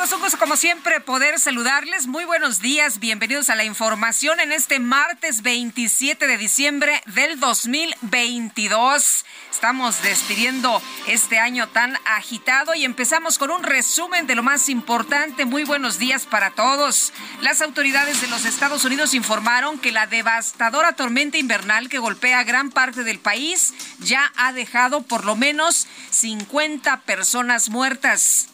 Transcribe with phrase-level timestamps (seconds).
[0.00, 2.06] Un gusto como siempre poder saludarles.
[2.06, 9.26] Muy buenos días, bienvenidos a la información en este martes 27 de diciembre del 2022.
[9.52, 15.44] Estamos despidiendo este año tan agitado y empezamos con un resumen de lo más importante.
[15.44, 17.12] Muy buenos días para todos.
[17.42, 22.70] Las autoridades de los Estados Unidos informaron que la devastadora tormenta invernal que golpea gran
[22.70, 28.48] parte del país ya ha dejado por lo menos 50 personas muertas.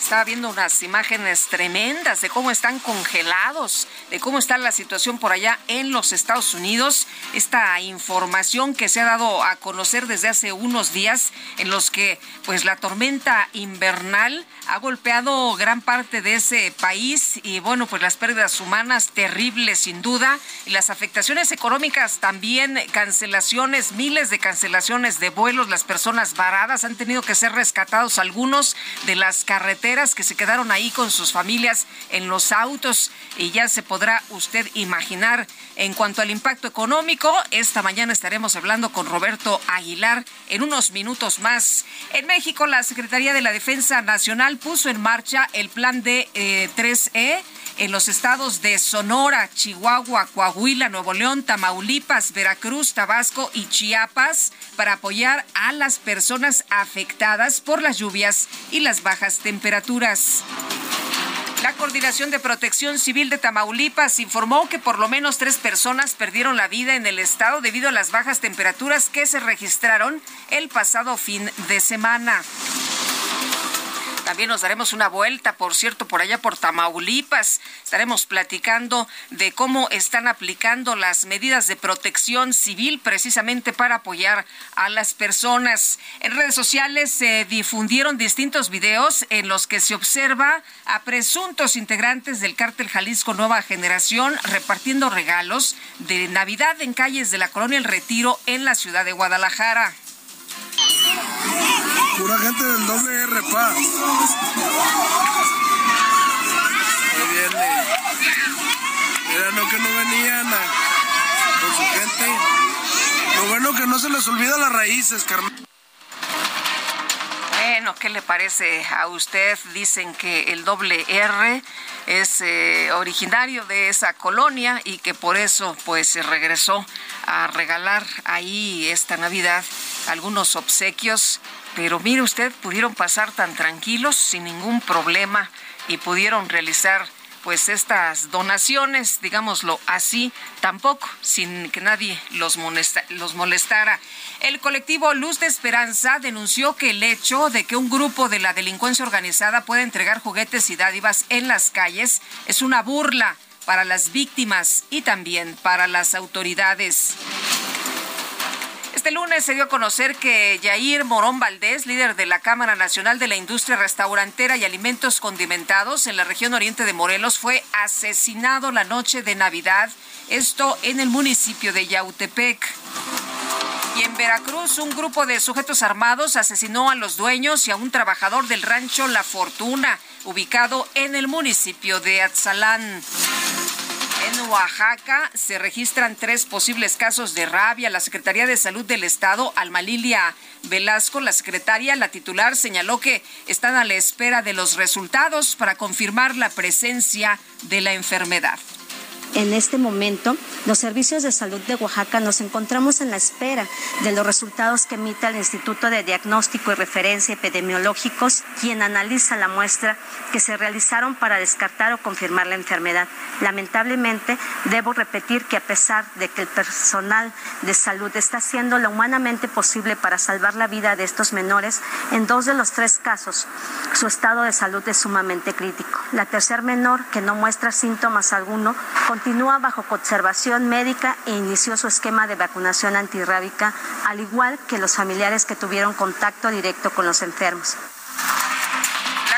[0.00, 5.30] Estaba viendo unas imágenes tremendas de cómo están congelados, de cómo está la situación por
[5.30, 7.06] allá en los Estados Unidos.
[7.34, 12.18] Esta información que se ha dado a conocer desde hace unos días en los que
[12.44, 18.16] pues la tormenta invernal ha golpeado gran parte de ese país y bueno, pues las
[18.16, 25.28] pérdidas humanas terribles sin duda y las afectaciones económicas también, cancelaciones, miles de cancelaciones de
[25.28, 30.36] vuelos, las personas varadas han tenido que ser rescatados algunos de las carreteras que se
[30.36, 35.94] quedaron ahí con sus familias en los autos y ya se podrá usted imaginar en
[35.94, 37.34] cuanto al impacto económico.
[37.50, 41.84] Esta mañana estaremos hablando con Roberto Aguilar en unos minutos más.
[42.12, 46.70] En México, la Secretaría de la Defensa Nacional puso en marcha el plan de eh,
[46.76, 47.42] 3E
[47.78, 54.94] en los estados de Sonora, Chihuahua, Coahuila, Nuevo León, Tamaulipas, Veracruz, Tabasco y Chiapas para
[54.94, 60.42] apoyar a las personas afectadas por las lluvias y las bajas temperaturas.
[61.62, 66.56] La Coordinación de Protección Civil de Tamaulipas informó que por lo menos tres personas perdieron
[66.56, 71.18] la vida en el estado debido a las bajas temperaturas que se registraron el pasado
[71.18, 72.42] fin de semana.
[74.30, 77.60] También nos daremos una vuelta, por cierto, por allá por Tamaulipas.
[77.82, 84.46] Estaremos platicando de cómo están aplicando las medidas de protección civil precisamente para apoyar
[84.76, 85.98] a las personas.
[86.20, 92.38] En redes sociales se difundieron distintos videos en los que se observa a presuntos integrantes
[92.38, 97.84] del cártel Jalisco Nueva Generación repartiendo regalos de Navidad en calles de la colonia El
[97.84, 99.92] Retiro en la ciudad de Guadalajara.
[102.18, 103.68] Pura gente del doble R, pa.
[103.70, 103.86] Ahí
[107.32, 107.66] viene.
[109.28, 110.46] Mira, no que no venían
[111.60, 112.26] con su gente.
[113.36, 115.69] Lo bueno que no se les olvida las raíces, carnal.
[117.62, 119.58] Bueno, ¿qué le parece a usted?
[119.74, 121.62] Dicen que el doble R
[122.06, 126.86] es eh, originario de esa colonia y que por eso pues se regresó
[127.26, 129.62] a regalar ahí esta Navidad
[130.08, 131.40] algunos obsequios.
[131.76, 135.50] Pero mire usted, pudieron pasar tan tranquilos, sin ningún problema,
[135.86, 137.06] y pudieron realizar
[137.42, 142.58] pues estas donaciones, digámoslo así, tampoco sin que nadie los,
[143.10, 143.98] los molestara.
[144.40, 148.54] El colectivo Luz de Esperanza denunció que el hecho de que un grupo de la
[148.54, 154.12] delincuencia organizada pueda entregar juguetes y dádivas en las calles es una burla para las
[154.12, 157.16] víctimas y también para las autoridades.
[158.94, 163.18] Este lunes se dio a conocer que Yair Morón Valdés, líder de la Cámara Nacional
[163.18, 168.72] de la Industria Restaurantera y Alimentos Condimentados en la región oriente de Morelos, fue asesinado
[168.72, 169.90] la noche de Navidad,
[170.28, 172.66] esto en el municipio de Yautepec.
[173.96, 177.90] Y en Veracruz, un grupo de sujetos armados asesinó a los dueños y a un
[177.90, 183.02] trabajador del rancho La Fortuna, ubicado en el municipio de Atzalán.
[184.26, 187.88] En Oaxaca se registran tres posibles casos de rabia.
[187.88, 190.34] La Secretaría de Salud del Estado, Alma Lilia
[190.64, 195.76] Velasco, la secretaria, la titular, señaló que están a la espera de los resultados para
[195.76, 198.58] confirmar la presencia de la enfermedad.
[199.34, 200.36] En este momento,
[200.66, 203.66] los servicios de salud de Oaxaca nos encontramos en la espera
[204.02, 209.48] de los resultados que emita el Instituto de Diagnóstico y Referencia Epidemiológicos, quien analiza la
[209.48, 209.96] muestra
[210.32, 213.08] que se realizaron para descartar o confirmar la enfermedad.
[213.40, 214.36] Lamentablemente,
[214.66, 217.32] debo repetir que a pesar de que el personal
[217.62, 221.80] de salud está haciendo lo humanamente posible para salvar la vida de estos menores,
[222.12, 223.46] en dos de los tres casos
[223.94, 226.00] su estado de salud es sumamente crítico.
[226.12, 228.74] La tercer menor, que no muestra síntomas alguno,
[229.22, 233.74] continúa bajo observación médica e inició su esquema de vacunación antirrábica,
[234.06, 237.76] al igual que los familiares que tuvieron contacto directo con los enfermos.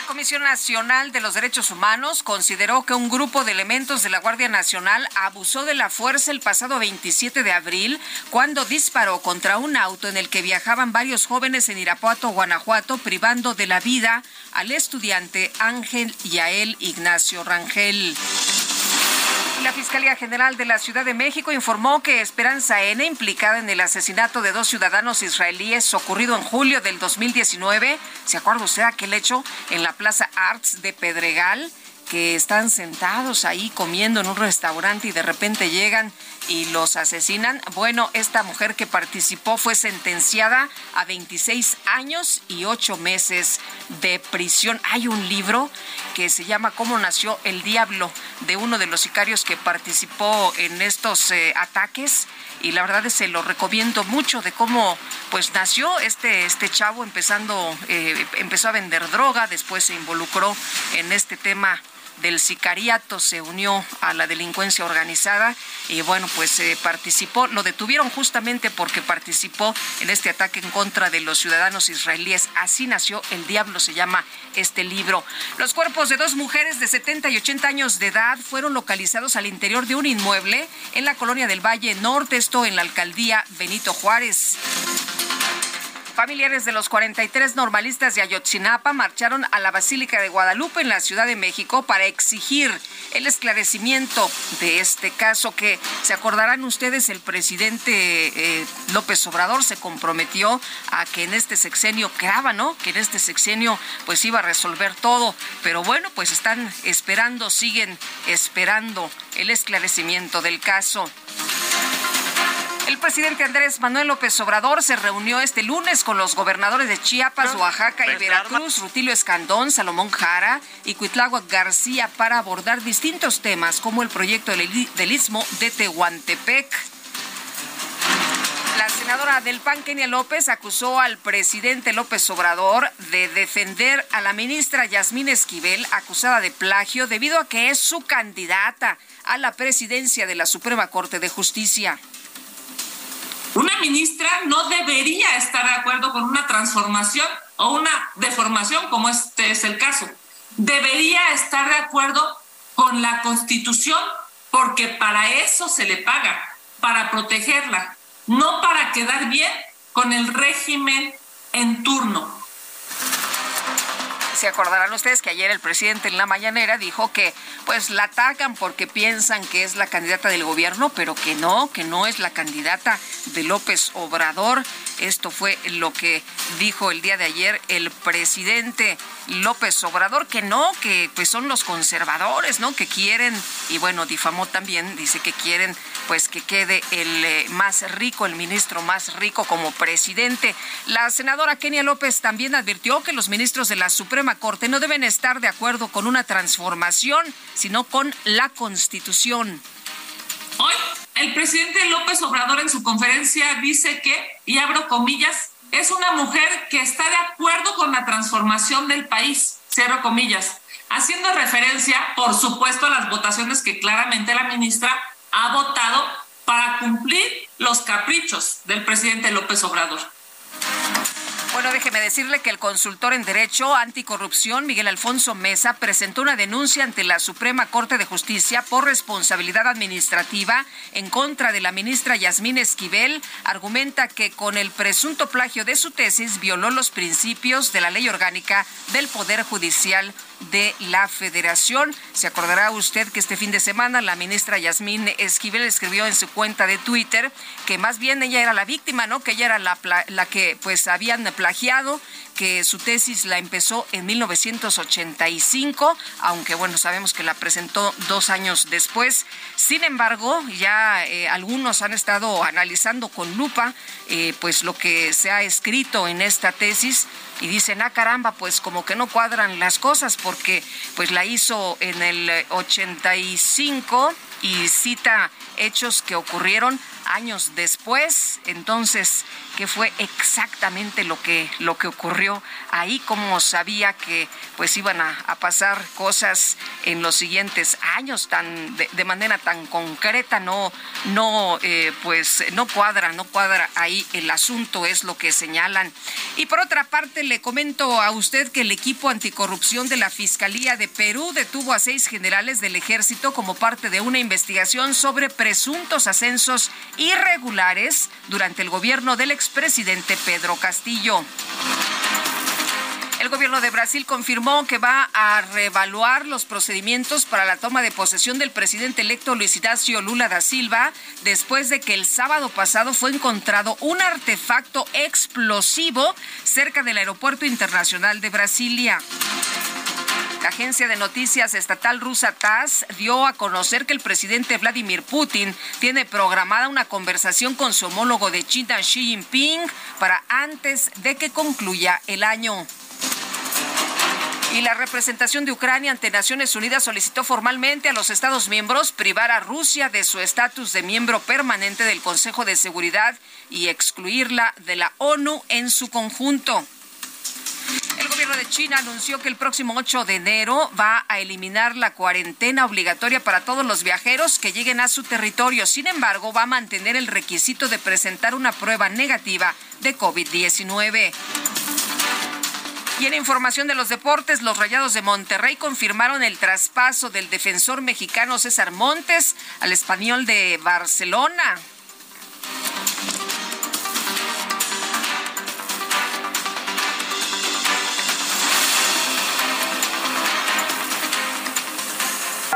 [0.06, 4.48] Comisión Nacional de los Derechos Humanos consideró que un grupo de elementos de la Guardia
[4.48, 7.98] Nacional abusó de la fuerza el pasado 27 de abril
[8.30, 13.54] cuando disparó contra un auto en el que viajaban varios jóvenes en Irapuato, Guanajuato, privando
[13.54, 18.16] de la vida al estudiante Ángel Yael Ignacio Rangel.
[19.62, 23.80] La Fiscalía General de la Ciudad de México informó que Esperanza N, implicada en el
[23.80, 29.44] asesinato de dos ciudadanos israelíes ocurrido en julio del 2019, ¿se acuerda usted aquel hecho
[29.70, 31.70] en la Plaza Arts de Pedregal?
[32.10, 36.12] que están sentados ahí comiendo en un restaurante y de repente llegan
[36.48, 37.60] y los asesinan.
[37.74, 43.60] Bueno, esta mujer que participó fue sentenciada a 26 años y 8 meses
[44.00, 44.80] de prisión.
[44.90, 45.70] Hay un libro
[46.14, 48.10] que se llama Cómo nació el diablo
[48.40, 52.26] de uno de los sicarios que participó en estos eh, ataques
[52.60, 54.96] y la verdad es que lo recomiendo mucho de cómo
[55.30, 60.54] pues nació este este chavo empezando eh, empezó a vender droga después se involucró
[60.94, 61.80] en este tema
[62.22, 65.54] del sicariato se unió a la delincuencia organizada
[65.88, 71.10] y bueno, pues eh, participó, lo detuvieron justamente porque participó en este ataque en contra
[71.10, 72.48] de los ciudadanos israelíes.
[72.56, 74.24] Así nació El Diablo, se llama
[74.54, 75.24] este libro.
[75.58, 79.46] Los cuerpos de dos mujeres de 70 y 80 años de edad fueron localizados al
[79.46, 83.92] interior de un inmueble en la colonia del Valle Norte, esto en la alcaldía Benito
[83.92, 84.56] Juárez.
[86.14, 91.00] Familiares de los 43 normalistas de Ayotzinapa marcharon a la Basílica de Guadalupe en la
[91.00, 92.70] Ciudad de México para exigir
[93.14, 94.30] el esclarecimiento
[94.60, 100.60] de este caso que, se acordarán ustedes, el presidente eh, López Obrador se comprometió
[100.90, 102.76] a que en este sexenio, creaba, ¿no?
[102.78, 105.34] Que en este sexenio pues iba a resolver todo.
[105.62, 111.10] Pero bueno, pues están esperando, siguen esperando el esclarecimiento del caso.
[112.92, 117.54] El presidente Andrés Manuel López Obrador se reunió este lunes con los gobernadores de Chiapas,
[117.54, 124.02] Oaxaca y Veracruz, Rutilio Escandón, Salomón Jara y Cuitláhuac García para abordar distintos temas como
[124.02, 126.70] el proyecto del Istmo de Tehuantepec.
[128.76, 134.34] La senadora del PAN, Kenia López, acusó al presidente López Obrador de defender a la
[134.34, 140.26] ministra Yasmín Esquivel, acusada de plagio, debido a que es su candidata a la presidencia
[140.26, 141.98] de la Suprema Corte de Justicia.
[143.54, 147.26] Una ministra no debería estar de acuerdo con una transformación
[147.56, 150.08] o una deformación, como este es el caso.
[150.56, 152.36] Debería estar de acuerdo
[152.74, 154.02] con la Constitución,
[154.50, 156.40] porque para eso se le paga,
[156.80, 157.96] para protegerla,
[158.26, 159.52] no para quedar bien
[159.92, 161.14] con el régimen
[161.52, 162.41] en turno
[164.42, 167.32] se acordarán ustedes que ayer el presidente en la mañanera dijo que
[167.64, 171.84] pues la atacan porque piensan que es la candidata del gobierno, pero que no, que
[171.84, 174.64] no es la candidata de López Obrador.
[174.98, 176.24] Esto fue lo que
[176.58, 181.62] dijo el día de ayer el presidente López Obrador, que no, que pues son los
[181.62, 182.74] conservadores, ¿no?
[182.74, 185.76] Que quieren, y bueno, difamó también, dice que quieren
[186.08, 190.54] pues que quede el eh, más rico, el ministro más rico como presidente.
[190.86, 195.04] La senadora Kenia López también advirtió que los ministros de la Suprema Corte no deben
[195.04, 197.22] estar de acuerdo con una transformación,
[197.54, 199.60] sino con la Constitución.
[200.58, 200.74] Hoy
[201.16, 204.14] el presidente López Obrador en su conferencia dice que,
[204.46, 209.58] y abro comillas, es una mujer que está de acuerdo con la transformación del país,
[209.70, 210.58] cierro comillas,
[210.90, 214.90] haciendo referencia, por supuesto, a las votaciones que claramente la ministra
[215.32, 216.06] ha votado
[216.44, 220.00] para cumplir los caprichos del presidente López Obrador.
[221.52, 226.82] Bueno, déjeme decirle que el consultor en Derecho Anticorrupción, Miguel Alfonso Mesa, presentó una denuncia
[226.82, 232.56] ante la Suprema Corte de Justicia por responsabilidad administrativa en contra de la ministra Yasmín
[232.56, 233.20] Esquivel.
[233.44, 238.08] Argumenta que con el presunto plagio de su tesis violó los principios de la ley
[238.08, 240.14] orgánica del Poder Judicial
[240.50, 241.94] de la Federación.
[242.12, 246.28] Se acordará usted que este fin de semana la ministra Yasmín Esquivel escribió en su
[246.28, 247.30] cuenta de Twitter
[247.66, 249.20] que más bien ella era la víctima, ¿no?
[249.20, 252.00] Que ella era la, que pues habían plagiado
[252.34, 258.70] que su tesis la empezó en 1985, aunque bueno, sabemos que la presentó dos años
[258.70, 259.26] después.
[259.54, 263.74] Sin embargo, ya eh, algunos han estado analizando con lupa
[264.08, 267.06] eh, pues lo que se ha escrito en esta tesis
[267.40, 270.62] y dicen, ah caramba, pues como que no cuadran las cosas porque
[270.96, 278.40] pues la hizo en el 85 y cita hechos que ocurrieron años después.
[278.46, 279.24] Entonces,
[279.56, 283.00] ¿qué fue exactamente lo que, lo que ocurrió ahí?
[283.00, 289.38] ¿Cómo sabía que pues iban a, pasar cosas en los siguientes años tan de, manera
[289.38, 290.40] tan concreta?
[290.40, 290.72] No,
[291.06, 295.92] no, eh, pues no cuadra, no cuadra ahí el asunto, es lo que señalan.
[296.36, 300.76] Y por otra parte, le comento a usted que el equipo anticorrupción de la Fiscalía
[300.76, 306.06] de Perú detuvo a seis generales del ejército como parte de una investigación sobre presuntos
[306.06, 311.24] ascensos irregulares durante el gobierno del expresidente Pedro Castillo.
[313.22, 317.92] El gobierno de Brasil confirmó que va a reevaluar los procedimientos para la toma de
[317.92, 322.92] posesión del presidente electo Luis Inácio Lula da Silva después de que el sábado pasado
[322.94, 328.98] fue encontrado un artefacto explosivo cerca del aeropuerto internacional de Brasilia.
[330.42, 335.54] La agencia de noticias estatal rusa TASS dio a conocer que el presidente Vladimir Putin
[335.78, 339.60] tiene programada una conversación con su homólogo de China Xi Jinping
[340.00, 342.66] para antes de que concluya el año.
[344.54, 349.30] Y la representación de Ucrania ante Naciones Unidas solicitó formalmente a los Estados miembros privar
[349.30, 353.16] a Rusia de su estatus de miembro permanente del Consejo de Seguridad
[353.48, 356.66] y excluirla de la ONU en su conjunto.
[358.22, 361.92] El gobierno de China anunció que el próximo 8 de enero va a eliminar la
[361.92, 365.66] cuarentena obligatoria para todos los viajeros que lleguen a su territorio.
[365.66, 371.12] Sin embargo, va a mantener el requisito de presentar una prueba negativa de COVID-19.
[373.00, 377.82] Y en información de los deportes, los Rayados de Monterrey confirmaron el traspaso del defensor
[377.82, 381.56] mexicano César Montes al español de Barcelona.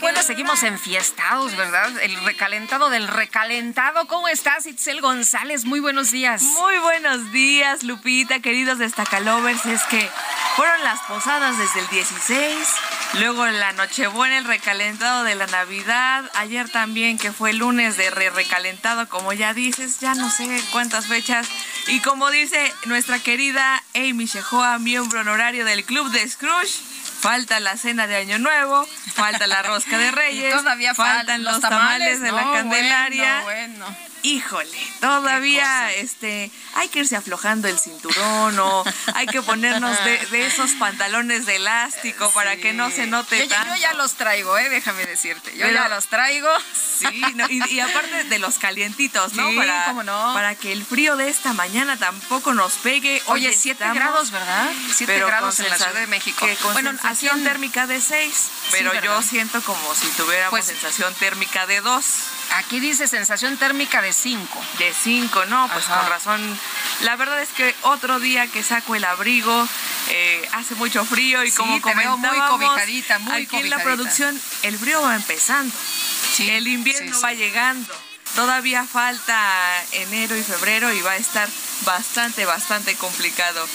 [0.00, 1.90] Bueno, seguimos enfiestados, ¿verdad?
[2.02, 4.06] El recalentado del recalentado.
[4.06, 5.64] ¿Cómo estás, Itzel González?
[5.64, 6.42] Muy buenos días.
[6.42, 9.64] Muy buenos días, Lupita, queridos destacalovers.
[9.66, 10.08] Es que
[10.56, 12.68] fueron las posadas desde el 16,
[13.18, 18.10] luego la Nochebuena, el recalentado de la Navidad, ayer también que fue el lunes de
[18.10, 21.48] re recalentado, como ya dices, ya no sé cuántas fechas.
[21.88, 26.80] Y como dice nuestra querida Amy Shehoa, miembro honorario del Club de Scrooge,
[27.20, 32.20] falta la cena de Año Nuevo, falta la rosca de Reyes, todavía faltan los tamales,
[32.20, 33.42] de la Candelaria.
[33.42, 33.86] Bueno,
[34.24, 38.82] Híjole, todavía este hay que irse aflojando el cinturón o
[39.14, 43.74] hay que ponernos de, esos pantalones de elástico para que no se note yo, tanto.
[43.74, 45.54] Yo ya los traigo, eh, déjame decirte.
[45.58, 46.48] Yo ya los traigo.
[46.98, 47.06] Sí,
[47.68, 49.54] y, aparte de los calientitos, ¿no?
[49.54, 50.32] para, no?
[50.32, 53.20] Para que el frío de esta mañana tampoco nos pegue.
[53.26, 54.72] Oye, 7 grados, ¿verdad?
[54.94, 56.48] 7 grados en la Ciudad de México.
[56.72, 61.82] bueno, sensación térmica de 6, pero yo siento como si tuviéramos pues sensación térmica de
[61.82, 62.04] 2.
[62.52, 64.60] Aquí dice sensación térmica de 5.
[64.78, 66.58] De 5, no, pues con razón.
[67.02, 69.68] La verdad es que otro día que saco el abrigo,
[70.10, 74.78] eh, hace mucho frío y como veo muy cobijadita, muy aquí en la producción el
[74.78, 75.74] frío va empezando.
[76.38, 77.94] el invierno va llegando.
[78.34, 81.48] Todavía falta enero y febrero y va a estar
[81.84, 83.66] bastante, bastante complicado.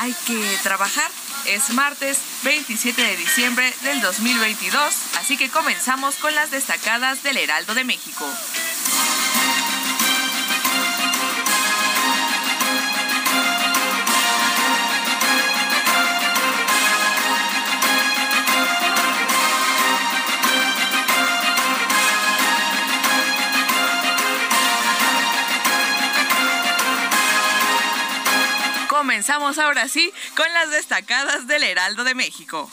[0.00, 1.10] Hay que trabajar
[1.44, 7.74] es martes 27 de diciembre del 2022, así que comenzamos con las destacadas del Heraldo
[7.74, 8.24] de México.
[29.20, 32.70] Comenzamos ahora sí con las destacadas del Heraldo de México.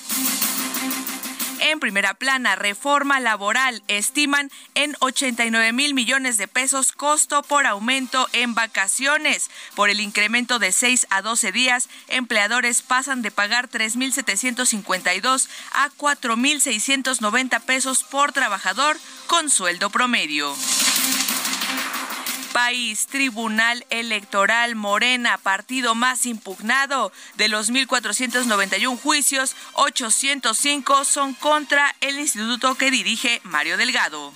[1.60, 8.30] En primera plana, reforma laboral estiman en 89 mil millones de pesos costo por aumento
[8.32, 9.50] en vacaciones.
[9.76, 17.60] Por el incremento de 6 a 12 días, empleadores pasan de pagar 3.752 a 4.690
[17.60, 18.96] pesos por trabajador
[19.28, 20.56] con sueldo promedio
[22.58, 27.12] país, Tribunal Electoral Morena, partido más impugnado.
[27.36, 34.34] De los 1.491 juicios, 805 son contra el instituto que dirige Mario Delgado.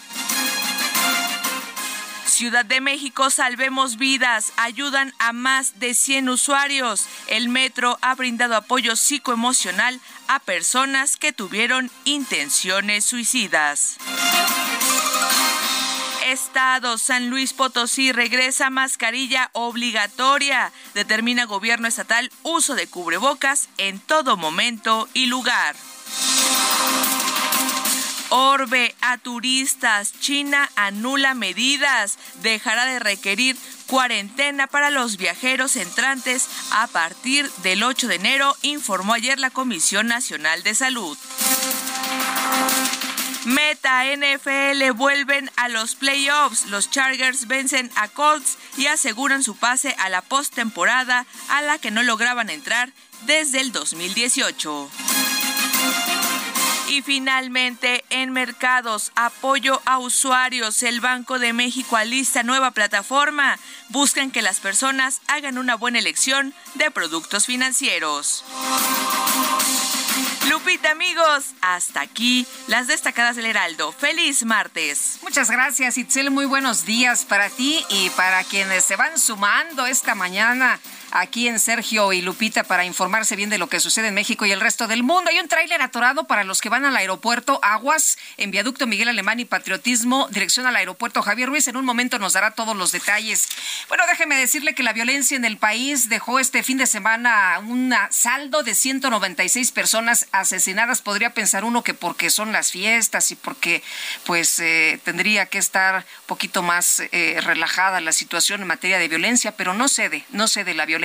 [2.28, 7.08] Ciudad de México, salvemos vidas, ayudan a más de 100 usuarios.
[7.26, 13.98] El metro ha brindado apoyo psicoemocional a personas que tuvieron intenciones suicidas.
[16.32, 20.72] Estado, San Luis Potosí regresa mascarilla obligatoria.
[20.94, 25.76] Determina gobierno estatal uso de cubrebocas en todo momento y lugar.
[28.30, 30.14] Orbe a turistas.
[30.22, 32.18] China anula medidas.
[32.42, 33.58] Dejará de requerir
[33.88, 40.08] cuarentena para los viajeros entrantes a partir del 8 de enero, informó ayer la Comisión
[40.08, 41.18] Nacional de Salud.
[43.46, 46.68] Meta NFL vuelven a los playoffs.
[46.68, 51.90] Los Chargers vencen a Colts y aseguran su pase a la postemporada a la que
[51.90, 52.94] no lograban entrar
[53.26, 54.90] desde el 2018.
[56.90, 60.84] Y finalmente, en mercados, apoyo a usuarios.
[60.84, 63.58] El Banco de México alista nueva plataforma.
[63.90, 68.44] Buscan que las personas hagan una buena elección de productos financieros.
[70.50, 73.92] Lupita, amigos, hasta aquí las destacadas del Heraldo.
[73.92, 75.20] Feliz martes.
[75.22, 76.32] Muchas gracias, Itzel.
[76.32, 80.80] Muy buenos días para ti y para quienes se van sumando esta mañana
[81.12, 84.52] aquí en Sergio y Lupita para informarse bien de lo que sucede en México y
[84.52, 85.30] el resto del mundo.
[85.30, 89.40] Hay un tráiler atorado para los que van al aeropuerto Aguas en Viaducto Miguel Alemán
[89.40, 91.68] y Patriotismo, dirección al aeropuerto Javier Ruiz.
[91.68, 93.48] En un momento nos dará todos los detalles.
[93.88, 97.94] Bueno, déjeme decirle que la violencia en el país dejó este fin de semana un
[98.10, 101.02] saldo de 196 personas asesinadas.
[101.02, 103.84] Podría pensar uno que porque son las fiestas y porque
[104.26, 109.08] pues eh, tendría que estar un poquito más eh, relajada la situación en materia de
[109.08, 111.01] violencia, pero no cede, no cede la violencia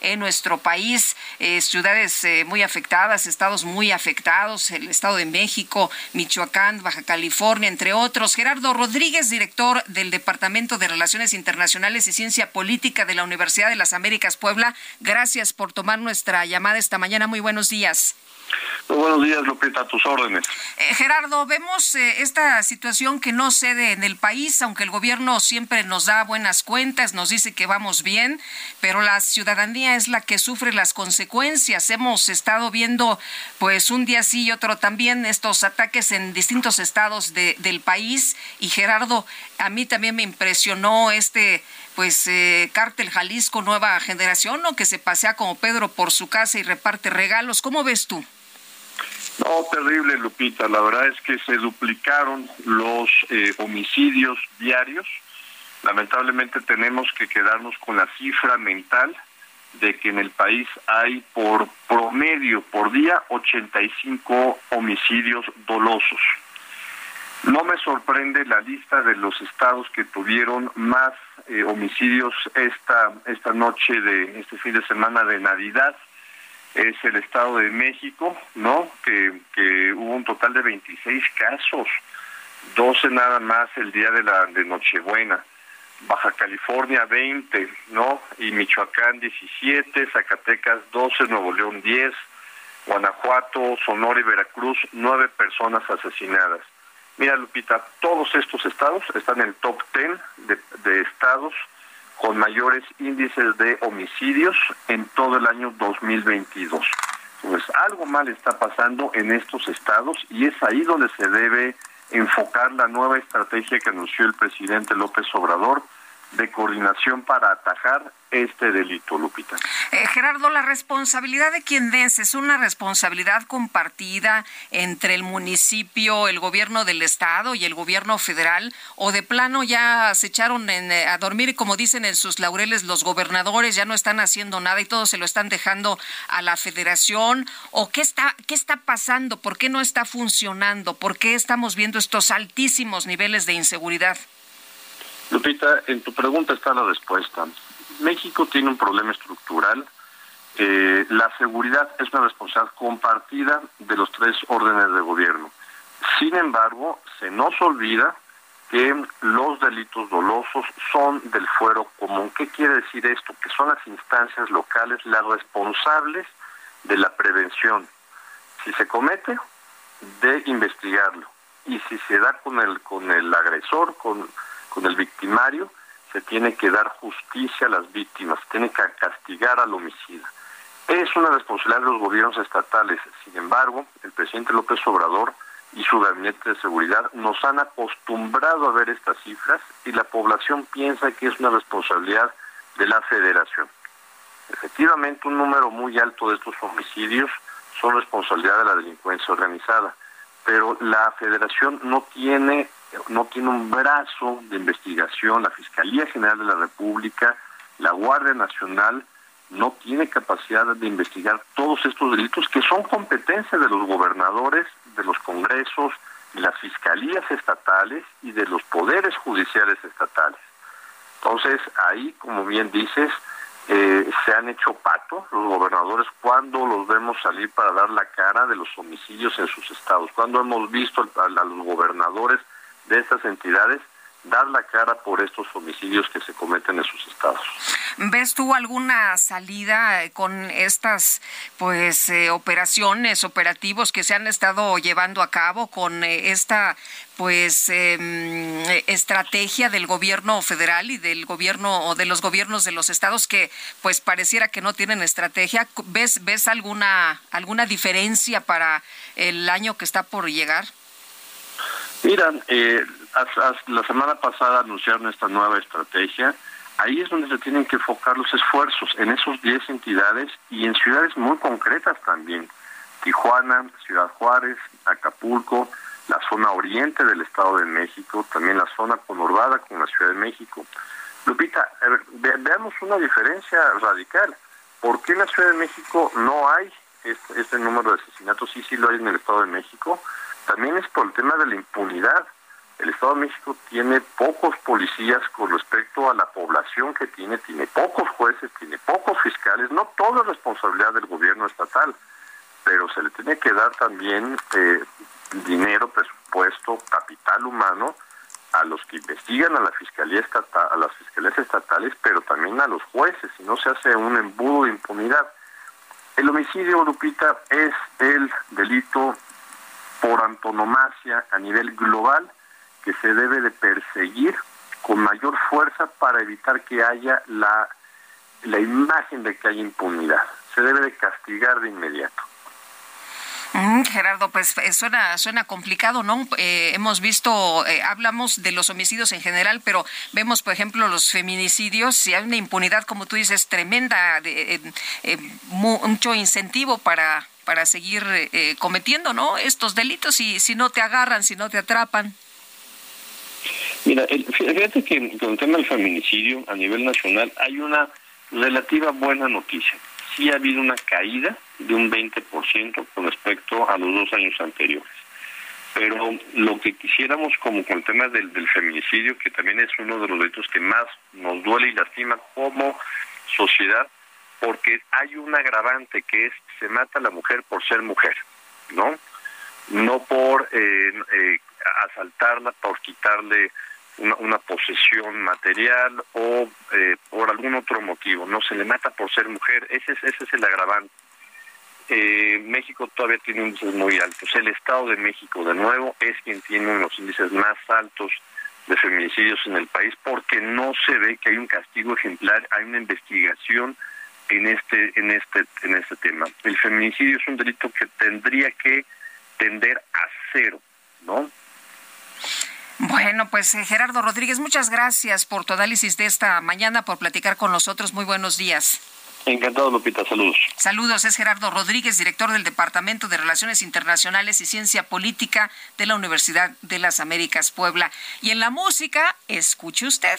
[0.00, 1.16] en nuestro país.
[1.38, 7.68] Eh, ciudades eh, muy afectadas, estados muy afectados, el Estado de México, Michoacán, Baja California,
[7.68, 8.34] entre otros.
[8.34, 13.76] Gerardo Rodríguez, director del Departamento de Relaciones Internacionales y Ciencia Política de la Universidad de
[13.76, 17.26] las Américas Puebla, gracias por tomar nuestra llamada esta mañana.
[17.26, 18.14] Muy buenos días.
[18.88, 20.44] Muy buenos días, Lupita, a tus órdenes.
[20.76, 25.40] Eh, Gerardo, vemos eh, esta situación que no cede en el país, aunque el gobierno
[25.40, 28.40] siempre nos da buenas cuentas, nos dice que vamos bien,
[28.80, 31.88] pero la ciudadanía es la que sufre las consecuencias.
[31.90, 33.18] Hemos estado viendo,
[33.58, 38.36] pues, un día sí y otro también estos ataques en distintos estados del país.
[38.58, 39.24] Y Gerardo,
[39.58, 41.62] a mí también me impresionó este
[41.94, 44.74] pues eh, Cártel Jalisco Nueva Generación, ¿no?
[44.74, 47.60] Que se pasea como Pedro por su casa y reparte regalos.
[47.60, 48.24] ¿Cómo ves tú?
[49.44, 50.68] No, terrible, Lupita.
[50.68, 55.06] La verdad es que se duplicaron los eh, homicidios diarios.
[55.82, 59.16] Lamentablemente tenemos que quedarnos con la cifra mental
[59.74, 66.20] de que en el país hay por promedio por día 85 homicidios dolosos.
[67.44, 71.14] No me sorprende la lista de los estados que tuvieron más
[71.48, 75.96] eh, homicidios esta esta noche de este fin de semana de Navidad
[76.74, 78.90] es el Estado de México, ¿no?
[79.04, 81.88] Que, que hubo un total de 26 casos,
[82.76, 85.44] 12 nada más el día de la de Nochebuena.
[86.06, 88.20] Baja California 20, ¿no?
[88.38, 92.12] Y Michoacán 17, Zacatecas 12, Nuevo León 10,
[92.86, 96.60] Guanajuato, Sonora y Veracruz 9 personas asesinadas.
[97.18, 101.54] Mira, Lupita, todos estos estados están en el top 10 de, de estados
[102.22, 104.56] con mayores índices de homicidios
[104.86, 106.86] en todo el año 2022.
[107.42, 111.74] Pues algo mal está pasando en estos estados y es ahí donde se debe
[112.12, 115.82] enfocar la nueva estrategia que anunció el presidente López Obrador
[116.32, 119.56] de coordinación para atajar este delito, Lupita.
[119.90, 126.40] Eh, Gerardo, la responsabilidad de quien vence es una responsabilidad compartida entre el municipio, el
[126.40, 131.18] gobierno del estado y el gobierno federal, o de plano ya se echaron eh, a
[131.18, 135.04] dormir como dicen en sus laureles los gobernadores ya no están haciendo nada y todo
[135.04, 139.68] se lo están dejando a la federación, o qué está qué está pasando, por qué
[139.68, 144.16] no está funcionando, por qué estamos viendo estos altísimos niveles de inseguridad.
[145.32, 147.46] Lupita, en tu pregunta está la respuesta.
[148.00, 149.84] México tiene un problema estructural
[150.56, 155.50] eh, la seguridad es una responsabilidad compartida de los tres órdenes de gobierno.
[156.18, 158.14] Sin embargo, se nos olvida
[158.70, 162.30] que los delitos dolosos son del fuero común.
[162.36, 163.34] ¿Qué quiere decir esto?
[163.42, 166.26] Que son las instancias locales las responsables
[166.84, 167.86] de la prevención.
[168.64, 169.36] Si se comete,
[170.20, 171.26] de investigarlo.
[171.66, 174.28] Y si se da con el, con el agresor, con,
[174.72, 175.70] con el victimario,
[176.12, 180.28] se tiene que dar justicia a las víctimas, se tiene que castigar al homicida.
[180.88, 183.00] Es una responsabilidad de los gobiernos estatales.
[183.24, 185.32] Sin embargo, el presidente López Obrador
[185.74, 190.66] y su gabinete de seguridad nos han acostumbrado a ver estas cifras y la población
[190.72, 192.30] piensa que es una responsabilidad
[192.76, 193.68] de la federación.
[194.50, 197.30] Efectivamente, un número muy alto de estos homicidios
[197.80, 199.94] son responsabilidad de la delincuencia organizada,
[200.44, 202.68] pero la federación no tiene
[203.08, 207.36] no tiene un brazo de investigación, la Fiscalía General de la República,
[207.78, 209.04] la Guardia Nacional
[209.50, 215.04] no tiene capacidad de investigar todos estos delitos que son competencia de los gobernadores, de
[215.04, 215.92] los congresos,
[216.32, 220.40] de las fiscalías estatales y de los poderes judiciales estatales.
[221.22, 223.12] Entonces, ahí, como bien dices,
[223.68, 228.46] eh, se han hecho pato los gobernadores cuando los vemos salir para dar la cara
[228.46, 232.40] de los homicidios en sus estados, cuando hemos visto a los gobernadores
[232.86, 233.80] de estas entidades
[234.24, 237.40] dar la cara por estos homicidios que se cometen en sus estados.
[237.96, 241.20] ¿Ves tú alguna salida con estas
[241.58, 246.76] pues eh, operaciones, operativos que se han estado llevando a cabo con eh, esta
[247.16, 252.90] pues em, estrategia del gobierno federal y del gobierno o de los gobiernos de los
[252.90, 253.50] estados que
[253.82, 255.66] pues pareciera que no tienen estrategia?
[255.86, 258.82] ¿Ves ves alguna alguna diferencia para
[259.16, 260.66] el año que está por llegar?
[262.02, 262.84] Mira, eh,
[263.68, 266.34] la semana pasada anunciaron esta nueva estrategia.
[266.78, 270.74] Ahí es donde se tienen que enfocar los esfuerzos, en esos 10 entidades y en
[270.74, 272.48] ciudades muy concretas también.
[273.04, 275.68] Tijuana, Ciudad Juárez, Acapulco,
[276.08, 280.18] la zona oriente del Estado de México, también la zona conurbada con la Ciudad de
[280.18, 280.66] México.
[281.26, 281.70] Lupita,
[282.10, 284.34] veamos una diferencia radical.
[284.80, 286.72] ¿Por qué en la Ciudad de México no hay
[287.04, 288.50] este, este número de asesinatos?
[288.50, 290.00] Sí, sí lo hay en el Estado de México
[290.46, 292.26] también es por el tema de la impunidad.
[292.78, 297.66] El Estado de México tiene pocos policías con respecto a la población que tiene, tiene
[297.68, 301.94] pocos jueces, tiene pocos fiscales, no todo es responsabilidad del gobierno estatal,
[302.64, 304.84] pero se le tiene que dar también eh,
[305.46, 307.94] dinero, presupuesto, capital humano
[308.52, 312.66] a los que investigan a la fiscalía estatal, a las fiscalías estatales, pero también a
[312.66, 315.26] los jueces, si no se hace un embudo de impunidad.
[316.16, 319.16] El homicidio, Lupita, es el delito
[320.02, 322.28] por antonomasia a nivel global
[322.84, 324.34] que se debe de perseguir
[324.82, 327.68] con mayor fuerza para evitar que haya la,
[328.42, 330.22] la imagen de que hay impunidad.
[330.56, 332.22] Se debe de castigar de inmediato.
[333.52, 336.26] Mm, Gerardo, pues eh, suena, suena complicado, ¿no?
[336.38, 341.10] Eh, hemos visto, eh, hablamos de los homicidios en general, pero vemos, por ejemplo, los
[341.10, 344.60] feminicidios, si hay una impunidad, como tú dices, tremenda, de,
[345.50, 351.22] mucho incentivo para para seguir eh, cometiendo no estos delitos y si no te agarran,
[351.22, 352.14] si no te atrapan.
[353.84, 357.88] Mira, fíjate que con el tema del feminicidio a nivel nacional hay una
[358.30, 359.74] relativa buena noticia.
[360.16, 364.88] Sí ha habido una caída de un 20% con respecto a los dos años anteriores.
[365.74, 369.98] Pero lo que quisiéramos como con el tema del, del feminicidio, que también es uno
[369.98, 372.78] de los delitos que más nos duele y lastima como
[373.34, 373.88] sociedad,
[374.42, 378.16] porque hay un agravante que es se mata a la mujer por ser mujer,
[378.70, 378.98] ¿no?
[379.68, 381.38] No por eh, eh,
[381.88, 383.52] asaltarla, por quitarle
[383.98, 389.28] una, posesión material o eh, por algún otro motivo, no se le mata por ser
[389.28, 390.92] mujer, ese es, ese es el agravante.
[391.88, 394.34] México todavía tiene índices muy altos.
[394.34, 398.10] El Estado de México, de nuevo, es quien tiene uno de los índices más altos
[398.66, 402.64] de feminicidios en el país porque no se ve que hay un castigo ejemplar, hay
[402.64, 403.76] una investigación
[404.36, 406.26] en este en este en este tema.
[406.44, 408.84] El feminicidio es un delito que tendría que
[409.38, 410.60] tender a cero,
[411.02, 411.30] ¿no?
[412.78, 417.36] Bueno, pues eh, Gerardo Rodríguez, muchas gracias por tu análisis de esta mañana, por platicar
[417.36, 417.92] con nosotros.
[417.92, 418.80] Muy buenos días.
[419.24, 420.04] Encantado, Lupita.
[420.04, 420.36] Saludos.
[420.56, 421.04] Saludos.
[421.04, 426.56] Es Gerardo Rodríguez, director del Departamento de Relaciones Internacionales y Ciencia Política de la Universidad
[426.62, 427.92] de las Américas Puebla.
[428.20, 430.18] Y en la música, escuche usted.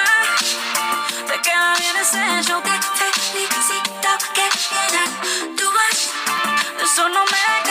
[2.01, 6.09] ese yo te felicito que bien tú vas.
[6.83, 7.70] Eso no me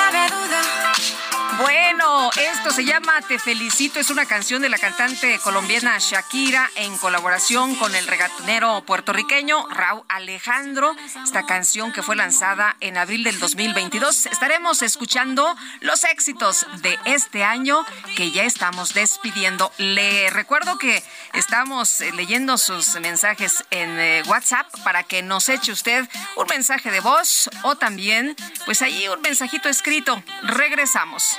[2.36, 7.74] esto se llama Te Felicito, es una canción de la cantante colombiana Shakira en colaboración
[7.74, 10.94] con el regatonero puertorriqueño Raúl Alejandro.
[11.24, 14.26] Esta canción que fue lanzada en abril del 2022.
[14.26, 17.84] Estaremos escuchando los éxitos de este año
[18.16, 19.72] que ya estamos despidiendo.
[19.78, 25.72] Le recuerdo que estamos eh, leyendo sus mensajes en eh, WhatsApp para que nos eche
[25.72, 30.22] usted un mensaje de voz o también, pues ahí un mensajito escrito.
[30.42, 31.38] Regresamos.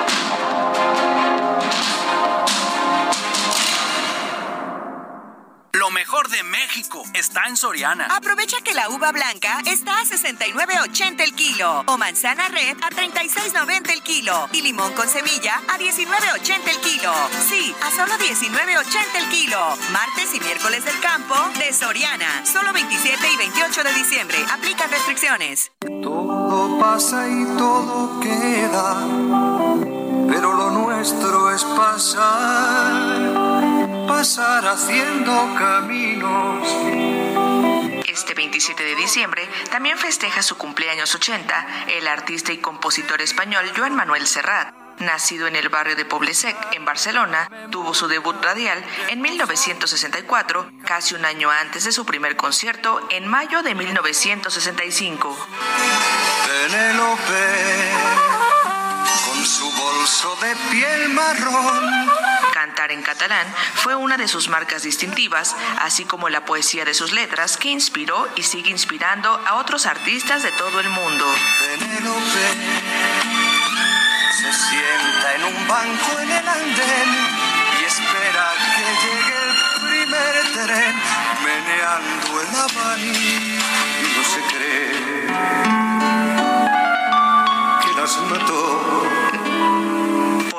[5.81, 8.05] Lo mejor de México está en Soriana.
[8.15, 13.91] Aprovecha que la uva blanca está a 69.80 el kilo o manzana red a 36.90
[13.91, 17.11] el kilo y limón con semilla a 19.80 el kilo.
[17.49, 19.57] Sí, a solo 19.80 el kilo.
[19.91, 22.45] Martes y miércoles del campo de Soriana.
[22.45, 24.37] Solo 27 y 28 de diciembre.
[24.51, 25.71] Aplican restricciones.
[26.03, 29.01] Todo pasa y todo queda,
[30.29, 33.30] pero lo nuestro es pasar,
[34.11, 36.67] pasar haciendo caminos.
[38.05, 43.95] Este 27 de diciembre también festeja su cumpleaños 80 el artista y compositor español Joan
[43.95, 44.75] Manuel Serrat.
[44.99, 51.15] Nacido en el barrio de Poblesec, en Barcelona, tuvo su debut radial en 1964, casi
[51.15, 55.47] un año antes de su primer concierto, en mayo de 1965.
[56.47, 57.91] Penélope,
[59.25, 62.40] con su bolso de piel marrón.
[62.61, 67.11] Cantar en catalán fue una de sus marcas distintivas, así como la poesía de sus
[67.11, 71.25] letras que inspiró y sigue inspirando a otros artistas de todo el mundo.
[74.37, 77.09] Se sienta en un banco en el andén
[77.81, 79.55] y espera que llegue el
[79.89, 80.95] primer tren
[81.43, 83.65] meneando el abanico
[84.01, 85.25] y no se cree
[87.81, 89.20] que las mató.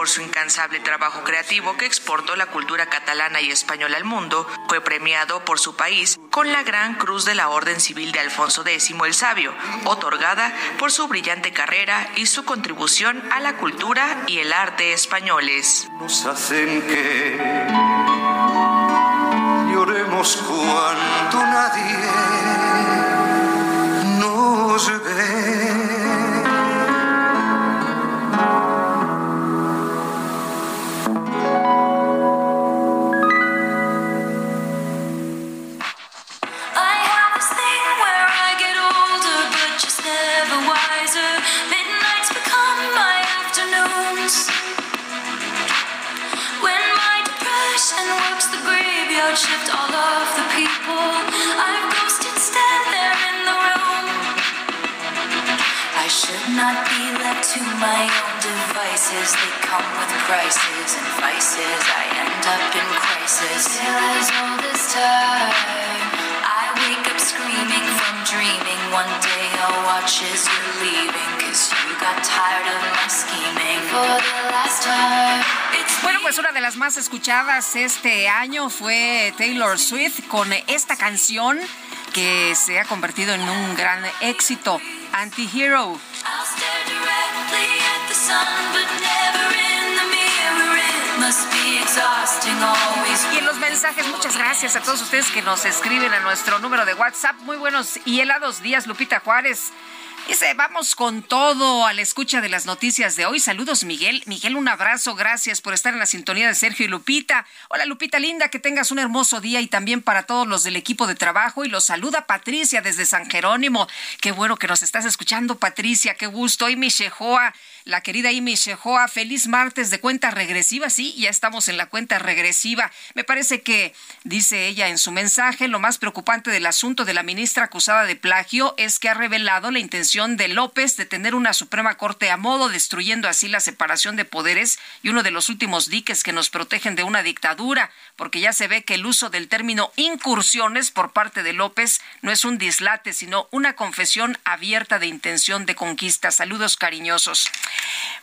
[0.03, 4.81] Por su incansable trabajo creativo que exportó la cultura catalana y española al mundo, fue
[4.81, 8.93] premiado por su país con la Gran Cruz de la Orden Civil de Alfonso X
[9.07, 14.53] el Sabio, otorgada por su brillante carrera y su contribución a la cultura y el
[14.53, 15.89] arte españoles.
[16.01, 17.39] Nos hacen que
[19.73, 22.09] lloremos cuando nadie
[24.19, 25.32] nos ve.
[49.37, 51.09] Shift, all of the people
[51.57, 54.05] I've ghosted stand there in the room.
[55.97, 59.33] I should not be left to my own devices.
[59.33, 61.81] They come with prices and vices.
[61.97, 63.73] I end up in crisis.
[63.73, 65.57] Till as old as time.
[66.45, 68.81] I wake up screaming from dreaming.
[68.93, 71.33] One day I'll watch as you're leaving.
[71.41, 75.52] Cause you got tired of my scheming for the last time.
[76.03, 81.59] Bueno, pues una de las más escuchadas este año fue Taylor Swift con esta canción
[82.13, 84.81] que se ha convertido en un gran éxito,
[85.13, 85.99] Anti-Hero.
[93.33, 96.85] Y en los mensajes, muchas gracias a todos ustedes que nos escriben a nuestro número
[96.85, 97.37] de WhatsApp.
[97.41, 99.73] Muy buenos y helados días, Lupita Juárez.
[100.29, 103.41] Dice, vamos con todo a la escucha de las noticias de hoy.
[103.41, 104.23] Saludos, Miguel.
[104.27, 105.15] Miguel, un abrazo.
[105.17, 107.45] Gracias por estar en la sintonía de Sergio y Lupita.
[107.69, 111.07] Hola, Lupita linda, que tengas un hermoso día y también para todos los del equipo
[111.09, 111.65] de trabajo.
[111.65, 113.89] Y los saluda Patricia desde San Jerónimo.
[114.21, 116.15] Qué bueno que nos estás escuchando, Patricia.
[116.15, 116.69] Qué gusto.
[116.69, 117.53] Y mi Shehoa
[117.85, 119.09] la querida Amy Shehoa.
[119.09, 120.91] Feliz martes de cuenta regresiva.
[120.91, 122.91] Sí, ya estamos en la cuenta regresiva.
[123.15, 127.23] Me parece que, dice ella en su mensaje, lo más preocupante del asunto de la
[127.23, 131.53] ministra acusada de plagio es que ha revelado la intención de López de tener una
[131.53, 135.89] Suprema Corte a modo, destruyendo así la separación de poderes y uno de los últimos
[135.89, 139.49] diques que nos protegen de una dictadura, porque ya se ve que el uso del
[139.49, 145.07] término incursiones por parte de López no es un dislate, sino una confesión abierta de
[145.07, 146.31] intención de conquista.
[146.31, 147.51] Saludos cariñosos.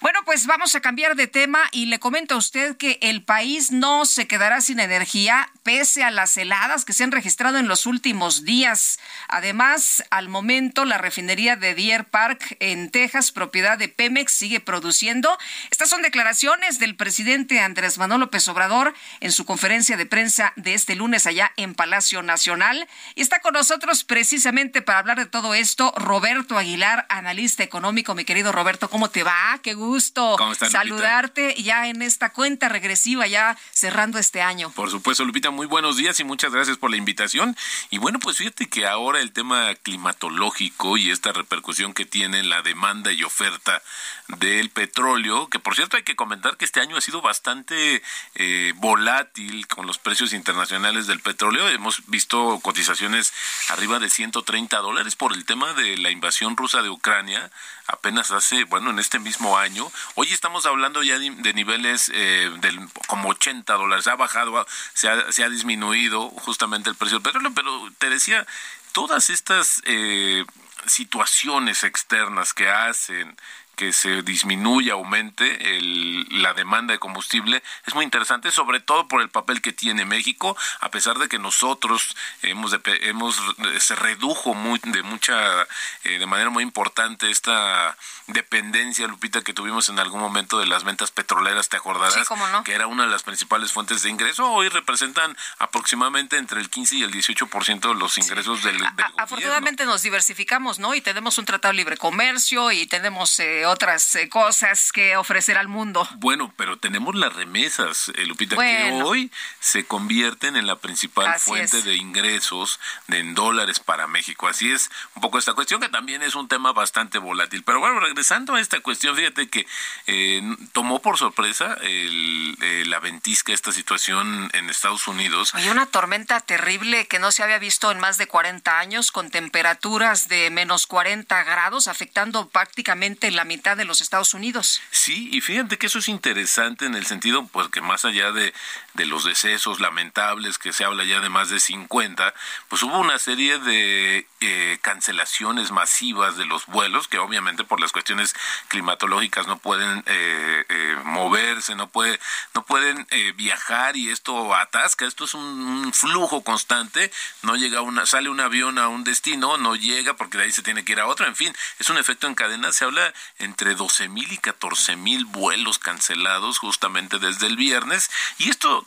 [0.02, 3.71] Bueno, pues vamos a cambiar de tema y le comento a usted que el país
[3.71, 7.86] no se quedará sin energía pese a las heladas que se han registrado en los
[7.86, 8.99] últimos días.
[9.28, 15.38] Además, al momento la refinería de Deer Park en Texas, propiedad de Pemex, sigue produciendo.
[15.71, 20.74] Estas son declaraciones del presidente Andrés Manuel López Obrador en su conferencia de prensa de
[20.74, 22.88] este lunes allá en Palacio Nacional.
[23.15, 28.13] Y está con nosotros precisamente para hablar de todo esto Roberto Aguilar, analista económico.
[28.13, 29.58] Mi querido Roberto, ¿cómo te va?
[29.63, 30.36] Qué gusto
[30.70, 34.70] saludarte ya en esta cuenta regresiva, ya cerrando este año.
[34.72, 37.56] Por supuesto, Lupita, muy buenos días y muchas gracias por la invitación.
[37.89, 42.62] Y bueno, pues fíjate que ahora el tema climatológico y esta repercusión que tiene la
[42.62, 43.82] demanda y oferta
[44.28, 48.04] del petróleo, que por cierto hay que comentar que este año ha sido bastante
[48.36, 51.69] eh, volátil con los precios internacionales del petróleo.
[51.69, 53.34] Hemos visto cotizaciones
[53.69, 57.49] arriba de 130 dólares por el tema de la invasión rusa de Ucrania
[57.88, 59.91] apenas hace, bueno, en este mismo año.
[60.15, 64.08] Hoy estamos hablando ya de, niveles eh, del como 80 dólares.
[64.08, 68.45] Ha bajado, se ha, se ha disminuido justamente el precio del petróleo, pero te decía,
[68.91, 70.45] todas estas eh,
[70.86, 73.36] situaciones externas que hacen
[73.80, 79.22] que se disminuya, aumente el, la demanda de combustible es muy interesante, sobre todo por
[79.22, 83.42] el papel que tiene México, a pesar de que nosotros hemos, hemos
[83.80, 85.62] se redujo muy, de mucha,
[86.04, 87.96] eh, de manera muy importante esta
[88.28, 92.28] dependencia, Lupita, que tuvimos en algún momento de las ventas petroleras, te acordarás,
[92.65, 96.98] que era una de las principales fuentes de ingreso, hoy representan aproximadamente entre el 15
[96.98, 100.96] y el 18% de los ingresos del, del Afortunadamente nos diversificamos, ¿no?
[100.96, 105.58] Y tenemos un tratado de libre comercio y tenemos eh, otras eh, cosas que ofrecer
[105.58, 106.08] al mundo.
[106.15, 111.82] Bueno, pero tenemos las remesas, eh, Lupita, que hoy se convierten en la principal fuente
[111.82, 114.47] de ingresos de, en dólares para México.
[114.47, 117.63] Así es un poco esta cuestión, que también es un tema bastante volátil.
[117.63, 119.67] Pero bueno, regresando a esta cuestión, fíjate que
[120.08, 120.41] eh,
[120.73, 122.58] tomó por sorpresa el,
[122.89, 125.53] la ventisca esta situación en Estados Unidos.
[125.53, 129.29] Hay una tormenta terrible que no se había visto en más de 40 años, con
[129.29, 134.82] temperaturas de menos 40 grados, afectando prácticamente la mitad de los Estados Unidos.
[134.91, 138.54] Sí, y fíjate que eso es interesante en el sentido, pues que más allá de,
[138.93, 142.34] de los decesos lamentables, que se habla ya de más de 50,
[142.67, 147.91] pues hubo una serie de eh, cancelaciones masivas de los vuelos, que obviamente por las
[147.91, 148.34] cuestiones
[148.69, 152.19] climatológicas no pueden eh, eh, moverse, no, puede,
[152.54, 158.30] no pueden viajar y esto atasca, esto es un, flujo constante, no llega una, sale
[158.30, 161.08] un avión a un destino, no llega porque de ahí se tiene que ir a
[161.08, 164.95] otro, en fin, es un efecto en cadena, se habla entre 12 mil y 14
[164.95, 168.10] mil vuelos cancelados justamente desde el viernes.
[168.38, 168.86] Y esto,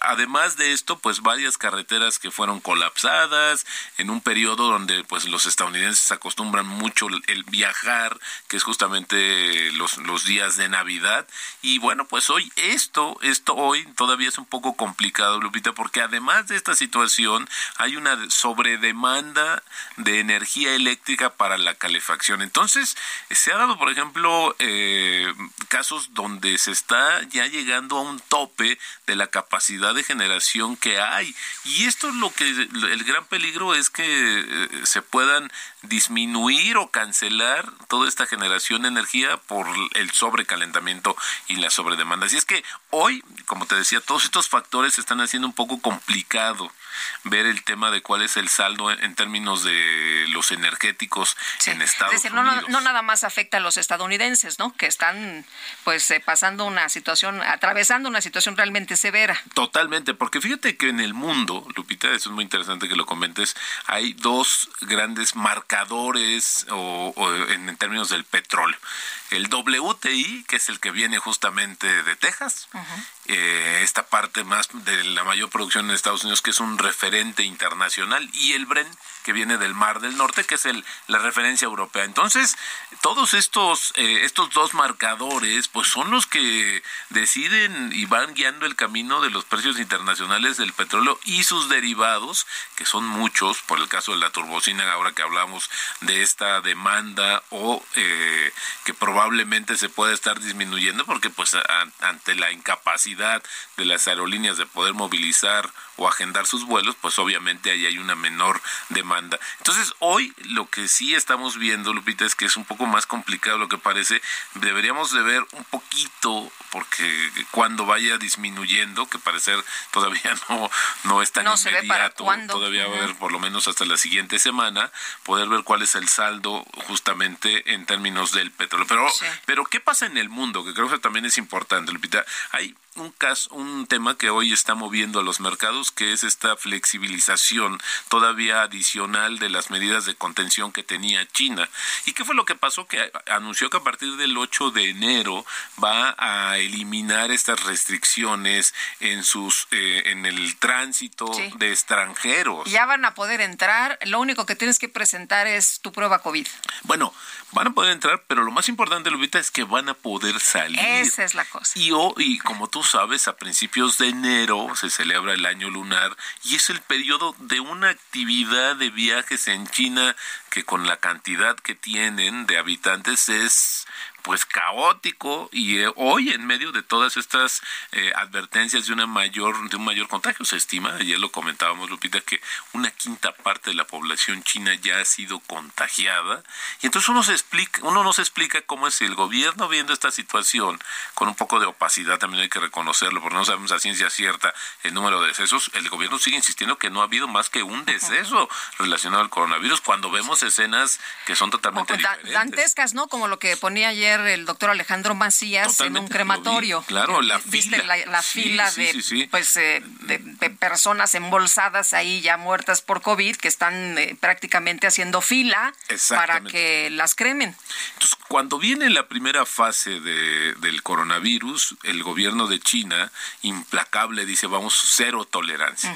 [0.00, 3.66] además de esto, pues varias carreteras que fueron colapsadas
[3.98, 9.96] en un periodo donde pues los estadounidenses acostumbran mucho el viajar, que es justamente los,
[9.98, 11.26] los días de Navidad.
[11.62, 16.48] Y bueno, pues hoy esto, esto hoy todavía es un poco complicado, Lupita, porque además
[16.48, 19.62] de esta situación hay una sobredemanda
[19.96, 22.42] de energía eléctrica para la calefacción.
[22.42, 22.96] Entonces,
[23.30, 25.32] se ha dado por ejemplo, eh,
[25.68, 31.00] casos donde se está ya llegando a un tope de la capacidad de generación que
[31.00, 31.34] hay.
[31.64, 35.50] Y esto es lo que el gran peligro es que eh, se puedan
[35.88, 41.16] disminuir o cancelar toda esta generación de energía por el sobrecalentamiento
[41.48, 42.26] y la sobredemanda.
[42.26, 46.70] Así es que hoy, como te decía, todos estos factores están haciendo un poco complicado
[47.24, 52.14] ver el tema de cuál es el saldo en, términos de los energéticos en Estados
[52.14, 52.68] es decir, Unidos.
[52.68, 54.74] No, no, nada más afecta a los estadounidenses, ¿no?
[54.76, 55.44] Que están
[55.84, 59.40] pues eh, pasando una situación, atravesando una situación realmente severa.
[59.54, 63.56] Totalmente, porque fíjate que en el mundo, Lupita, eso es muy interesante que lo comentes,
[63.86, 65.34] hay dos grandes
[65.76, 67.12] marcadores o,
[67.50, 68.78] en, términos del petróleo.
[69.30, 72.68] El WTI, que es el que viene justamente de Texas,
[73.26, 77.42] eh, esta parte más de la mayor producción en Estados Unidos, que es un referente
[77.42, 78.88] internacional, y el Bren,
[79.24, 82.04] que viene del Mar del Norte que es el, la referencia europea.
[82.04, 82.56] Entonces,
[83.00, 88.76] todos estos, eh, estos dos marcadores, pues son los que deciden y van guiando el
[88.76, 92.46] camino de los precios internacionales del petróleo y sus derivados,
[92.76, 95.70] que son muchos, por el caso de la turbocina, ahora que hablamos
[96.02, 98.52] de esta demanda o eh,
[98.84, 101.56] que probablemente se pueda estar disminuyendo, porque pues
[102.00, 103.42] ante la incapacidad
[103.78, 108.14] de las aerolíneas de poder movilizar o agendar sus vuelos, pues obviamente ahí hay una
[108.14, 109.38] menor demanda.
[109.58, 113.58] Entonces, hoy lo que sí estamos viendo, Lupita, es que es un poco más complicado
[113.58, 114.20] lo que parece.
[114.54, 120.70] Deberíamos de ver un poquito, porque cuando vaya disminuyendo, que parecer todavía no,
[121.04, 124.38] no es tan no inmediato, todavía va a haber por lo menos hasta la siguiente
[124.38, 124.90] semana,
[125.24, 128.86] poder ver cuál es el saldo justamente en términos del petróleo.
[128.86, 129.08] Pero,
[129.44, 130.64] pero ¿qué pasa en el mundo?
[130.64, 132.24] Que creo que también es importante, Lupita.
[132.52, 136.56] Hay un caso, un tema que hoy está moviendo a los mercados, que es esta
[136.56, 141.68] flexibilización todavía adicional de las medidas de contención que tenía China.
[142.04, 142.86] ¿Y qué fue lo que pasó?
[142.86, 145.44] Que anunció que a partir del 8 de enero
[145.82, 152.70] va a eliminar estas restricciones en sus eh, en el tránsito de extranjeros.
[152.70, 156.46] Ya van a poder entrar, lo único que tienes que presentar es tu prueba COVID.
[156.82, 157.12] Bueno,
[157.56, 160.78] van a poder entrar, pero lo más importante, Lupita, es que van a poder salir.
[160.78, 161.72] Esa es la cosa.
[161.78, 166.56] Y, y como tú sabes, a principios de enero se celebra el año lunar y
[166.56, 170.14] es el periodo de una actividad de viajes en China
[170.50, 173.86] que con la cantidad que tienen de habitantes es
[174.26, 177.62] pues caótico y eh, hoy en medio de todas estas
[177.92, 182.20] eh, advertencias de una mayor de un mayor contagio se estima ayer lo comentábamos Lupita
[182.20, 182.40] que
[182.72, 186.42] una quinta parte de la población china ya ha sido contagiada.
[186.82, 190.10] Y entonces uno se explica uno no se explica cómo es el gobierno viendo esta
[190.10, 190.80] situación
[191.14, 194.52] con un poco de opacidad también hay que reconocerlo porque no sabemos a ciencia cierta
[194.82, 195.70] el número de decesos.
[195.74, 198.48] El gobierno sigue insistiendo que no ha habido más que un deceso
[198.80, 202.32] relacionado al coronavirus cuando vemos escenas que son totalmente diferentes.
[202.32, 206.82] dantescas no como lo que ponía ayer el doctor Alejandro Macías en un crematorio.
[206.86, 207.82] Claro, la fila.
[208.06, 213.98] La, fila de, pues, eh, de, personas embolsadas ahí ya muertas por COVID que están
[213.98, 215.74] eh, prácticamente haciendo fila
[216.08, 217.54] para que las cremen.
[217.94, 223.10] Entonces, cuando viene la primera fase de, del coronavirus, el gobierno de China,
[223.42, 225.94] implacable, dice vamos cero tolerancia.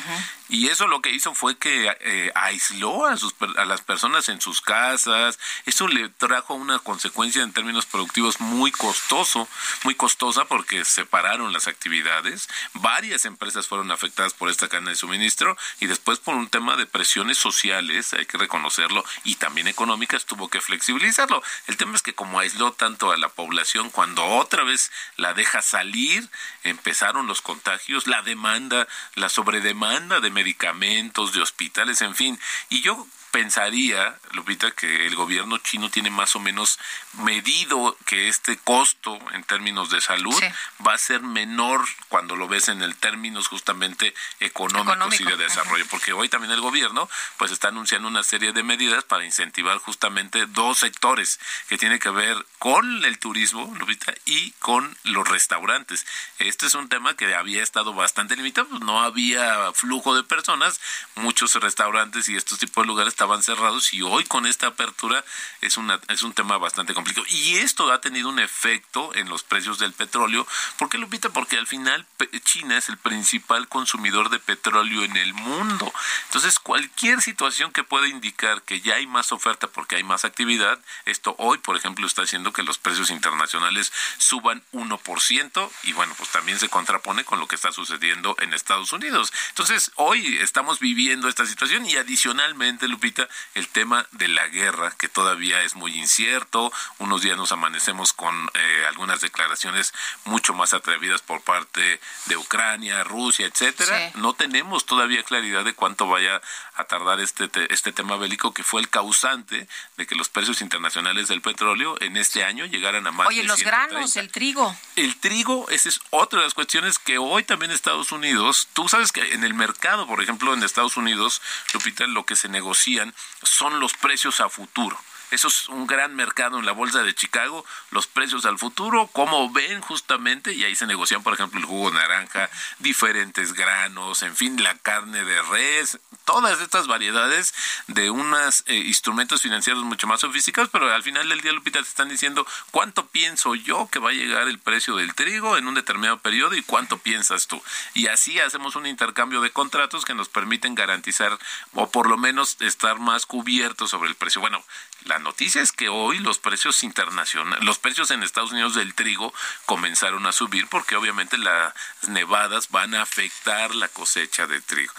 [0.51, 4.41] Y eso lo que hizo fue que eh, aisló a, sus, a las personas en
[4.41, 5.39] sus casas.
[5.65, 9.49] Eso le trajo una consecuencia en términos productivos muy costoso,
[9.85, 12.49] muy costosa porque separaron las actividades.
[12.75, 16.87] Varias empresas fueron afectadas por esta cadena de suministro y después por un tema de
[16.87, 21.43] presiones sociales, hay que reconocerlo, y también económicas, tuvo que flexibilizarlo.
[21.69, 25.63] El tema es que como aisló tanto a la población, cuando otra vez la deja
[25.63, 26.29] salir,
[26.65, 32.39] empezaron los contagios, la demanda, la sobredemanda de medicamentos, de hospitales, en fin.
[32.71, 36.79] Y yo pensaría, Lupita, que el gobierno chino tiene más o menos
[37.15, 40.41] medido que este costo en términos de salud
[40.87, 45.85] va a ser menor cuando lo ves en el términos justamente económicos y de desarrollo,
[45.91, 50.47] porque hoy también el gobierno pues está anunciando una serie de medidas para incentivar justamente
[50.47, 56.07] dos sectores que tiene que ver con el turismo, Lupita, y con los restaurantes.
[56.39, 60.81] Este es un tema que había estado bastante limitado, pues, no había flujo de personas,
[61.17, 65.25] muchos restaurantes y estos tipos de lugares estaban cerrados y hoy con esta apertura
[65.61, 67.27] es una es un tema bastante complicado.
[67.29, 70.47] Y esto ha tenido un efecto en los precios del petróleo.
[70.79, 71.31] ¿por qué Lupita?
[71.31, 72.07] porque al final
[72.45, 75.93] China es el principal consumidor de petróleo en el mundo.
[76.27, 80.79] Entonces cualquier situación que pueda indicar que ya hay más oferta porque hay más actividad
[81.05, 86.31] esto hoy por ejemplo está haciendo que los precios internacionales suban 1% y bueno pues
[86.31, 89.33] también se contrapone con lo que está sucediendo en Estados Unidos.
[89.51, 95.09] Entonces hoy estamos viviendo esta situación y adicionalmente Lupita el tema de la guerra, que
[95.09, 96.73] todavía es muy incierto.
[96.99, 99.93] Unos días nos amanecemos con eh, algunas declaraciones
[100.25, 104.11] mucho más atrevidas por parte de Ucrania, Rusia, etcétera.
[104.17, 106.41] No tenemos todavía claridad de cuánto vaya
[106.75, 111.29] a tardar este, este tema bélico que fue el causante de que los precios internacionales
[111.29, 114.75] del petróleo en este año llegaran a más Oye, los granos, el trigo.
[114.97, 119.13] El trigo, esa es otra de las cuestiones que hoy también Estados Unidos, tú sabes
[119.13, 121.43] que en el mercado, por ejemplo, en Estados Unidos,
[121.75, 124.99] Lupita, lo que se negocia son los precios a futuro
[125.31, 129.51] eso es un gran mercado en la bolsa de Chicago, los precios al futuro, cómo
[129.51, 134.63] ven justamente, y ahí se negocian, por ejemplo, el jugo naranja, diferentes granos, en fin,
[134.63, 137.55] la carne de res, todas estas variedades
[137.89, 141.89] de unos eh, instrumentos financieros mucho más sofisticados, pero al final del día, Lupita, te
[141.89, 145.75] están diciendo cuánto pienso yo que va a llegar el precio del trigo en un
[145.75, 147.63] determinado periodo y cuánto piensas tú.
[147.95, 151.39] Y así hacemos un intercambio de contratos que nos permiten garantizar
[151.75, 154.41] o por lo menos estar más cubiertos sobre el precio.
[154.41, 154.63] Bueno,
[155.07, 159.33] la noticia es que hoy los precios internacionales, los precios en Estados Unidos del trigo
[159.65, 161.73] comenzaron a subir porque obviamente las
[162.09, 164.93] nevadas van a afectar la cosecha de trigo.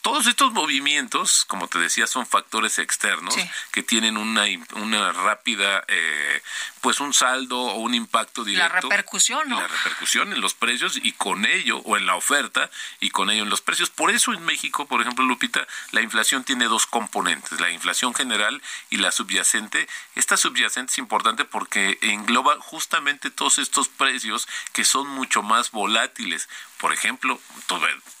[0.00, 3.34] todos estos movimientos, como te decía, son factores externos
[3.72, 4.44] que tienen una,
[4.76, 6.42] una rápida, eh,
[6.80, 8.74] pues un saldo o un impacto directo.
[8.74, 9.60] La repercusión, ¿no?
[9.60, 13.42] La repercusión en los precios y con ello, o en la oferta y con ello
[13.42, 13.90] en los precios.
[13.90, 18.62] Por eso en México, por ejemplo, Lupita, la inflación tiene dos componentes, la inflación general
[18.90, 19.47] y la subyacente
[20.14, 26.48] esta subyacente es importante porque engloba justamente todos estos precios que son mucho más volátiles.
[26.78, 27.40] Por ejemplo,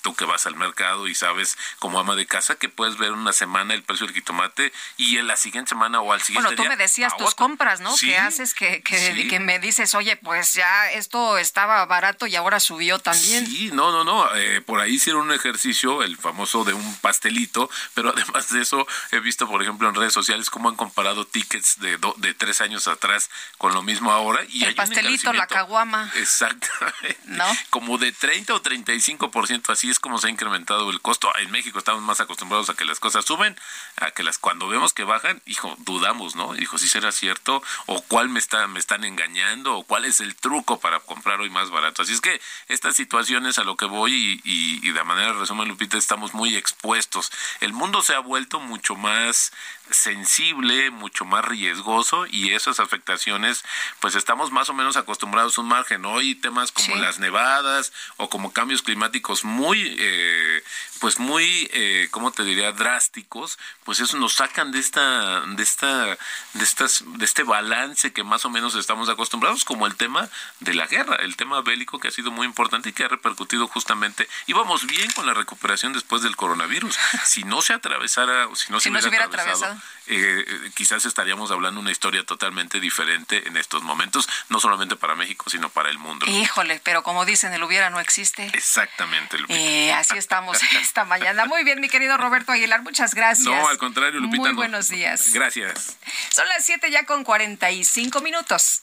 [0.02, 3.32] tú, que vas al mercado y sabes como ama de casa que puedes ver una
[3.32, 6.68] semana el precio del jitomate y en la siguiente semana o al siguiente Bueno, tú
[6.68, 7.94] me decías tus compras, ¿no?
[7.96, 12.98] Que haces que, que, me dices, oye, pues ya esto estaba barato y ahora subió
[12.98, 13.46] también.
[13.46, 14.34] Sí, no, no, no.
[14.34, 18.86] Eh, por ahí hicieron un ejercicio, el famoso de un pastelito, pero además de eso
[19.12, 22.88] he visto, por ejemplo, en redes sociales cómo han comparado tickets de, de tres años
[22.88, 24.44] atrás con lo mismo ahora.
[24.48, 26.10] Y el pastelito, la caguama.
[26.16, 27.18] Exactamente.
[27.24, 27.44] ¿No?
[27.70, 31.30] Como de 30 o 35%, así es como se ha incrementado el costo.
[31.38, 33.56] En México estamos más acostumbrados a que las cosas suben,
[33.96, 36.56] a que las cuando vemos que bajan, hijo, dudamos, ¿no?
[36.56, 40.34] Hijo, si será cierto o cuál me está me están engañando o cuál es el
[40.34, 42.02] truco para comprar hoy más barato.
[42.02, 45.98] Así es que estas situaciones a lo que voy y, y de manera resumen Lupita
[45.98, 47.30] estamos muy expuestos.
[47.60, 49.52] El mundo se ha vuelto mucho más
[49.90, 53.64] sensible, mucho más riesgoso y esas afectaciones,
[54.00, 56.04] pues estamos más o menos acostumbrados a un margen.
[56.04, 60.62] Hoy temas como las nevadas o como cambios climáticos muy, eh,
[61.00, 66.06] pues muy, eh, ¿cómo te diría?, drásticos, pues eso nos sacan de esta, de esta,
[66.06, 70.28] de estas, de este balance que más o menos estamos acostumbrados, como el tema
[70.60, 73.68] de la guerra, el tema bélico que ha sido muy importante y que ha repercutido
[73.68, 74.28] justamente.
[74.46, 76.98] Íbamos bien con la recuperación después del coronavirus.
[77.28, 82.24] Si no se atravesara, si no se, hubiera, atravesado eh, quizás estaríamos hablando una historia
[82.24, 86.26] totalmente diferente en estos momentos, no solamente para México, sino para el mundo.
[86.26, 88.46] Híjole, pero como dicen, el hubiera no existe.
[88.54, 89.36] Exactamente.
[89.48, 91.44] Eh, así estamos esta mañana.
[91.46, 93.46] Muy bien, mi querido Roberto Aguilar, muchas gracias.
[93.46, 94.44] No, al contrario, Lupita.
[94.44, 95.32] Muy buenos días.
[95.32, 95.98] Gracias.
[96.30, 98.82] Son las 7 ya con 45 minutos.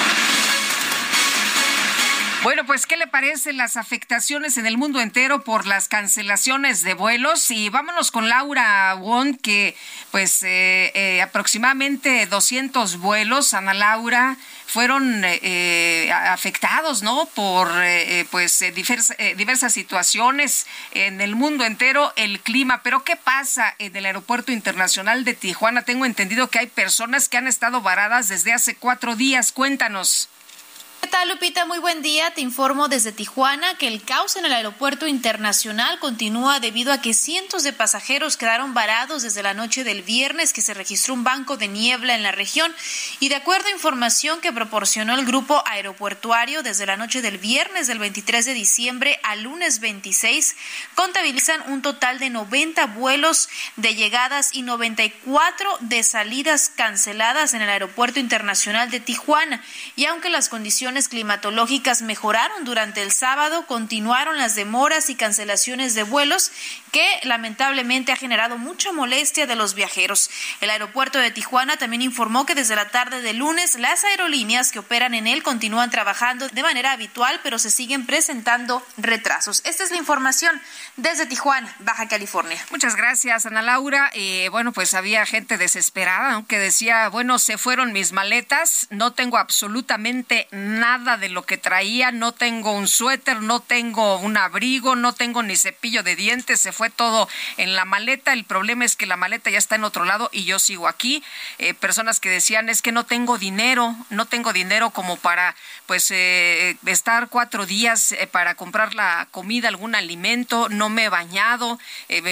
[2.43, 6.95] Bueno, pues, ¿qué le parecen las afectaciones en el mundo entero por las cancelaciones de
[6.95, 7.51] vuelos?
[7.51, 9.77] Y vámonos con Laura Won, que,
[10.09, 17.27] pues, eh, eh, aproximadamente 200 vuelos, Ana Laura, fueron eh, afectados, ¿no?
[17.27, 17.69] Por,
[18.31, 22.81] pues, diversas situaciones en el mundo entero, el clima.
[22.81, 25.83] Pero, ¿qué pasa en el Aeropuerto Internacional de Tijuana?
[25.83, 29.51] Tengo entendido que hay personas que han estado varadas desde hace cuatro días.
[29.51, 30.27] Cuéntanos.
[31.11, 31.65] ¿Qué tal, Lupita?
[31.65, 32.31] Muy buen día.
[32.33, 37.13] Te informo desde Tijuana que el caos en el aeropuerto internacional continúa debido a que
[37.13, 41.57] cientos de pasajeros quedaron varados desde la noche del viernes que se registró un banco
[41.57, 42.73] de niebla en la región.
[43.19, 47.87] Y de acuerdo a información que proporcionó el grupo aeropuertuario desde la noche del viernes
[47.87, 50.55] del 23 de diciembre al lunes 26,
[50.95, 57.69] contabilizan un total de 90 vuelos de llegadas y 94 de salidas canceladas en el
[57.69, 59.61] aeropuerto internacional de Tijuana.
[59.97, 66.03] Y aunque las condiciones climatológicas mejoraron durante el sábado, continuaron las demoras y cancelaciones de
[66.03, 66.51] vuelos
[66.91, 70.29] que lamentablemente ha generado mucha molestia de los viajeros.
[70.59, 74.79] El aeropuerto de Tijuana también informó que desde la tarde de lunes las aerolíneas que
[74.79, 79.61] operan en él continúan trabajando de manera habitual, pero se siguen presentando retrasos.
[79.65, 80.61] Esta es la información
[80.97, 82.63] desde Tijuana, Baja California.
[82.71, 84.11] Muchas gracias, Ana Laura.
[84.13, 89.37] Eh, bueno, pues había gente desesperada que decía, bueno, se fueron mis maletas, no tengo
[89.37, 94.97] absolutamente nada nada de lo que traía, no tengo un suéter, no tengo un abrigo,
[94.97, 98.33] no tengo ni cepillo de dientes, se fue todo en la maleta.
[98.33, 101.23] El problema es que la maleta ya está en otro lado y yo sigo aquí.
[101.59, 106.11] Eh, personas que decían es que no tengo dinero, no tengo dinero como para pues
[106.11, 111.79] eh, estar cuatro días eh, para comprar la comida, algún alimento, no me he bañado,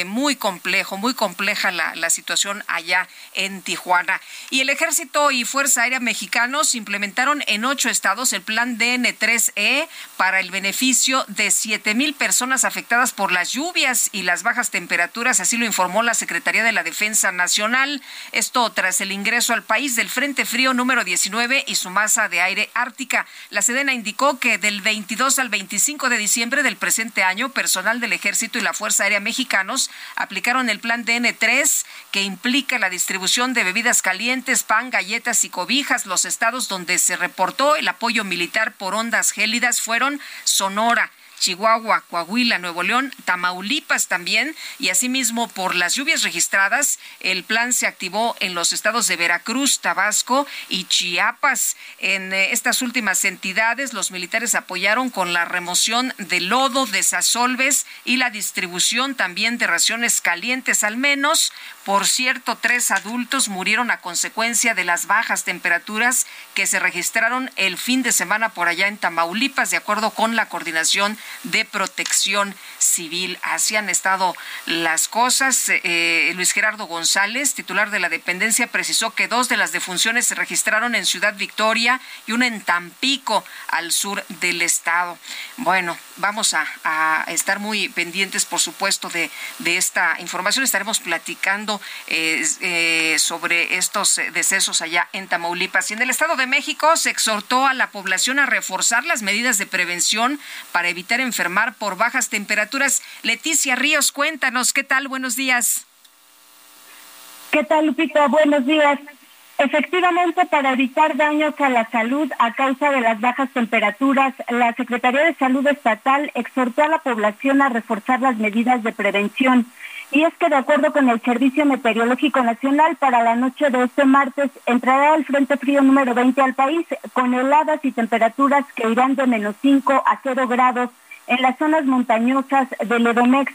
[0.06, 4.20] muy complejo, muy compleja la, la situación allá en Tijuana.
[4.50, 9.88] Y el ejército y Fuerza Aérea Mexicanos implementaron en ocho estados el plan DN3E
[10.18, 15.40] para el beneficio de siete mil personas afectadas por las lluvias y las bajas temperaturas,
[15.40, 18.02] así lo informó la Secretaría de la Defensa Nacional.
[18.32, 22.42] Esto tras el ingreso al país del Frente Frío número 19 y su masa de
[22.42, 23.28] aire ártica.
[23.52, 28.14] La Sedena indicó que del 22 al 25 de diciembre del presente año, personal del
[28.14, 33.64] Ejército y la Fuerza Aérea Mexicanos aplicaron el plan DN3 que implica la distribución de
[33.64, 36.08] bebidas calientes, pan, galletas y cobijas.
[36.08, 38.39] Los estados donde se reportó el apoyo militar
[38.78, 45.96] por ondas gélidas fueron Sonora, Chihuahua, Coahuila, Nuevo León, Tamaulipas también, y asimismo por las
[45.96, 51.78] lluvias registradas, el plan se activó en los estados de Veracruz, Tabasco y Chiapas.
[52.00, 58.18] En eh, estas últimas entidades, los militares apoyaron con la remoción de lodo, desasolves y
[58.18, 61.52] la distribución también de raciones calientes, al menos.
[61.90, 67.80] Por cierto, tres adultos murieron a consecuencia de las bajas temperaturas que se registraron el
[67.80, 73.40] fin de semana por allá en Tamaulipas, de acuerdo con la coordinación de protección civil.
[73.42, 74.36] Así han estado
[74.68, 75.66] las cosas.
[75.68, 80.36] Eh, Luis Gerardo González, titular de la dependencia, precisó que dos de las defunciones se
[80.36, 85.18] registraron en Ciudad Victoria y una en Tampico, al sur del estado.
[85.58, 86.68] Bueno, vamos a,
[87.28, 89.32] estar muy pendientes, por supuesto, de,
[89.66, 90.64] esta información.
[90.64, 95.90] Estaremos platicando eh, eh, sobre estos decesos allá en Tamaulipas.
[95.90, 99.58] Y en el Estado de México se exhortó a la población a reforzar las medidas
[99.58, 100.40] de prevención
[100.72, 103.02] para evitar enfermar por bajas temperaturas.
[103.24, 105.08] Leticia Ríos, cuéntanos, ¿qué tal?
[105.08, 105.86] Buenos días.
[107.52, 108.28] ¿Qué tal, Lupita?
[108.28, 109.00] Buenos días.
[109.60, 115.26] Efectivamente, para evitar daños a la salud a causa de las bajas temperaturas, la Secretaría
[115.26, 119.66] de Salud Estatal exhortó a la población a reforzar las medidas de prevención.
[120.12, 124.06] Y es que de acuerdo con el Servicio Meteorológico Nacional, para la noche de este
[124.06, 129.16] martes entrará el Frente Frío número 20 al país con heladas y temperaturas que irán
[129.16, 130.90] de menos 5 a 0 grados
[131.28, 133.54] en las zonas montañosas del Edomex.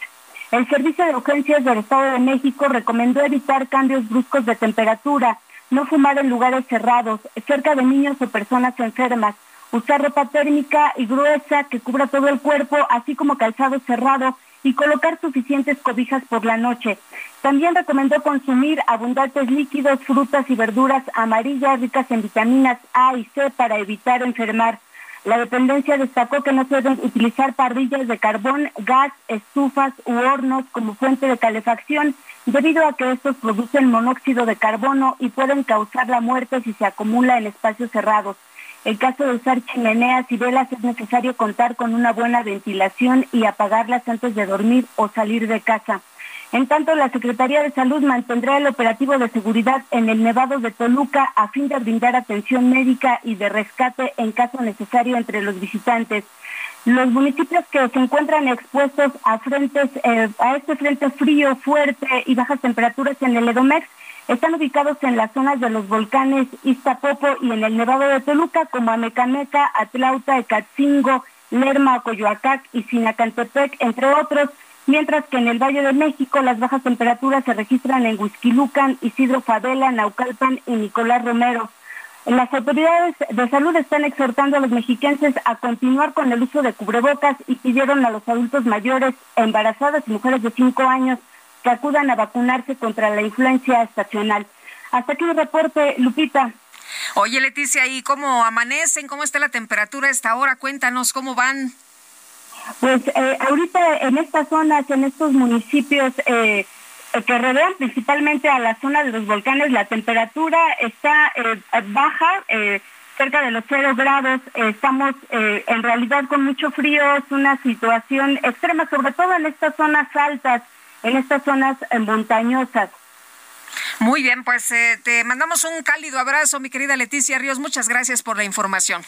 [0.52, 5.38] El Servicio de Urgencias del Estado de México recomendó evitar cambios bruscos de temperatura
[5.70, 9.34] no fumar en lugares cerrados, cerca de niños o personas enfermas,
[9.72, 14.75] usar ropa térmica y gruesa que cubra todo el cuerpo, así como calzado cerrado y
[14.75, 16.99] colocar suficientes cobijas por la noche.
[17.43, 23.51] También recomendó consumir abundantes líquidos, frutas y verduras amarillas ricas en vitaminas A y C
[23.51, 24.81] para evitar enfermar.
[25.25, 30.65] La dependencia destacó que no se deben utilizar parrillas de carbón, gas, estufas u hornos
[30.73, 32.15] como fuente de calefacción,
[32.47, 36.85] debido a que estos producen monóxido de carbono y pueden causar la muerte si se
[36.85, 38.37] acumula en espacios cerrados.
[38.85, 43.45] En caso de usar chimeneas y velas es necesario contar con una buena ventilación y
[43.47, 46.03] apagarlas antes de dormir o salir de casa.
[46.53, 50.70] En tanto, la Secretaría de Salud mantendrá el operativo de seguridad en el Nevado de
[50.70, 55.59] Toluca a fin de brindar atención médica y de rescate en caso necesario entre los
[55.59, 56.24] visitantes.
[56.85, 62.35] Los municipios que se encuentran expuestos a frentes, eh, a este frente frío fuerte y
[62.35, 63.89] bajas temperaturas en el Edomex
[64.29, 68.66] están ubicados en las zonas de los volcanes Iztapopo y en el Nevado de Toluca,
[68.66, 74.51] como Amecameca, Atlauta, Ecatzingo, Lerma, Coyoacac y Sinacantepec, entre otros
[74.87, 79.41] mientras que en el Valle de México las bajas temperaturas se registran en Huizquilucan, Isidro
[79.41, 81.70] Fadela, Naucalpan y Nicolás Romero.
[82.27, 86.72] Las autoridades de salud están exhortando a los mexiquenses a continuar con el uso de
[86.72, 91.18] cubrebocas y pidieron a los adultos mayores, embarazadas y mujeres de 5 años
[91.65, 94.47] que acudan a vacunarse contra la influencia estacional.
[94.93, 96.53] Hasta aquí el reporte, Lupita.
[97.15, 99.09] Oye, Leticia, ¿y cómo amanecen?
[99.09, 100.57] ¿Cómo está la temperatura a esta hora?
[100.57, 101.73] Cuéntanos cómo van.
[102.81, 106.67] Pues eh, ahorita en estas zonas, en estos municipios eh,
[107.27, 112.45] que rodean principalmente a la zona de los volcanes, la temperatura está eh, baja,
[113.17, 114.41] cerca de los cero grados.
[114.55, 120.09] estamos en realidad con mucho frío, es una situación extrema, sobre todo en estas zonas
[120.17, 120.62] altas,
[121.05, 122.90] en estas zonas montañosas.
[124.00, 124.72] Muy bien, pues
[125.05, 127.59] te mandamos un cálido abrazo, mi querida Leticia Ríos.
[127.59, 129.05] Muchas gracias por la información.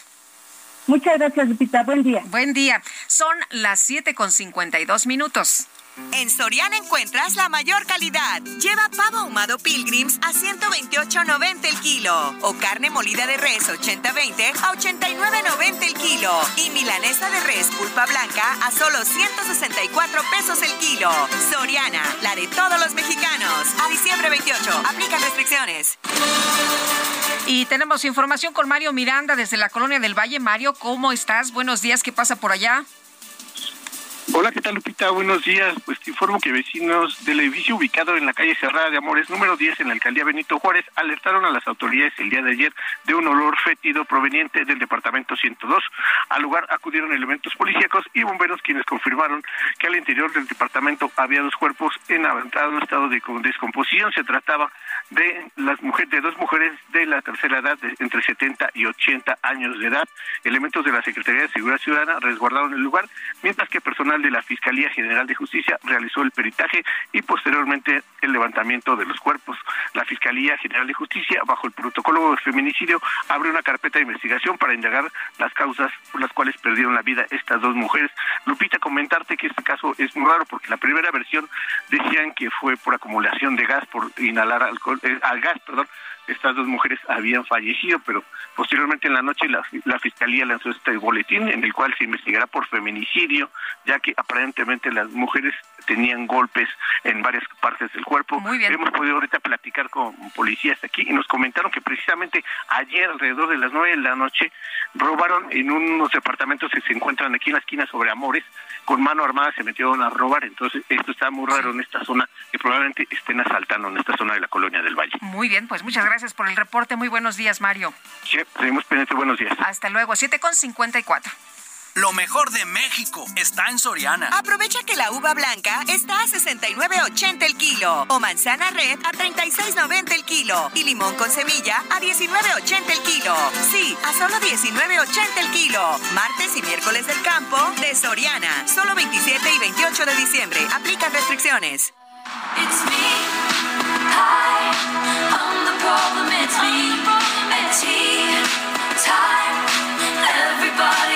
[0.87, 1.83] Muchas gracias, Lupita.
[1.83, 2.23] Buen día.
[2.27, 2.81] Buen día.
[3.09, 5.67] Son las siete con cincuenta y dos minutos.
[6.13, 8.43] En Soriana encuentras la mayor calidad.
[8.43, 14.75] Lleva pavo ahumado Pilgrims a 128.90 el kilo o carne molida de res 80-20 a
[14.75, 21.11] 89.90 el kilo y milanesa de res pulpa blanca a solo 164 pesos el kilo.
[21.51, 23.67] Soriana, la de todos los mexicanos.
[23.83, 25.99] A diciembre 28, aplica restricciones.
[27.47, 30.41] Y tenemos información con Mario Miranda desde la colonia del Valle.
[30.41, 31.53] Mario, ¿cómo estás?
[31.53, 32.85] Buenos días, ¿qué pasa por allá?
[34.35, 35.11] Hola, ¿qué tal Lupita?
[35.11, 35.75] Buenos días.
[35.85, 39.57] Pues te informo que vecinos del edificio ubicado en la calle Cerrada de Amores número
[39.57, 42.73] 10 en la alcaldía Benito Juárez alertaron a las autoridades el día de ayer
[43.05, 45.83] de un olor fétido proveniente del departamento 102.
[46.31, 49.45] Al lugar acudieron elementos policíacos y bomberos quienes confirmaron
[49.79, 54.13] que al interior del departamento había dos cuerpos en avanzado estado de descomposición.
[54.13, 54.71] Se trataba
[55.11, 59.79] de las mujeres de dos mujeres de la tercera edad entre 70 y 80 años
[59.79, 60.09] de edad.
[60.43, 63.09] Elementos de la Secretaría de Seguridad Ciudadana resguardaron el lugar,
[63.43, 63.81] mientras que
[64.23, 69.19] de la Fiscalía General de Justicia realizó el peritaje y posteriormente el levantamiento de los
[69.21, 69.57] cuerpos.
[69.95, 74.59] La Fiscalía General de Justicia, bajo el protocolo de feminicidio, abre una carpeta de investigación
[74.59, 78.11] para indagar las causas por las cuales perdieron la vida estas dos mujeres.
[78.45, 81.49] Lupita, comentarte que este caso es muy raro porque la primera versión
[81.89, 85.89] decían que fue por acumulación de gas, por inhalar alcohol, eh, al gas, perdón,
[86.27, 88.25] estas dos mujeres habían fallecido, pero
[88.55, 92.47] posteriormente en la noche la, la, fiscalía lanzó este boletín en el cual se investigará
[92.47, 93.51] por feminicidio,
[93.85, 95.55] ya que aparentemente las mujeres
[95.87, 96.69] tenían golpes
[97.05, 98.43] en varias partes del cuerpo.
[98.61, 103.59] Hemos podido ahorita platicar con policías aquí y nos comentaron que precisamente ayer alrededor de
[103.59, 104.51] las nueve de la noche
[104.95, 108.45] robaron en unos departamentos que se encuentran aquí en la esquina sobre Amores,
[108.85, 112.29] con mano armada se metieron a robar, entonces esto está muy raro en esta zona
[112.51, 115.13] que probablemente estén asaltando en esta zona de la colonia del Valle.
[115.21, 117.93] Muy bien, pues muchas gracias por el reporte, muy buenos días Mario.
[118.25, 119.57] Sí, seguimos pendientes, buenos días.
[119.59, 121.33] Hasta luego, 7 con 54.
[121.95, 124.29] Lo mejor de México está en Soriana.
[124.33, 130.13] Aprovecha que la uva blanca está a 69.80 el kilo o manzana red a 36.90
[130.13, 133.35] el kilo y limón con semilla a 19.80 el kilo.
[133.71, 135.99] Sí, a solo 19.80 el kilo.
[136.15, 138.69] Martes y miércoles del campo de Soriana.
[138.69, 140.61] Solo 27 y 28 de diciembre.
[140.75, 141.95] Aplican restricciones.
[142.59, 143.47] It's me.
[144.09, 144.73] I,
[145.33, 145.56] I'm
[145.97, 146.29] the problem.
[146.43, 146.77] It's me.
[147.61, 148.29] It's he.
[149.05, 149.57] Time.
[150.29, 151.16] Everybody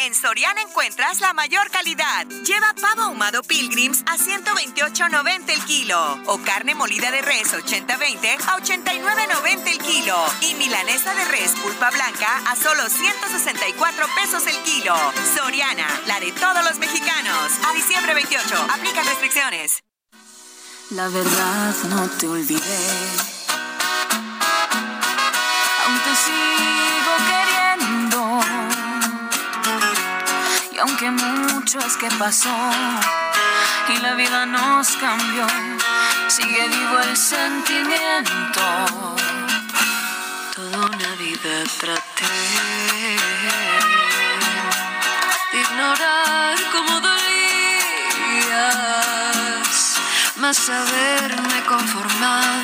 [0.00, 2.26] En Soriana encuentras la mayor calidad.
[2.44, 8.58] Lleva pavo ahumado Pilgrims a 128.90 el kilo o carne molida de res 80-20 a
[8.58, 14.94] 89.90 el kilo y milanesa de res pulpa blanca a solo 164 pesos el kilo.
[15.36, 17.52] Soriana, la de todos los mexicanos.
[17.66, 19.82] A diciembre 28, aplica restricciones.
[20.90, 23.43] La verdad no te olvidé.
[30.84, 32.54] Aunque mucho es que pasó
[33.88, 35.46] y la vida nos cambió,
[36.28, 38.62] sigue vivo el sentimiento.
[40.54, 42.26] Toda una vida traté
[45.52, 47.16] de ignorar cómo dolías,
[50.36, 52.62] más haberme conformado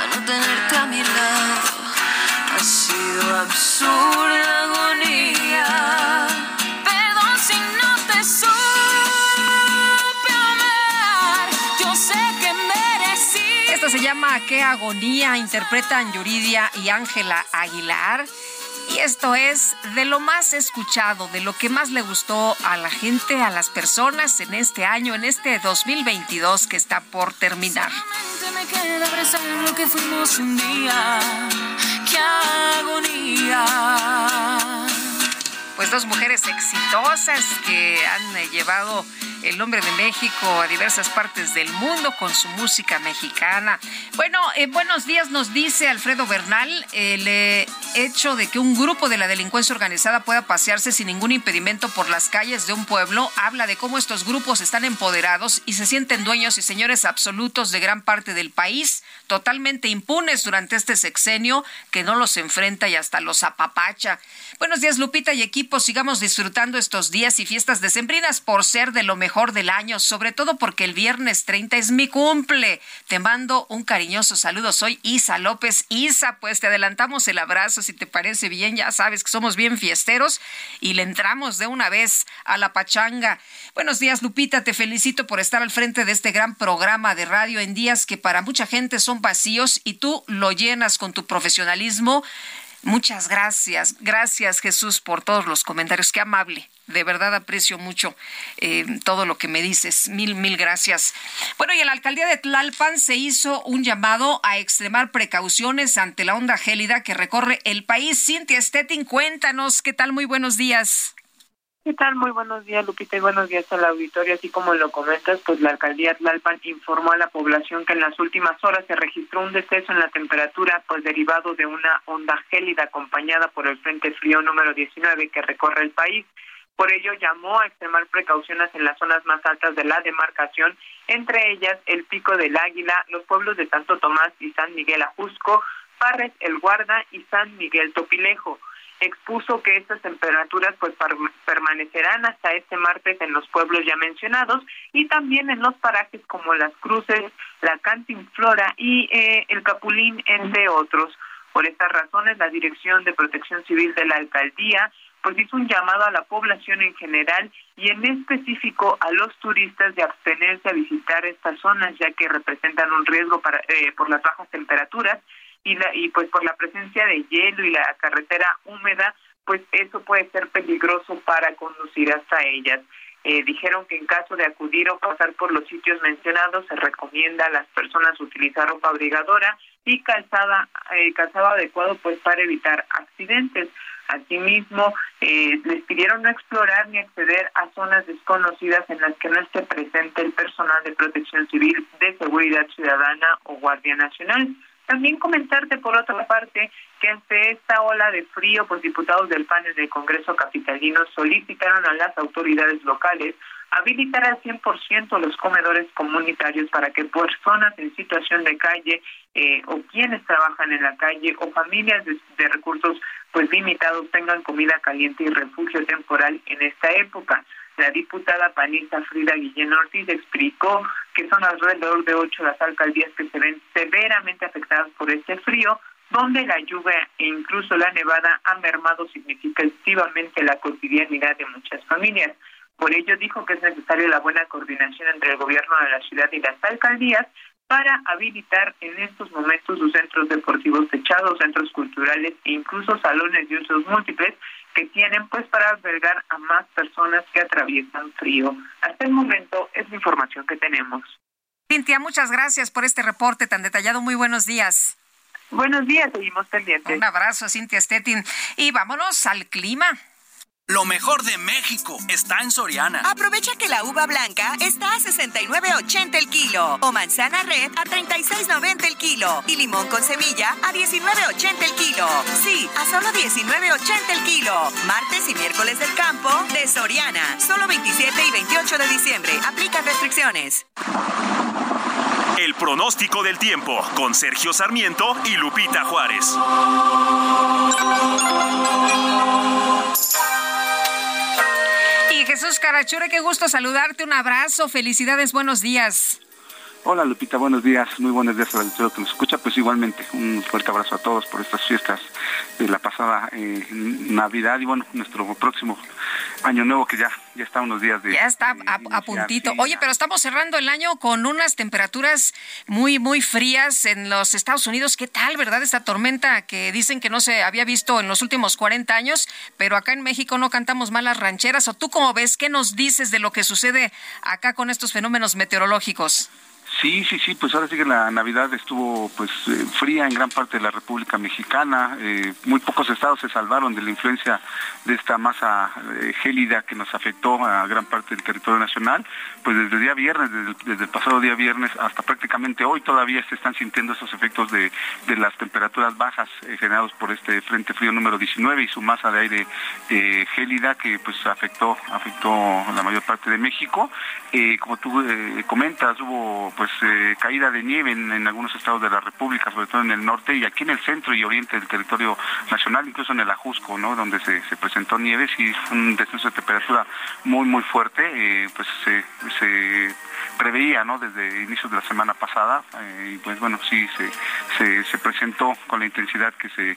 [0.00, 1.60] a no tenerte a mi lado.
[2.54, 4.11] Ha sido absurda
[14.12, 18.26] llama Qué agonía, interpretan Yuridia y Ángela Aguilar.
[18.90, 22.90] Y esto es de lo más escuchado, de lo que más le gustó a la
[22.90, 27.90] gente, a las personas en este año, en este 2022 que está por terminar.
[28.52, 31.18] me queda abrazar lo que fuimos un día.
[32.10, 32.18] ¡Qué
[32.80, 33.64] agonía!
[35.74, 39.06] Pues dos mujeres exitosas que han eh, llevado
[39.42, 43.80] el nombre de México a diversas partes del mundo con su música mexicana.
[44.14, 47.66] Bueno, buenos días nos dice Alfredo Bernal, el eh,
[47.96, 52.08] hecho de que un grupo de la delincuencia organizada pueda pasearse sin ningún impedimento por
[52.08, 56.24] las calles de un pueblo habla de cómo estos grupos están empoderados y se sienten
[56.24, 62.04] dueños y señores absolutos de gran parte del país, totalmente impunes durante este sexenio que
[62.04, 64.20] no los enfrenta y hasta los apapacha.
[64.58, 69.02] Buenos días Lupita y equipo, sigamos disfrutando estos días y fiestas decembrinas por ser de
[69.02, 72.82] lo mejor del año, sobre todo porque el viernes 30 es mi cumple.
[73.08, 75.86] Te mando un cariñoso saludo, soy Isa López.
[75.88, 79.78] Isa, pues te adelantamos el abrazo si te parece bien, ya sabes que somos bien
[79.78, 80.40] fiesteros
[80.80, 83.40] y le entramos de una vez a la pachanga.
[83.74, 87.58] Buenos días Lupita, te felicito por estar al frente de este gran programa de radio
[87.58, 92.22] en días que para mucha gente son vacíos y tú lo llenas con tu profesionalismo.
[92.82, 93.96] Muchas gracias.
[94.00, 96.12] Gracias Jesús por todos los comentarios.
[96.12, 96.68] Qué amable.
[96.86, 98.14] De verdad aprecio mucho
[98.58, 100.08] eh, todo lo que me dices.
[100.08, 101.14] Mil, mil gracias.
[101.56, 106.24] Bueno, y en la alcaldía de Tlalpan se hizo un llamado a extremar precauciones ante
[106.24, 108.24] la onda gélida que recorre el país.
[108.24, 109.80] Cintia Stettin, cuéntanos.
[109.80, 110.12] ¿Qué tal?
[110.12, 111.14] Muy buenos días.
[111.84, 112.14] ¿Qué tal?
[112.14, 114.34] Muy buenos días, Lupita, y buenos días al auditorio.
[114.34, 118.16] Así como lo comentas, pues la alcaldía Tlalpan informó a la población que en las
[118.20, 122.84] últimas horas se registró un deceso en la temperatura, pues derivado de una onda gélida
[122.84, 126.24] acompañada por el Frente Frío número 19 que recorre el país.
[126.76, 131.52] Por ello, llamó a extremar precauciones en las zonas más altas de la demarcación, entre
[131.52, 135.62] ellas el Pico del Águila, los pueblos de Santo Tomás y San Miguel Ajusco,
[135.98, 138.58] Parres El Guarda y San Miguel Topilejo
[139.02, 140.94] expuso que estas temperaturas pues
[141.44, 146.54] permanecerán hasta este martes en los pueblos ya mencionados y también en los parajes como
[146.54, 151.16] Las Cruces, la Cantinflora y eh, el Capulín, entre otros.
[151.52, 154.90] Por estas razones, la Dirección de Protección Civil de la Alcaldía
[155.22, 159.94] pues hizo un llamado a la población en general y en específico a los turistas
[159.94, 164.20] de abstenerse a visitar estas zonas ya que representan un riesgo para, eh, por las
[164.22, 165.18] bajas temperaturas
[165.64, 169.14] y, la, y pues por la presencia de hielo y la carretera húmeda,
[169.44, 172.80] pues eso puede ser peligroso para conducir hasta ellas.
[173.24, 177.46] Eh, dijeron que en caso de acudir o pasar por los sitios mencionados se recomienda
[177.46, 183.68] a las personas utilizar ropa abrigadora y calzada eh, calzado adecuado pues para evitar accidentes.
[184.08, 189.40] Asimismo, eh, les pidieron no explorar ni acceder a zonas desconocidas en las que no
[189.40, 194.54] esté presente el personal de protección civil, de seguridad ciudadana o Guardia Nacional.
[194.86, 199.74] También comentarte, por otra parte, que ante esta ola de frío, pues diputados del panel
[199.74, 203.34] del Congreso Capitalino solicitaron a las autoridades locales
[203.72, 209.02] habilitar al 100% los comedores comunitarios para que personas en situación de calle
[209.34, 212.98] eh, o quienes trabajan en la calle o familias de, recursos
[213.32, 217.42] pues limitados tengan comida caliente y refugio temporal en esta época.
[217.78, 220.82] La diputada panista Frida Guillén Ortiz explicó
[221.14, 225.80] que son alrededor de ocho las alcaldías que se ven severamente afectadas por este frío,
[226.10, 232.32] donde la lluvia e incluso la nevada han mermado significativamente la cotidianidad de muchas familias.
[232.76, 236.28] Por ello dijo que es necesaria la buena coordinación entre el gobierno de la ciudad
[236.32, 237.26] y las alcaldías
[237.66, 243.56] para habilitar en estos momentos sus centros deportivos techados, centros culturales e incluso salones de
[243.56, 244.34] usos múltiples
[244.74, 248.54] que tienen pues para albergar a más personas que atraviesan frío.
[248.82, 251.02] Hasta el momento es la información que tenemos.
[251.70, 254.02] Cintia, muchas gracias por este reporte tan detallado.
[254.02, 254.98] Muy buenos días.
[255.50, 256.94] Buenos días, seguimos pendientes.
[256.94, 258.22] Un abrazo, Cintia Stettin.
[258.56, 259.86] Y vámonos al clima.
[260.68, 263.00] Lo mejor de México está en Soriana.
[263.04, 268.86] Aprovecha que la uva blanca está a 69.80 el kilo o manzana red a 36.90
[268.86, 272.08] el kilo y limón con semilla a 19.80 el kilo.
[272.42, 274.54] Sí, a solo 19.80 el kilo.
[274.86, 277.40] Martes y miércoles del campo de Soriana.
[277.40, 279.32] Solo 27 y 28 de diciembre.
[279.44, 280.66] Aplican restricciones.
[282.38, 286.36] El pronóstico del tiempo con Sergio Sarmiento y Lupita Juárez.
[292.32, 294.04] Jesús Carachure, qué gusto saludarte.
[294.04, 296.18] Un abrazo, felicidades, buenos días.
[296.84, 299.38] Hola Lupita, buenos días, muy buenos días a la que nos escucha.
[299.38, 302.00] Pues igualmente, un fuerte abrazo a todos por estas fiestas
[302.58, 305.78] de la pasada eh, Navidad y bueno, nuestro próximo
[306.42, 308.14] año nuevo que ya, ya está unos días de...
[308.14, 309.52] Ya está a, puntito.
[309.58, 312.34] Oye, pero estamos cerrando el año con unas temperaturas
[312.66, 314.96] muy, muy frías en los Estados Unidos.
[314.96, 315.62] ¿Qué tal, verdad?
[315.62, 319.76] Esta tormenta que dicen que no se había visto en los últimos 40 años, pero
[319.76, 321.68] acá en México no cantamos malas rancheras.
[321.68, 322.36] ¿O tú cómo ves?
[322.36, 326.28] ¿Qué nos dices de lo que sucede acá con estos fenómenos meteorológicos?
[326.80, 330.30] Sí, sí, sí, pues ahora sí que la Navidad estuvo pues eh, fría en gran
[330.30, 331.96] parte de la República Mexicana.
[332.00, 334.40] Eh, muy pocos estados se salvaron de la influencia
[334.84, 335.70] de esta masa
[336.00, 339.04] eh, gélida que nos afectó a gran parte del territorio nacional.
[339.44, 340.30] Pues desde el día viernes,
[340.64, 344.72] desde el, pasado día viernes hasta prácticamente hoy todavía se están sintiendo esos efectos de,
[345.06, 349.20] de las temperaturas bajas generados por este Frente Frío número 19 y su masa de
[349.20, 349.46] aire
[350.34, 352.30] gélida que pues afectó, afectó
[352.74, 353.90] la mayor parte de México.
[354.60, 355.04] como tú
[355.46, 359.82] comentas, hubo pues eh, caída de nieve en, algunos estados de la República, sobre todo
[359.82, 362.16] en el norte y aquí en el centro y oriente del territorio
[362.50, 363.96] nacional, incluso en el Ajusco, ¿no?
[363.96, 366.86] donde se, presentó nieve, y un descenso de temperatura
[367.24, 369.94] muy, muy fuerte, eh, pues se,
[370.38, 370.98] preveía ¿no?
[370.98, 373.88] desde inicios de la semana pasada eh, y pues bueno sí
[374.56, 376.76] se, se, presentó con la intensidad que se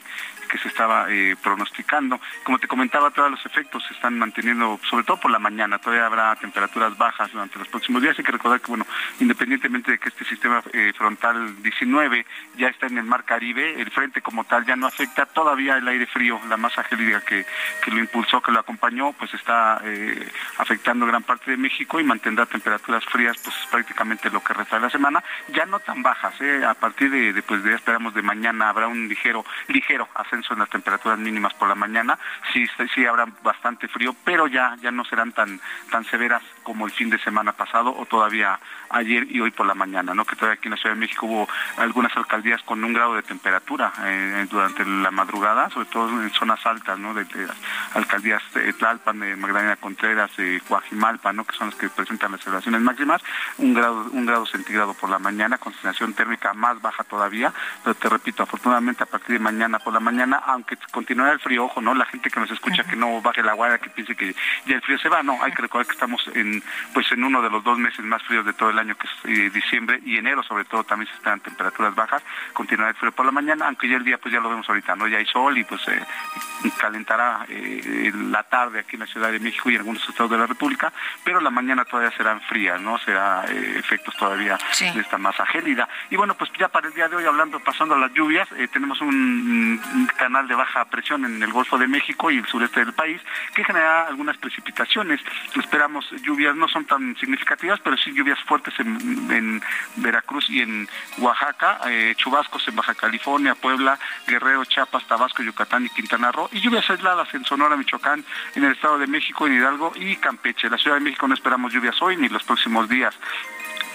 [0.55, 2.19] que se estaba eh, pronosticando.
[2.43, 5.79] Como te comentaba, todos los efectos se están manteniendo, sobre todo por la mañana.
[5.79, 8.17] Todavía habrá temperaturas bajas durante los próximos días.
[8.17, 8.87] Hay que recordar que, bueno,
[9.19, 12.25] independientemente de que este sistema eh, frontal 19
[12.57, 15.87] ya está en el mar Caribe, el frente como tal ya no afecta todavía el
[15.87, 17.45] aire frío, la masa gélida que,
[17.83, 22.03] que lo impulsó, que lo acompañó, pues está eh, afectando gran parte de México y
[22.03, 26.35] mantendrá temperaturas frías, pues prácticamente lo que resta de la semana, ya no tan bajas.
[26.67, 30.69] A partir de, pues de esperamos de mañana habrá un ligero, ligero ascenso en las
[30.69, 32.17] temperaturas mínimas por la mañana,
[32.53, 35.59] sí, sí habrá bastante frío, pero ya, ya no serán tan,
[35.91, 38.59] tan severas como el fin de semana pasado o todavía
[38.95, 40.25] ayer y hoy por la mañana, ¿no?
[40.25, 43.23] Que todavía aquí en la Ciudad de México hubo algunas alcaldías con un grado de
[43.23, 47.13] temperatura eh, durante la madrugada, sobre todo en zonas altas, ¿no?
[47.13, 47.25] De,
[47.93, 51.43] alcaldías de Tlalpan, de Magdalena Contreras, de Coajimalpa, ¿no?
[51.43, 53.21] Que son las que presentan las elevaciones máximas,
[53.57, 57.95] un grado, un grado centígrado por la mañana, con sensación térmica más baja todavía, pero
[57.95, 61.81] te repito, afortunadamente a partir de mañana por la mañana, aunque continuará el frío, ojo,
[61.81, 61.93] ¿no?
[61.93, 64.35] La gente que nos escucha que no baje la guardia, que piense que
[64.65, 67.41] ya el frío se va, no, hay que recordar que estamos en, pues en uno
[67.41, 70.17] de los dos meses más fríos de todo el año, que es eh, diciembre y
[70.17, 72.21] enero, sobre todo también se esperan temperaturas bajas,
[72.53, 74.95] continuará el frío por la mañana, aunque ya el día pues ya lo vemos ahorita,
[74.95, 75.07] ¿no?
[75.07, 76.05] Ya hay sol y pues eh,
[76.77, 80.37] calentará eh, la tarde aquí en la Ciudad de México y en algunos estados de
[80.37, 82.97] la República, pero la mañana todavía serán frías, ¿no?
[82.99, 85.87] Será efectos todavía de esta masa gélida.
[86.09, 89.01] Y bueno, pues ya para el día de hoy, hablando, pasando a las lluvias, tenemos
[89.01, 89.81] un,
[90.17, 93.21] canal de baja presión en el Golfo de México y el sureste del país
[93.53, 95.21] que genera algunas precipitaciones.
[95.55, 99.61] Esperamos lluvias, no son tan significativas, pero sí lluvias fuertes en,
[99.97, 100.87] Veracruz y en
[101.19, 103.97] Oaxaca, eh, chubascos en Baja California, Puebla,
[104.27, 108.23] Guerrero, Chiapas, Tabasco, Yucatán y Quintana Roo, y lluvias aisladas en Sonora, Michoacán,
[108.55, 110.69] en el Estado de México, en Hidalgo y Campeche.
[110.69, 113.15] La Ciudad de México no esperamos lluvias hoy ni los próximos días.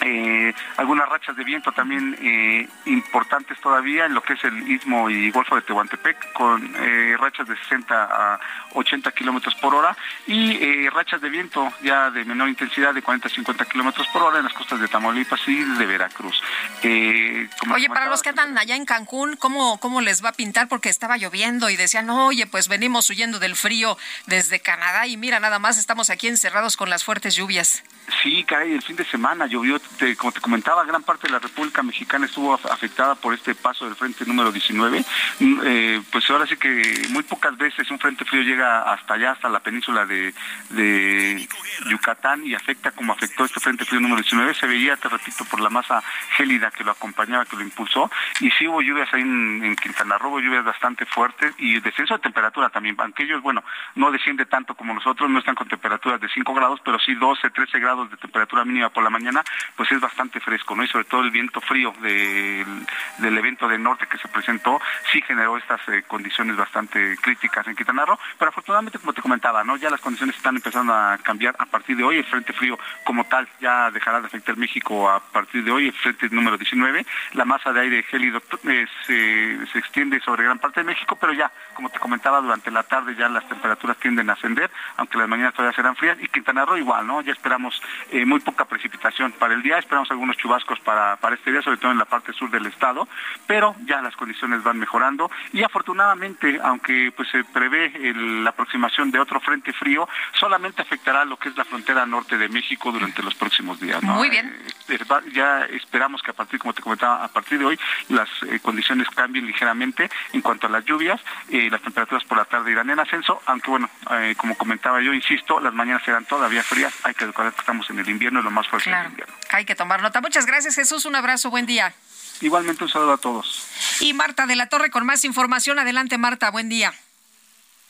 [0.03, 5.11] Eh, algunas rachas de viento también eh, importantes todavía en lo que es el istmo
[5.11, 8.41] y golfo de Tehuantepec, con eh, rachas de 60 a
[8.73, 13.31] 80 kilómetros por hora y rachas de viento ya de menor intensidad de 40 a
[13.31, 16.43] 50 kilómetros por hora en las costas de Tamaulipas y de Veracruz.
[16.83, 20.69] oye, para los que andan allá en Cancún, ¿cómo, ¿cómo les va a pintar?
[20.69, 25.41] Porque estaba lloviendo y decían, oye, pues venimos huyendo del frío desde Canadá y mira,
[25.41, 27.83] nada más estamos aquí encerrados con las fuertes lluvias.
[28.23, 29.79] Sí, caray, el fin de semana llovió
[30.19, 33.95] como te comentaba, gran parte de la República Mexicana estuvo afectada por este paso del
[33.95, 35.05] frente número 19.
[35.41, 39.33] Mm, eh, pues ahora sí que muy pocas veces un frente frío llega hasta allá,
[39.33, 40.35] hasta la península de,
[41.89, 44.55] Yucatán y afecta como afectó este frente frío número 19.
[44.55, 46.03] Se veía, te repito, por la masa
[46.37, 48.11] gélida que lo acompañaba, que lo impulsó.
[48.41, 52.69] Y sí hubo lluvias ahí en, Quintana Roo, lluvias bastante fuertes y descenso de temperatura
[52.71, 52.97] también.
[52.99, 53.63] Aunque ellos, bueno,
[53.95, 57.51] no desciende tanto como nosotros, no están con temperaturas de 5 grados, pero sí 12,
[57.51, 59.45] 13 grados de temperatura mínima por la mañana,
[59.77, 60.85] pues es bastante fresco, ¿no?
[60.85, 64.81] Y sobre todo el viento frío del, evento del norte que se presentó,
[65.13, 69.65] sí generó estas eh, condiciones bastante críticas en Quintana Roo, pero afortunadamente, como te comentaba,
[69.65, 69.77] ¿no?
[69.77, 73.25] Ya las condiciones están empezando a cambiar a partir de hoy, el frente frío como
[73.25, 77.45] tal ya dejará de afectar México a partir de hoy, el frente número 19, la
[77.45, 81.89] masa de aire gélido eh, se, extiende sobre gran parte de México, pero ya, como
[81.89, 85.75] te comentaba, durante la tarde ya las temperaturas tienden a ascender, aunque las mañanas todavía
[85.75, 87.21] serán frías, y Quintana Roo igual, ¿no?
[87.23, 87.81] Ya esperamos
[88.11, 91.79] eh, muy poca precipitación para el día, esperamos algunos chubascos para, para este día, sobre
[91.79, 93.09] todo en la parte sur del estado,
[93.47, 99.19] pero ya las condiciones van mejorando y afortunadamente, aunque pues se prevé la aproximación de
[99.19, 103.35] otro frente frío, solamente afectará lo que es la frontera norte de México durante los
[103.35, 104.03] próximos días.
[104.03, 104.55] Muy bien.
[104.89, 104.99] Eh,
[105.33, 107.79] ya esperamos que a partir, como te comentaba, a partir de hoy
[108.09, 112.45] las eh, condiciones cambien ligeramente en cuanto a las lluvias, eh, las temperaturas por la
[112.45, 113.89] tarde irán en ascenso, aunque bueno,
[114.37, 118.01] como comentaba yo, insisto, las mañanas serán todavía frías, hay que recordar que estamos en
[118.01, 119.33] el invierno, lo más fuerte del invierno.
[119.51, 120.21] Hay que tomar nota.
[120.21, 121.05] Muchas gracias, Jesús.
[121.05, 121.51] Un abrazo.
[121.51, 121.95] Buen día.
[122.41, 123.65] Igualmente un saludo a todos.
[124.01, 125.79] Y Marta de la Torre con más información.
[125.79, 126.51] Adelante, Marta.
[126.51, 126.93] Buen día.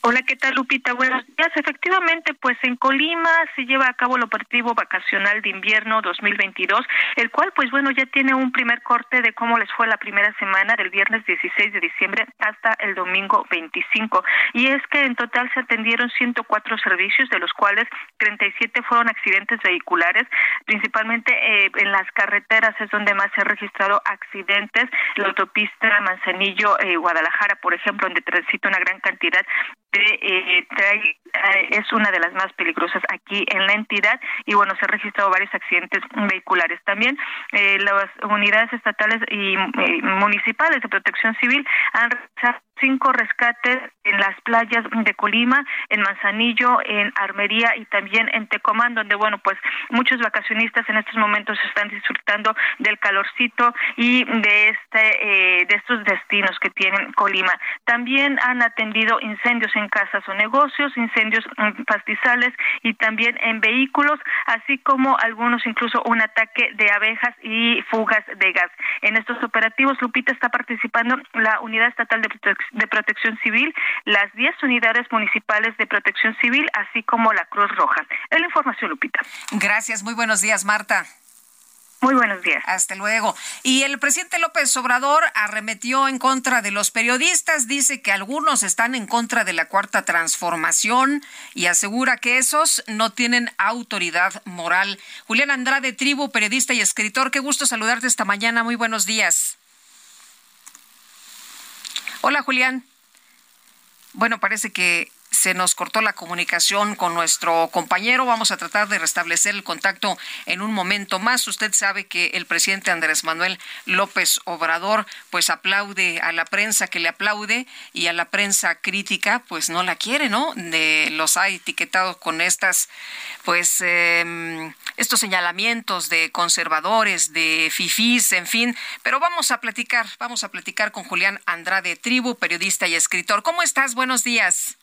[0.02, 0.94] Hola, ¿qué tal, Lupita?
[0.94, 1.50] Buenos días.
[1.54, 6.80] Efectivamente, pues en Colima se lleva a cabo el operativo vacacional de invierno 2022,
[7.16, 10.34] el cual, pues bueno, ya tiene un primer corte de cómo les fue la primera
[10.38, 14.24] semana del viernes 16 de diciembre hasta el domingo 25.
[14.54, 17.84] Y es que en total se atendieron 104 servicios, de los cuales
[18.16, 20.26] 37 fueron accidentes vehiculares,
[20.64, 24.86] principalmente eh, en las carreteras es donde más se han registrado accidentes.
[25.16, 29.44] La autopista Manzanillo-Guadalajara, por ejemplo, donde transita una gran cantidad
[29.92, 31.16] eh, eh,
[31.70, 35.30] es una de las más peligrosas aquí en la entidad y bueno se han registrado
[35.30, 37.18] varios accidentes vehiculares también
[37.52, 39.56] eh, las unidades estatales y
[40.02, 46.78] municipales de protección civil han realizado cinco rescates en las playas de Colima, en Manzanillo,
[46.84, 49.58] en Armería y también en Tecomán, donde bueno, pues
[49.90, 56.02] muchos vacacionistas en estos momentos están disfrutando del calorcito y de este eh, de estos
[56.04, 57.52] destinos que tienen Colima.
[57.84, 62.52] También han atendido incendios en casas o negocios, incendios en pastizales
[62.82, 68.52] y también en vehículos, así como algunos incluso un ataque de abejas y fugas de
[68.52, 68.70] gas.
[69.02, 73.74] En estos operativos Lupita está participando la Unidad Estatal de Protección Civil,
[74.04, 78.06] las 10 unidades municipales de protección civil, así como la Cruz Roja.
[78.30, 79.20] Es la información, Lupita.
[79.52, 81.04] Gracias, muy buenos días, Marta.
[82.02, 82.62] Muy buenos días.
[82.66, 83.36] Hasta luego.
[83.62, 88.94] Y el presidente López Obrador arremetió en contra de los periodistas, dice que algunos están
[88.94, 91.22] en contra de la cuarta transformación
[91.52, 94.98] y asegura que esos no tienen autoridad moral.
[95.26, 98.64] Julián Andrade, tribu, periodista y escritor, qué gusto saludarte esta mañana.
[98.64, 99.58] Muy buenos días.
[102.22, 102.86] Hola, Julián.
[104.14, 108.26] Bueno, parece que se nos cortó la comunicación con nuestro compañero.
[108.26, 111.46] Vamos a tratar de restablecer el contacto en un momento más.
[111.46, 117.00] Usted sabe que el presidente Andrés Manuel López Obrador pues aplaude a la prensa que
[117.00, 120.52] le aplaude y a la prensa crítica pues no la quiere, ¿no?
[120.56, 122.88] De, los ha etiquetado con estas
[123.44, 128.76] pues em, estos señalamientos de conservadores, de fifís, en fin.
[129.02, 133.42] Pero vamos a platicar, vamos a platicar con Julián Andrade Tribu, periodista y escritor.
[133.42, 133.94] ¿Cómo estás?
[133.94, 134.79] Buenos días.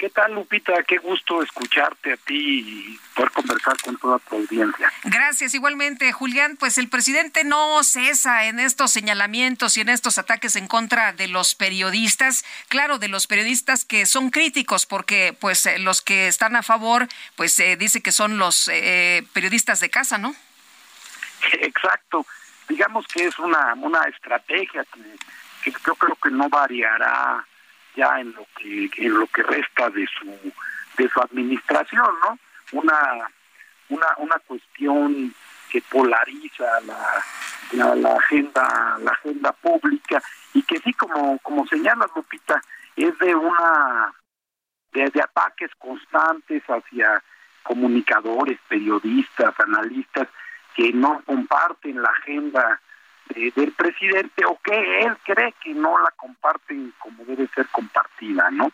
[0.00, 0.82] ¿Qué tal, Lupita?
[0.84, 4.90] Qué gusto escucharte a ti y poder conversar con toda tu audiencia.
[5.04, 6.56] Gracias, igualmente, Julián.
[6.56, 11.28] Pues el presidente no cesa en estos señalamientos y en estos ataques en contra de
[11.28, 12.46] los periodistas.
[12.68, 17.06] Claro, de los periodistas que son críticos, porque pues eh, los que están a favor,
[17.36, 20.34] pues eh, dice que son los eh, periodistas de casa, ¿no?
[21.60, 22.24] Exacto.
[22.70, 25.02] Digamos que es una, una estrategia que,
[25.62, 27.44] que yo creo que no variará
[27.96, 30.52] ya en lo que en lo que resta de su
[30.96, 32.38] de su administración, ¿no?
[32.72, 33.28] Una
[33.88, 35.34] una una cuestión
[35.70, 40.22] que polariza la, la, agenda la agenda pública
[40.54, 42.60] y que sí como como señala Lupita
[42.96, 44.12] es de una
[44.92, 47.22] de, de ataques constantes hacia
[47.62, 50.28] comunicadores, periodistas, analistas
[50.74, 52.80] que no comparten la agenda
[53.34, 58.70] del presidente o que él cree que no la comparten como debe ser compartida, ¿no?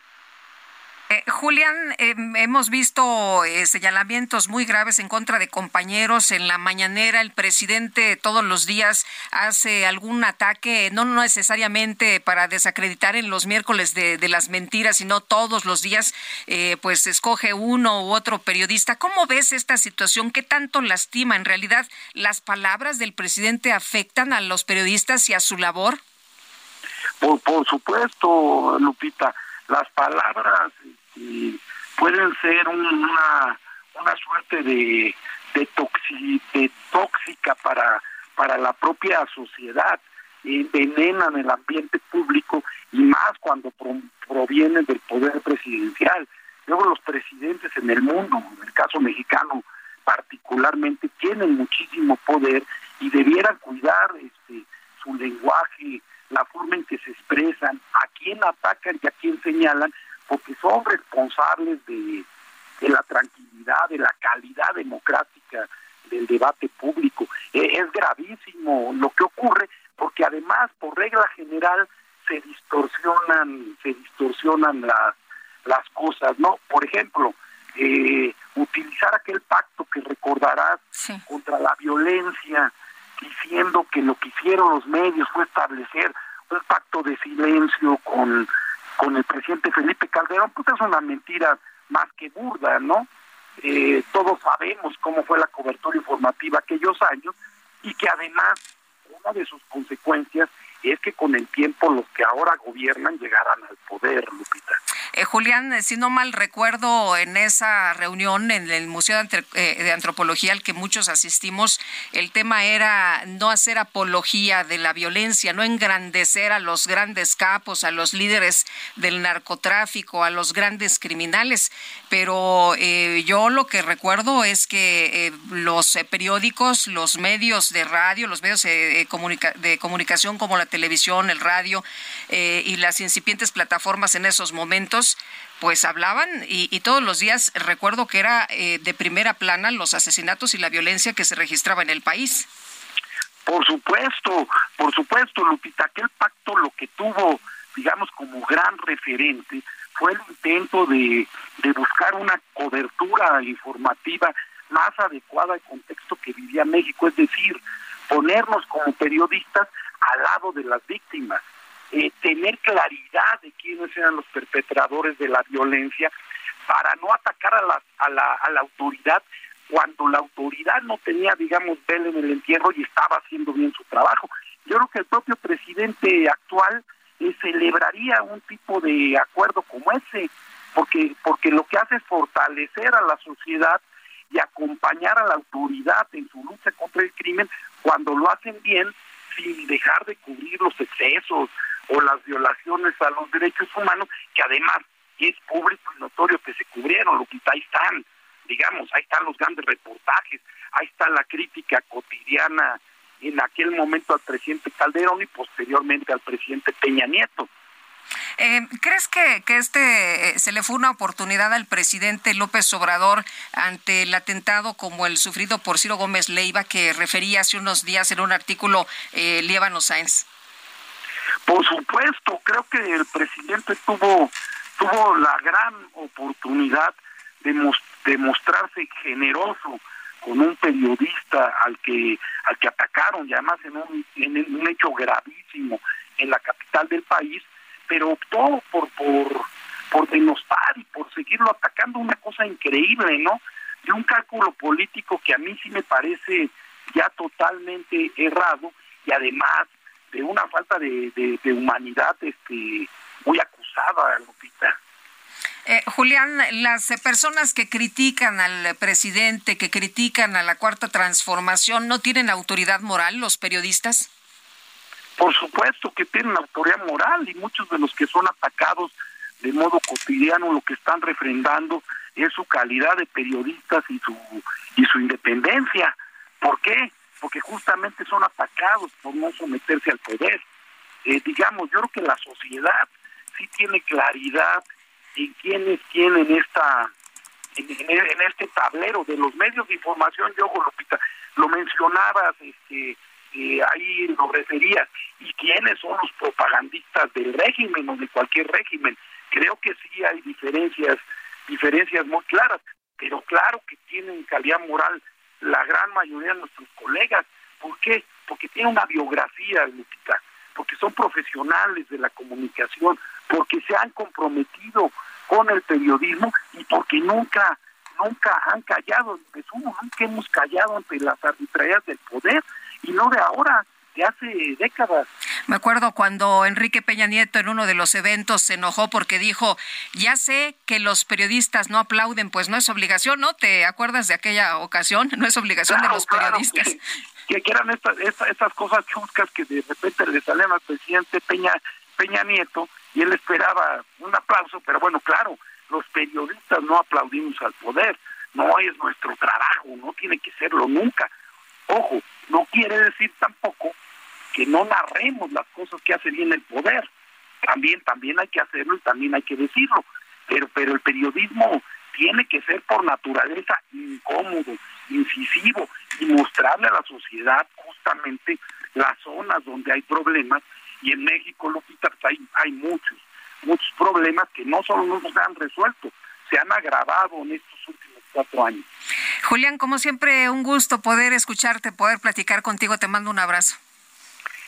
[1.08, 6.32] Eh, Julián, em, hemos visto eh, señalamientos muy graves en contra de compañeros.
[6.32, 13.14] En la mañanera el presidente todos los días hace algún ataque, no necesariamente para desacreditar
[13.14, 16.12] en los miércoles de, las mentiras, sino todos los días,
[16.48, 18.96] eh, pues escoge uno u otro periodista.
[18.96, 20.32] ¿Cómo ves esta situación?
[20.32, 21.36] ¿Qué tanto lastima?
[21.36, 26.00] ¿En realidad las palabras del presidente afectan a los periodistas y a su labor?
[27.20, 29.32] Por, por supuesto, Lupita
[29.68, 31.58] las palabras este,
[31.96, 33.58] pueden ser una,
[34.00, 35.14] una suerte de,
[35.54, 35.68] de,
[36.52, 38.02] de tóxica para,
[38.34, 39.98] para la propia sociedad,
[40.44, 42.62] envenenan el ambiente público
[42.92, 43.72] y más cuando
[44.28, 46.28] provienen del poder presidencial.
[46.66, 49.62] Luego los presidentes en el mundo, en el caso mexicano
[50.04, 52.62] particularmente, tienen muchísimo poder
[53.00, 54.64] y debieran cuidar este,
[55.02, 56.00] su lenguaje,
[56.30, 59.92] la forma en que se expresan, a quién atacan y a quién señalan,
[60.28, 62.24] porque son responsables de,
[62.80, 65.68] la tranquilidad, de la calidad democrática
[66.10, 67.26] del debate público.
[67.52, 71.88] E, es gravísimo lo que ocurre, porque además, por regla general,
[72.28, 75.14] se distorsionan, se distorsionan las,
[75.64, 76.58] las cosas, ¿no?
[76.68, 77.34] Por ejemplo,
[77.76, 80.80] eh, utilizar aquel pacto que recordarás
[81.26, 82.72] contra la violencia,
[83.20, 86.12] diciendo que lo que hicieron los medios fue establecer
[86.50, 88.46] un pacto de silencio con,
[88.96, 93.06] con el presidente Felipe Calderón, pues es una mentira más que burda, ¿no?
[93.62, 97.34] Eh, todos sabemos cómo fue la cobertura informativa aquellos años
[97.82, 98.76] y que además
[99.20, 100.48] una de sus consecuencias
[100.82, 104.74] es que con el tiempo los que ahora gobiernan llegarán al poder, Lupita.
[105.14, 109.92] Eh, Julián, si no mal recuerdo, en esa reunión en el Museo de, eh, de,
[109.92, 111.80] Antropología al que muchos asistimos,
[112.12, 117.84] el tema era no hacer apología de la violencia, no engrandecer a los grandes capos,
[117.84, 118.66] a los líderes
[118.96, 121.72] del narcotráfico, a los grandes criminales.
[122.08, 128.42] Pero eh, yo lo que recuerdo es que los periódicos, los medios de radio, los
[128.42, 129.06] medios de
[129.80, 131.84] comunicación como la televisión, el radio
[132.28, 135.16] y las incipientes plataformas en esos momentos,
[135.60, 140.54] pues hablaban y, todos los días recuerdo que era eh, de primera plana los asesinatos
[140.54, 142.48] y la violencia que se registraba en el país.
[143.44, 147.40] Por supuesto, por supuesto, Lupita, aquel pacto lo que tuvo,
[147.74, 149.62] digamos, como gran referente
[149.94, 151.26] fue el intento de,
[151.58, 154.34] de buscar una cobertura informativa
[154.68, 157.60] más adecuada al contexto que vivía México, es decir,
[158.08, 159.68] ponernos como periodistas
[160.00, 161.40] al lado de las víctimas
[161.92, 166.10] eh, tener claridad de quiénes eran los perpetradores de la violencia
[166.66, 169.22] para no atacar a la, a la, a la autoridad
[169.68, 173.84] cuando la autoridad no tenía, digamos, vela en el entierro y estaba haciendo bien su
[173.84, 174.28] trabajo.
[174.66, 176.84] Yo creo que el propio presidente actual
[177.20, 180.30] eh, celebraría un tipo de acuerdo como ese,
[180.74, 183.80] porque, porque lo que hace es fortalecer a la sociedad
[184.30, 187.48] y acompañar a la autoridad en su lucha contra el crimen
[187.82, 188.92] cuando lo hacen bien
[189.36, 191.50] sin dejar de cubrir los excesos,
[191.88, 194.78] o las violaciones a los derechos humanos, que además
[195.18, 198.04] es público y notorio que se cubrieron, lo que ahí están,
[198.46, 200.40] digamos, ahí están los grandes reportajes,
[200.72, 202.80] ahí está la crítica cotidiana
[203.20, 207.48] en aquel momento al presidente Calderón y posteriormente al presidente Peña Nieto.
[208.38, 213.24] Eh, ¿Crees que, que este eh, se le fue una oportunidad al presidente López Obrador
[213.52, 218.12] ante el atentado como el sufrido por Ciro Gómez Leiva que refería hace unos días
[218.12, 219.42] en un artículo eh,
[219.80, 220.26] Sáenz?
[221.44, 224.30] Por supuesto, creo que el presidente tuvo
[224.78, 226.94] tuvo la gran oportunidad
[227.40, 227.54] de,
[228.04, 229.80] de mostrarse generoso
[230.20, 234.92] con un periodista al que al que atacaron y además en un, en un hecho
[234.92, 235.80] gravísimo
[236.18, 237.42] en la capital del país,
[237.86, 239.46] pero optó por por
[239.90, 243.40] por denostar y por seguirlo atacando, una cosa increíble, ¿no?
[243.84, 246.50] De un cálculo político que a mí sí me parece
[246.94, 248.72] ya totalmente errado
[249.06, 249.68] y además
[250.12, 252.88] de una falta de, de, humanidad este
[253.24, 254.78] muy acusada, Lupita.
[255.66, 261.98] Eh, Julián, las personas que critican al presidente, que critican a la cuarta transformación, ¿no
[261.98, 264.10] tienen autoridad moral los periodistas?
[265.16, 268.92] Por supuesto que tienen autoridad moral y muchos de los que son atacados
[269.40, 271.82] de modo cotidiano lo que están refrendando
[272.14, 274.16] es su calidad de periodistas y su
[274.76, 275.96] y su independencia.
[276.38, 276.92] ¿Por qué?
[277.20, 280.40] Porque justamente son atacados por no someterse al poder.
[281.04, 282.88] Eh, digamos, yo creo que la sociedad
[283.36, 284.64] sí tiene claridad
[285.16, 286.90] en quién es quién en esta
[287.56, 290.98] en, este tablero de los medios de información, yo Lupita,
[291.36, 292.96] lo mencionabas, este,
[293.34, 294.88] eh, ahí lo referías,
[295.20, 298.96] y quiénes son los propagandistas del régimen o de cualquier régimen.
[299.30, 300.96] Creo que sí hay diferencias,
[301.48, 302.60] diferencias muy claras,
[302.98, 305.02] pero claro que tienen calidad moral
[305.40, 307.24] la gran mayoría de nuestros colegas.
[307.60, 308.04] ¿Por qué?
[308.26, 310.20] Porque tienen una biografía, Lupita,
[310.54, 312.98] porque son profesionales de la comunicación,
[313.28, 314.90] porque se han comprometido
[315.26, 317.58] con el periodismo y porque nunca,
[318.02, 319.18] nunca han callado,
[319.54, 322.44] nunca hemos callado ante las arbitrariedades del poder
[322.82, 323.64] y no de ahora,
[324.04, 325.06] hace décadas.
[325.46, 329.56] Me acuerdo cuando Enrique Peña Nieto en uno de los eventos se enojó porque dijo,
[329.94, 333.34] ya sé que los periodistas no aplauden, pues no es obligación, ¿no?
[333.34, 335.10] ¿Te acuerdas de aquella ocasión?
[335.16, 336.76] No es obligación de los periodistas.
[337.26, 341.52] que, eran estas, estas, cosas chuscas que de repente le salían al presidente Peña,
[341.96, 345.38] Peña Nieto y él esperaba un aplauso, pero bueno, claro,
[345.70, 347.98] los periodistas no aplaudimos al poder,
[348.34, 351.10] no es nuestro trabajo, no tiene que serlo nunca.
[351.68, 353.74] Ojo, no quiere decir tampoco
[354.36, 356.86] que no narremos las cosas que hace bien el poder.
[357.46, 359.82] También, también hay que hacerlo y también hay que decirlo.
[360.28, 361.62] Pero, pero el periodismo
[361.96, 364.54] tiene que ser por naturaleza incómodo,
[364.90, 365.66] incisivo
[366.00, 368.38] y mostrarle a la sociedad justamente
[368.74, 370.42] las zonas donde hay problemas.
[370.82, 372.98] Y en México, lo pues hay, hay muchos,
[373.42, 375.90] muchos problemas que no solo no se han resuelto,
[376.28, 378.66] se han agravado en estos últimos cuatro años.
[379.24, 382.76] Julián, como siempre, un gusto poder escucharte, poder platicar contigo.
[382.76, 383.56] Te mando un abrazo.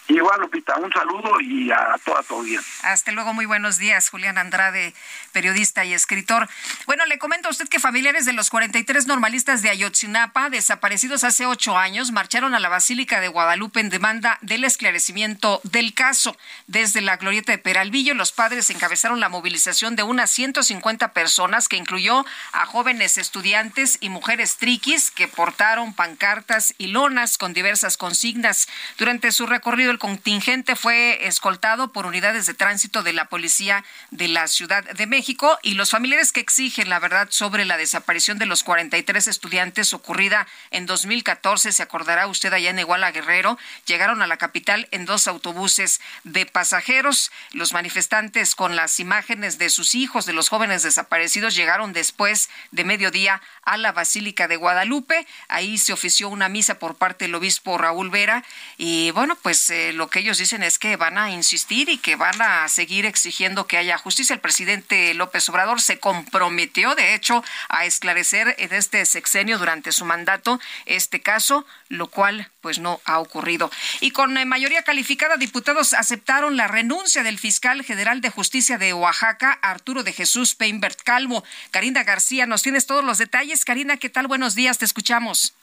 [0.09, 2.91] Igual, Lupita, un saludo y a toda tu audiencia.
[2.91, 4.95] Hasta luego, muy buenos días, Julián Andrade,
[5.33, 6.49] periodista y escritor.
[6.87, 11.45] Bueno, le comento a usted que familiares de los 43 normalistas de Ayotzinapa, desaparecidos hace
[11.45, 16.35] ocho años, marcharon a la Basílica de Guadalupe en demanda del esclarecimiento del caso.
[16.67, 21.77] Desde la glorieta de Peralvillo, los padres encabezaron la movilización de unas 150 personas, que
[21.77, 28.69] incluyó a jóvenes estudiantes y mujeres triquis que portaron pancartas y lonas con diversas consignas.
[28.97, 34.49] Durante su recorrido, contingente fue escoltado por unidades de tránsito de la policía de la
[34.49, 38.63] Ciudad de México y los familiares que exigen la verdad sobre la desaparición de los
[38.63, 44.37] 43 estudiantes ocurrida en 2014, se acordará usted allá en Iguala Guerrero, llegaron a la
[44.37, 47.31] capital en dos autobuses de pasajeros.
[47.53, 52.85] Los manifestantes con las imágenes de sus hijos, de los jóvenes desaparecidos, llegaron después de
[52.85, 55.27] mediodía a la Basílica de Guadalupe.
[55.49, 58.45] Ahí se ofició una misa por parte del obispo Raúl Vera
[58.77, 62.17] y bueno, pues eh, lo que ellos dicen es que van a insistir y que
[62.17, 64.35] van a seguir exigiendo que haya justicia.
[64.35, 70.05] El presidente López Obrador se comprometió, de hecho, a esclarecer en este sexenio durante su
[70.05, 73.71] mandato este caso, lo cual pues no ha ocurrido.
[74.01, 78.93] Y con eh, mayoría calificada, diputados aceptaron la renuncia del fiscal general de justicia de
[78.93, 81.45] Oaxaca, Arturo de Jesús Peinbert Calvo.
[81.71, 83.65] Karina García, nos tienes todos los detalles.
[83.65, 84.27] Karina, ¿qué tal?
[84.27, 85.55] Buenos días, te escuchamos.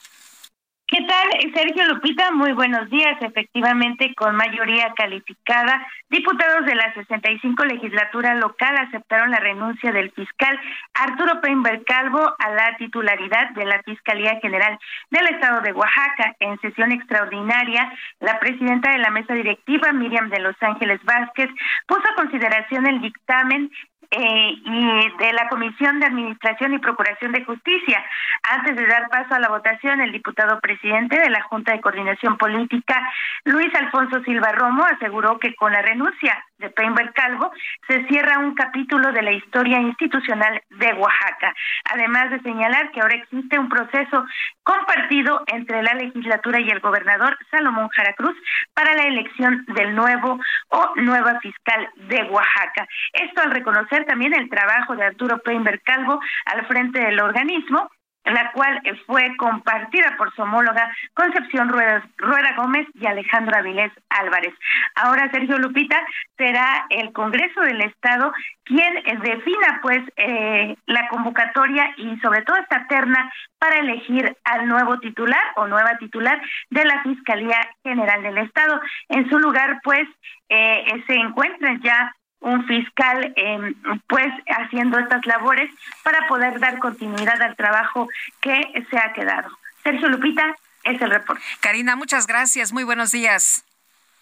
[0.88, 2.30] ¿Qué tal, Sergio Lupita?
[2.30, 3.20] Muy buenos días.
[3.20, 10.60] Efectivamente, con mayoría calificada, diputados de la 65 legislatura local aceptaron la renuncia del fiscal
[10.94, 14.78] Arturo Peinberg Calvo a la titularidad de la Fiscalía General
[15.10, 16.36] del Estado de Oaxaca.
[16.40, 21.50] En sesión extraordinaria, la presidenta de la mesa directiva, Miriam de Los Ángeles Vázquez,
[21.88, 23.72] puso a consideración el dictamen
[24.12, 28.04] eh, y de la Comisión de Administración y Procuración de Justicia.
[28.44, 32.38] Antes de dar paso a la votación, el diputado presidente de la Junta de Coordinación
[32.38, 33.02] Política,
[33.44, 37.52] Luis Alfonso Silva Romo, aseguró que con la renuncia de Peinberg Calvo
[37.88, 41.54] se cierra un capítulo de la historia institucional de Oaxaca,
[41.86, 44.26] además de señalar que ahora existe un proceso
[44.64, 48.36] compartido entre la legislatura y el gobernador Salomón Jara Cruz
[48.74, 52.88] para la elección del nuevo o nueva fiscal de Oaxaca.
[53.14, 57.90] Esto al reconocer también el trabajo de Arturo Peinberg Calvo al frente del organismo
[58.26, 64.54] la cual fue compartida por su homóloga Concepción Rueda, Gómez y Alejandro Avilés Álvarez.
[64.96, 66.00] Ahora, Sergio Lupita,
[66.38, 68.34] será el Congreso del Estado
[68.64, 75.00] quien defina pues eh, la convocatoria y sobre todo esta terna para elegir al nuevo
[75.00, 76.42] titular o nueva titular
[76.72, 78.82] de la Fiscalía General del Estado.
[79.10, 80.08] En su lugar, pues,
[80.50, 83.74] eh, se encuentran ya un fiscal eh,
[84.08, 85.70] pues haciendo estas labores
[86.04, 88.08] para poder dar continuidad al trabajo
[88.42, 89.50] que se ha quedado.
[89.84, 91.44] Sergio Lupita es el reporte.
[91.60, 92.72] Karina, muchas gracias.
[92.72, 93.66] Muy buenos días.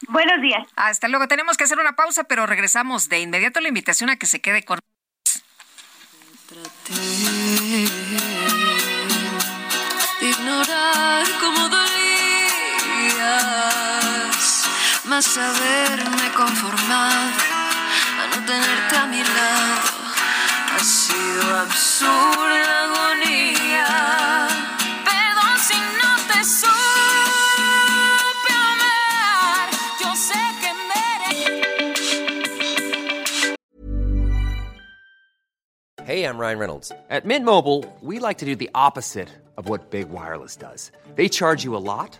[0.07, 0.67] Buenos días.
[0.75, 1.27] Hasta luego.
[1.27, 4.63] Tenemos que hacer una pausa, pero regresamos de inmediato la invitación a que se quede
[4.63, 4.79] con
[10.21, 11.89] ignorar cómo dolías,
[15.05, 17.52] más haberme conformado
[18.45, 19.91] tenerte a mi lado
[20.71, 24.13] ha sido absurda agonía.
[36.05, 36.91] Hey, I'm Ryan Reynolds.
[37.09, 40.91] At Mint Mobile, we like to do the opposite of what Big Wireless does.
[41.15, 42.19] They charge you a lot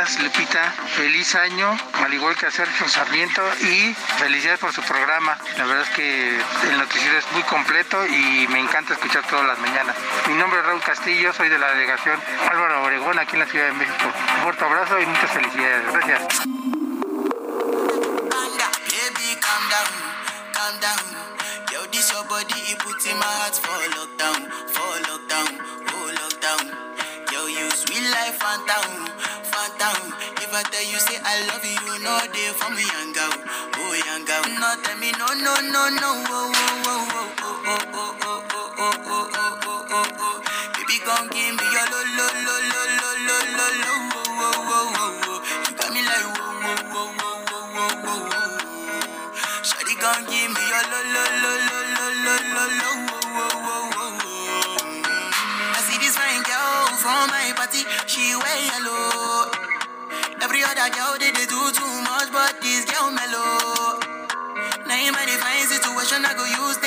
[0.00, 0.72] Días, Lupita.
[0.96, 5.36] Feliz año, al igual que a Sergio Sarmiento, y felicidades por su programa.
[5.56, 6.36] La verdad es que
[6.70, 9.96] el noticiero es muy completo y me encanta escuchar todas las mañanas.
[10.28, 12.20] Mi nombre es Raúl Castillo, soy de la delegación
[12.50, 14.12] Álvaro Obregón, aquí en la Ciudad de México.
[14.36, 15.92] Un fuerte abrazo y muchas felicidades.
[15.92, 16.40] Gracias.
[27.48, 29.06] Phantom,
[29.48, 30.12] phantom.
[30.44, 33.32] If I tell you say I love you, you know they for me young girl,
[33.80, 34.44] oh young girl.
[34.60, 38.76] No tell me no no no no, oh oh oh oh oh oh oh oh
[38.76, 40.36] oh oh oh oh oh oh.
[40.76, 41.59] Baby, come give me
[58.10, 59.46] she wear yellow.
[60.42, 64.02] Every other girl they, they do too much, but this girl mellow.
[64.82, 66.79] Now in my fine situation, I go use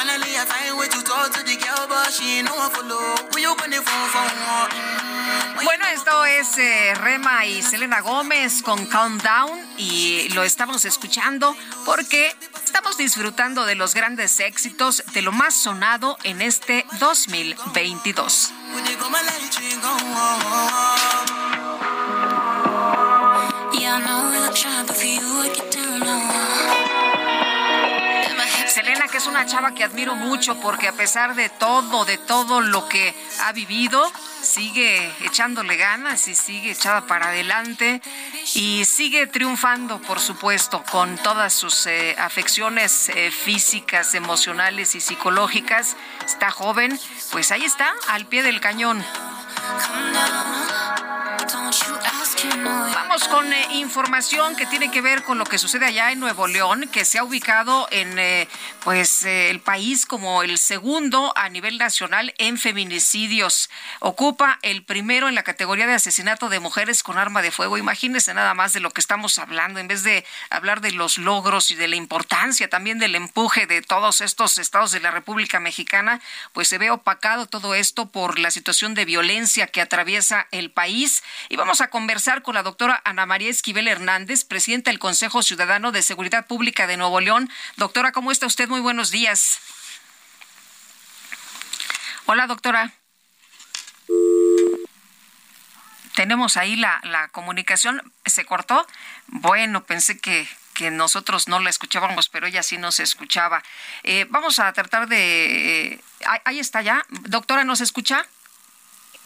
[0.00, 2.96] Finally, I find way to talk to the girl, but she ain't no one follow.
[3.32, 5.62] Who you gonna phone for?
[5.62, 11.54] Bueno, esto es eh, Rema y Selena Gómez con Countdown y lo estamos escuchando
[11.84, 18.52] porque estamos disfrutando de los grandes éxitos de lo más sonado en este 2022.
[24.90, 26.79] Selena,
[29.10, 32.88] que es una chava que admiro mucho porque a pesar de todo, de todo lo
[32.88, 34.10] que ha vivido,
[34.40, 38.00] sigue echándole ganas y sigue echada para adelante
[38.54, 45.96] y sigue triunfando, por supuesto, con todas sus eh, afecciones eh, físicas, emocionales y psicológicas.
[46.24, 46.98] Está joven,
[47.32, 49.04] pues ahí está, al pie del cañón.
[52.94, 56.46] Vamos con eh, información que tiene que ver con lo que sucede allá en Nuevo
[56.46, 58.48] León, que se ha ubicado en eh,
[58.84, 63.68] pues eh, el país como el segundo a nivel nacional en feminicidios.
[63.98, 67.76] Ocupa el primero en la categoría de asesinato de mujeres con arma de fuego.
[67.78, 71.70] Imagínense nada más de lo que estamos hablando, en vez de hablar de los logros
[71.70, 76.20] y de la importancia también del empuje de todos estos estados de la República Mexicana,
[76.52, 81.22] pues se ve opacado todo esto por la situación de violencia que atraviesa el país.
[81.48, 85.92] Y vamos a conversar con la doctora Ana María Esquivel Hernández, presidenta del Consejo Ciudadano
[85.92, 87.50] de Seguridad Pública de Nuevo León.
[87.76, 88.68] Doctora, ¿cómo está usted?
[88.68, 89.58] Muy buenos días.
[92.26, 92.92] Hola, doctora.
[96.14, 98.12] Tenemos ahí la, comunicación.
[98.24, 98.86] ¿Se cortó?
[99.26, 103.62] Bueno, pensé que, que nosotros no la escuchábamos, pero ella sí nos escuchaba.
[104.02, 105.92] Eh, vamos a tratar de...
[105.92, 106.00] Eh,
[106.44, 107.04] ahí está ya.
[107.08, 108.26] Doctora, ¿nos escucha?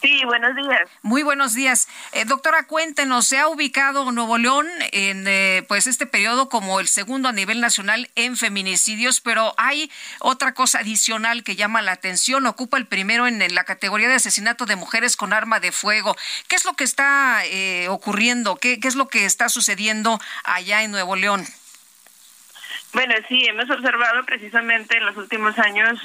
[0.05, 0.91] Sí, buenos días.
[1.01, 1.89] Muy buenos días.
[2.13, 6.89] Eh, doctora, cuéntenos, se ha ubicado Nuevo León en eh, pues este periodo como el
[6.89, 12.45] segundo a nivel nacional en feminicidios, pero hay otra cosa adicional que llama la atención,
[12.45, 16.15] ocupa el primero en, la categoría de asesinato de mujeres con arma de fuego.
[16.49, 18.57] ¿Qué es lo que está eh, ocurriendo?
[18.57, 21.47] ¿Qué, ¿Qué es lo que está sucediendo allá en Nuevo León?
[22.93, 25.99] Bueno, sí, hemos observado precisamente en los últimos años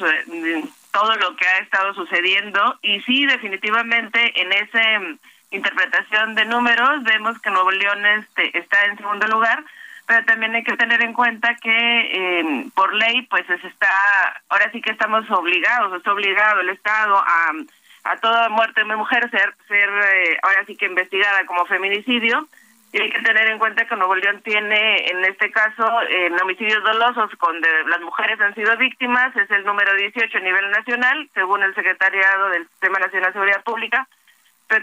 [0.92, 2.78] todo lo que ha estado sucediendo.
[2.82, 5.20] Y sí, definitivamente en esa mm,
[5.52, 9.64] interpretación de números vemos que Nuevo León este, está en segundo lugar,
[10.06, 14.72] pero también hay que tener en cuenta que eh, por ley pues se está, ahora
[14.72, 17.52] sí que estamos obligados, está obligado el Estado a,
[18.04, 22.48] a toda muerte de mujer ser, ser eh, ahora sí que investigada como feminicidio
[22.92, 26.84] y hay que tener en cuenta que Nuevo León tiene, en este caso, en homicidios
[26.84, 31.62] dolosos, donde las mujeres han sido víctimas, es el número 18 a nivel nacional, según
[31.62, 34.08] el Secretariado del Sistema Nacional de Seguridad Pública,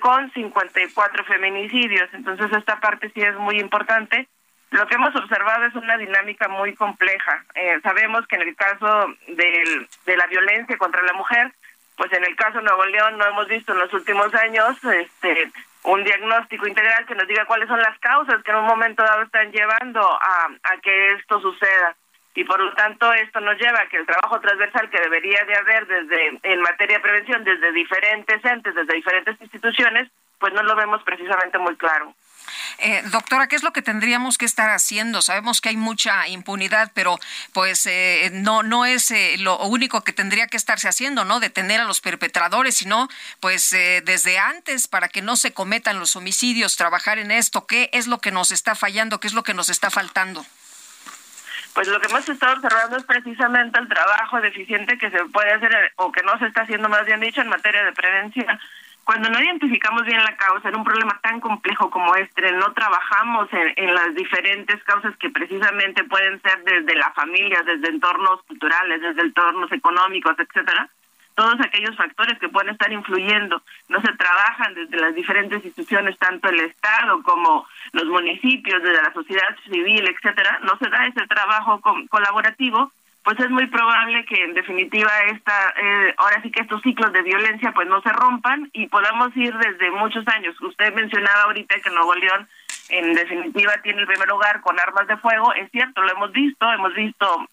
[0.01, 2.09] con 54 feminicidios.
[2.12, 4.28] Entonces, esta parte sí es muy importante.
[4.70, 7.45] Lo que hemos observado es una dinámica muy compleja.
[7.55, 11.53] Eh, sabemos que en el caso de la violencia contra la mujer,
[11.97, 15.51] pues en el caso de Nuevo León no hemos visto en los últimos años este
[15.87, 19.23] un diagnóstico integral que nos diga cuáles son las causas que en un momento dado
[19.23, 21.97] están llevando a, a que esto suceda.
[22.35, 25.57] Y por lo tanto esto nos lleva a que el trabajo transversal que debería de
[25.57, 30.75] haber desde en materia de prevención desde diferentes entes, desde diferentes instituciones, pues no lo
[30.75, 32.13] vemos precisamente muy claro.
[32.78, 35.23] Eh, doctora, ¿qué es lo que tendríamos que estar haciendo?
[35.23, 37.18] Sabemos que hay mucha impunidad, pero
[37.52, 41.40] pues eh, no no es eh, lo único que tendría que estarse haciendo, ¿no?
[41.40, 43.09] Detener a los perpetradores, sino
[43.40, 47.66] pues desde antes para que no se cometan los homicidios, trabajar en esto.
[47.66, 49.20] ¿Qué es lo que nos está fallando?
[49.20, 50.44] ¿Qué es lo que nos está faltando?
[51.74, 55.93] Pues lo que hemos estado observando es precisamente el trabajo deficiente que se puede hacer
[55.97, 58.59] o que no se está haciendo más bien dicho en materia de prevención
[59.07, 63.49] cuando no identificamos bien la causa en un problema tan complejo como este, no trabajamos
[63.53, 69.01] en, en, las diferentes causas que precisamente pueden ser desde la familia, desde entornos culturales,
[69.01, 70.91] desde entornos económicos, etcétera,
[71.37, 73.62] todos aquellos factores que pueden estar influyendo.
[73.89, 79.12] No se trabajan desde las diferentes instituciones, tanto el Estado como los municipios, desde la
[79.12, 80.59] sociedad civil, etcétera.
[80.65, 82.91] No se da ese trabajo colaborativo,
[83.27, 87.23] pues es muy probable que en definitiva esta, eh, ahora sí que estos ciclos de
[87.23, 90.55] violencia pues no se rompan y podamos ir desde muchos años.
[90.61, 92.48] Usted mencionaba ahorita que Nuevo León
[92.89, 96.73] en definitiva tiene el primer lugar con armas de fuego, es cierto, lo hemos visto,
[96.73, 97.48] hemos visto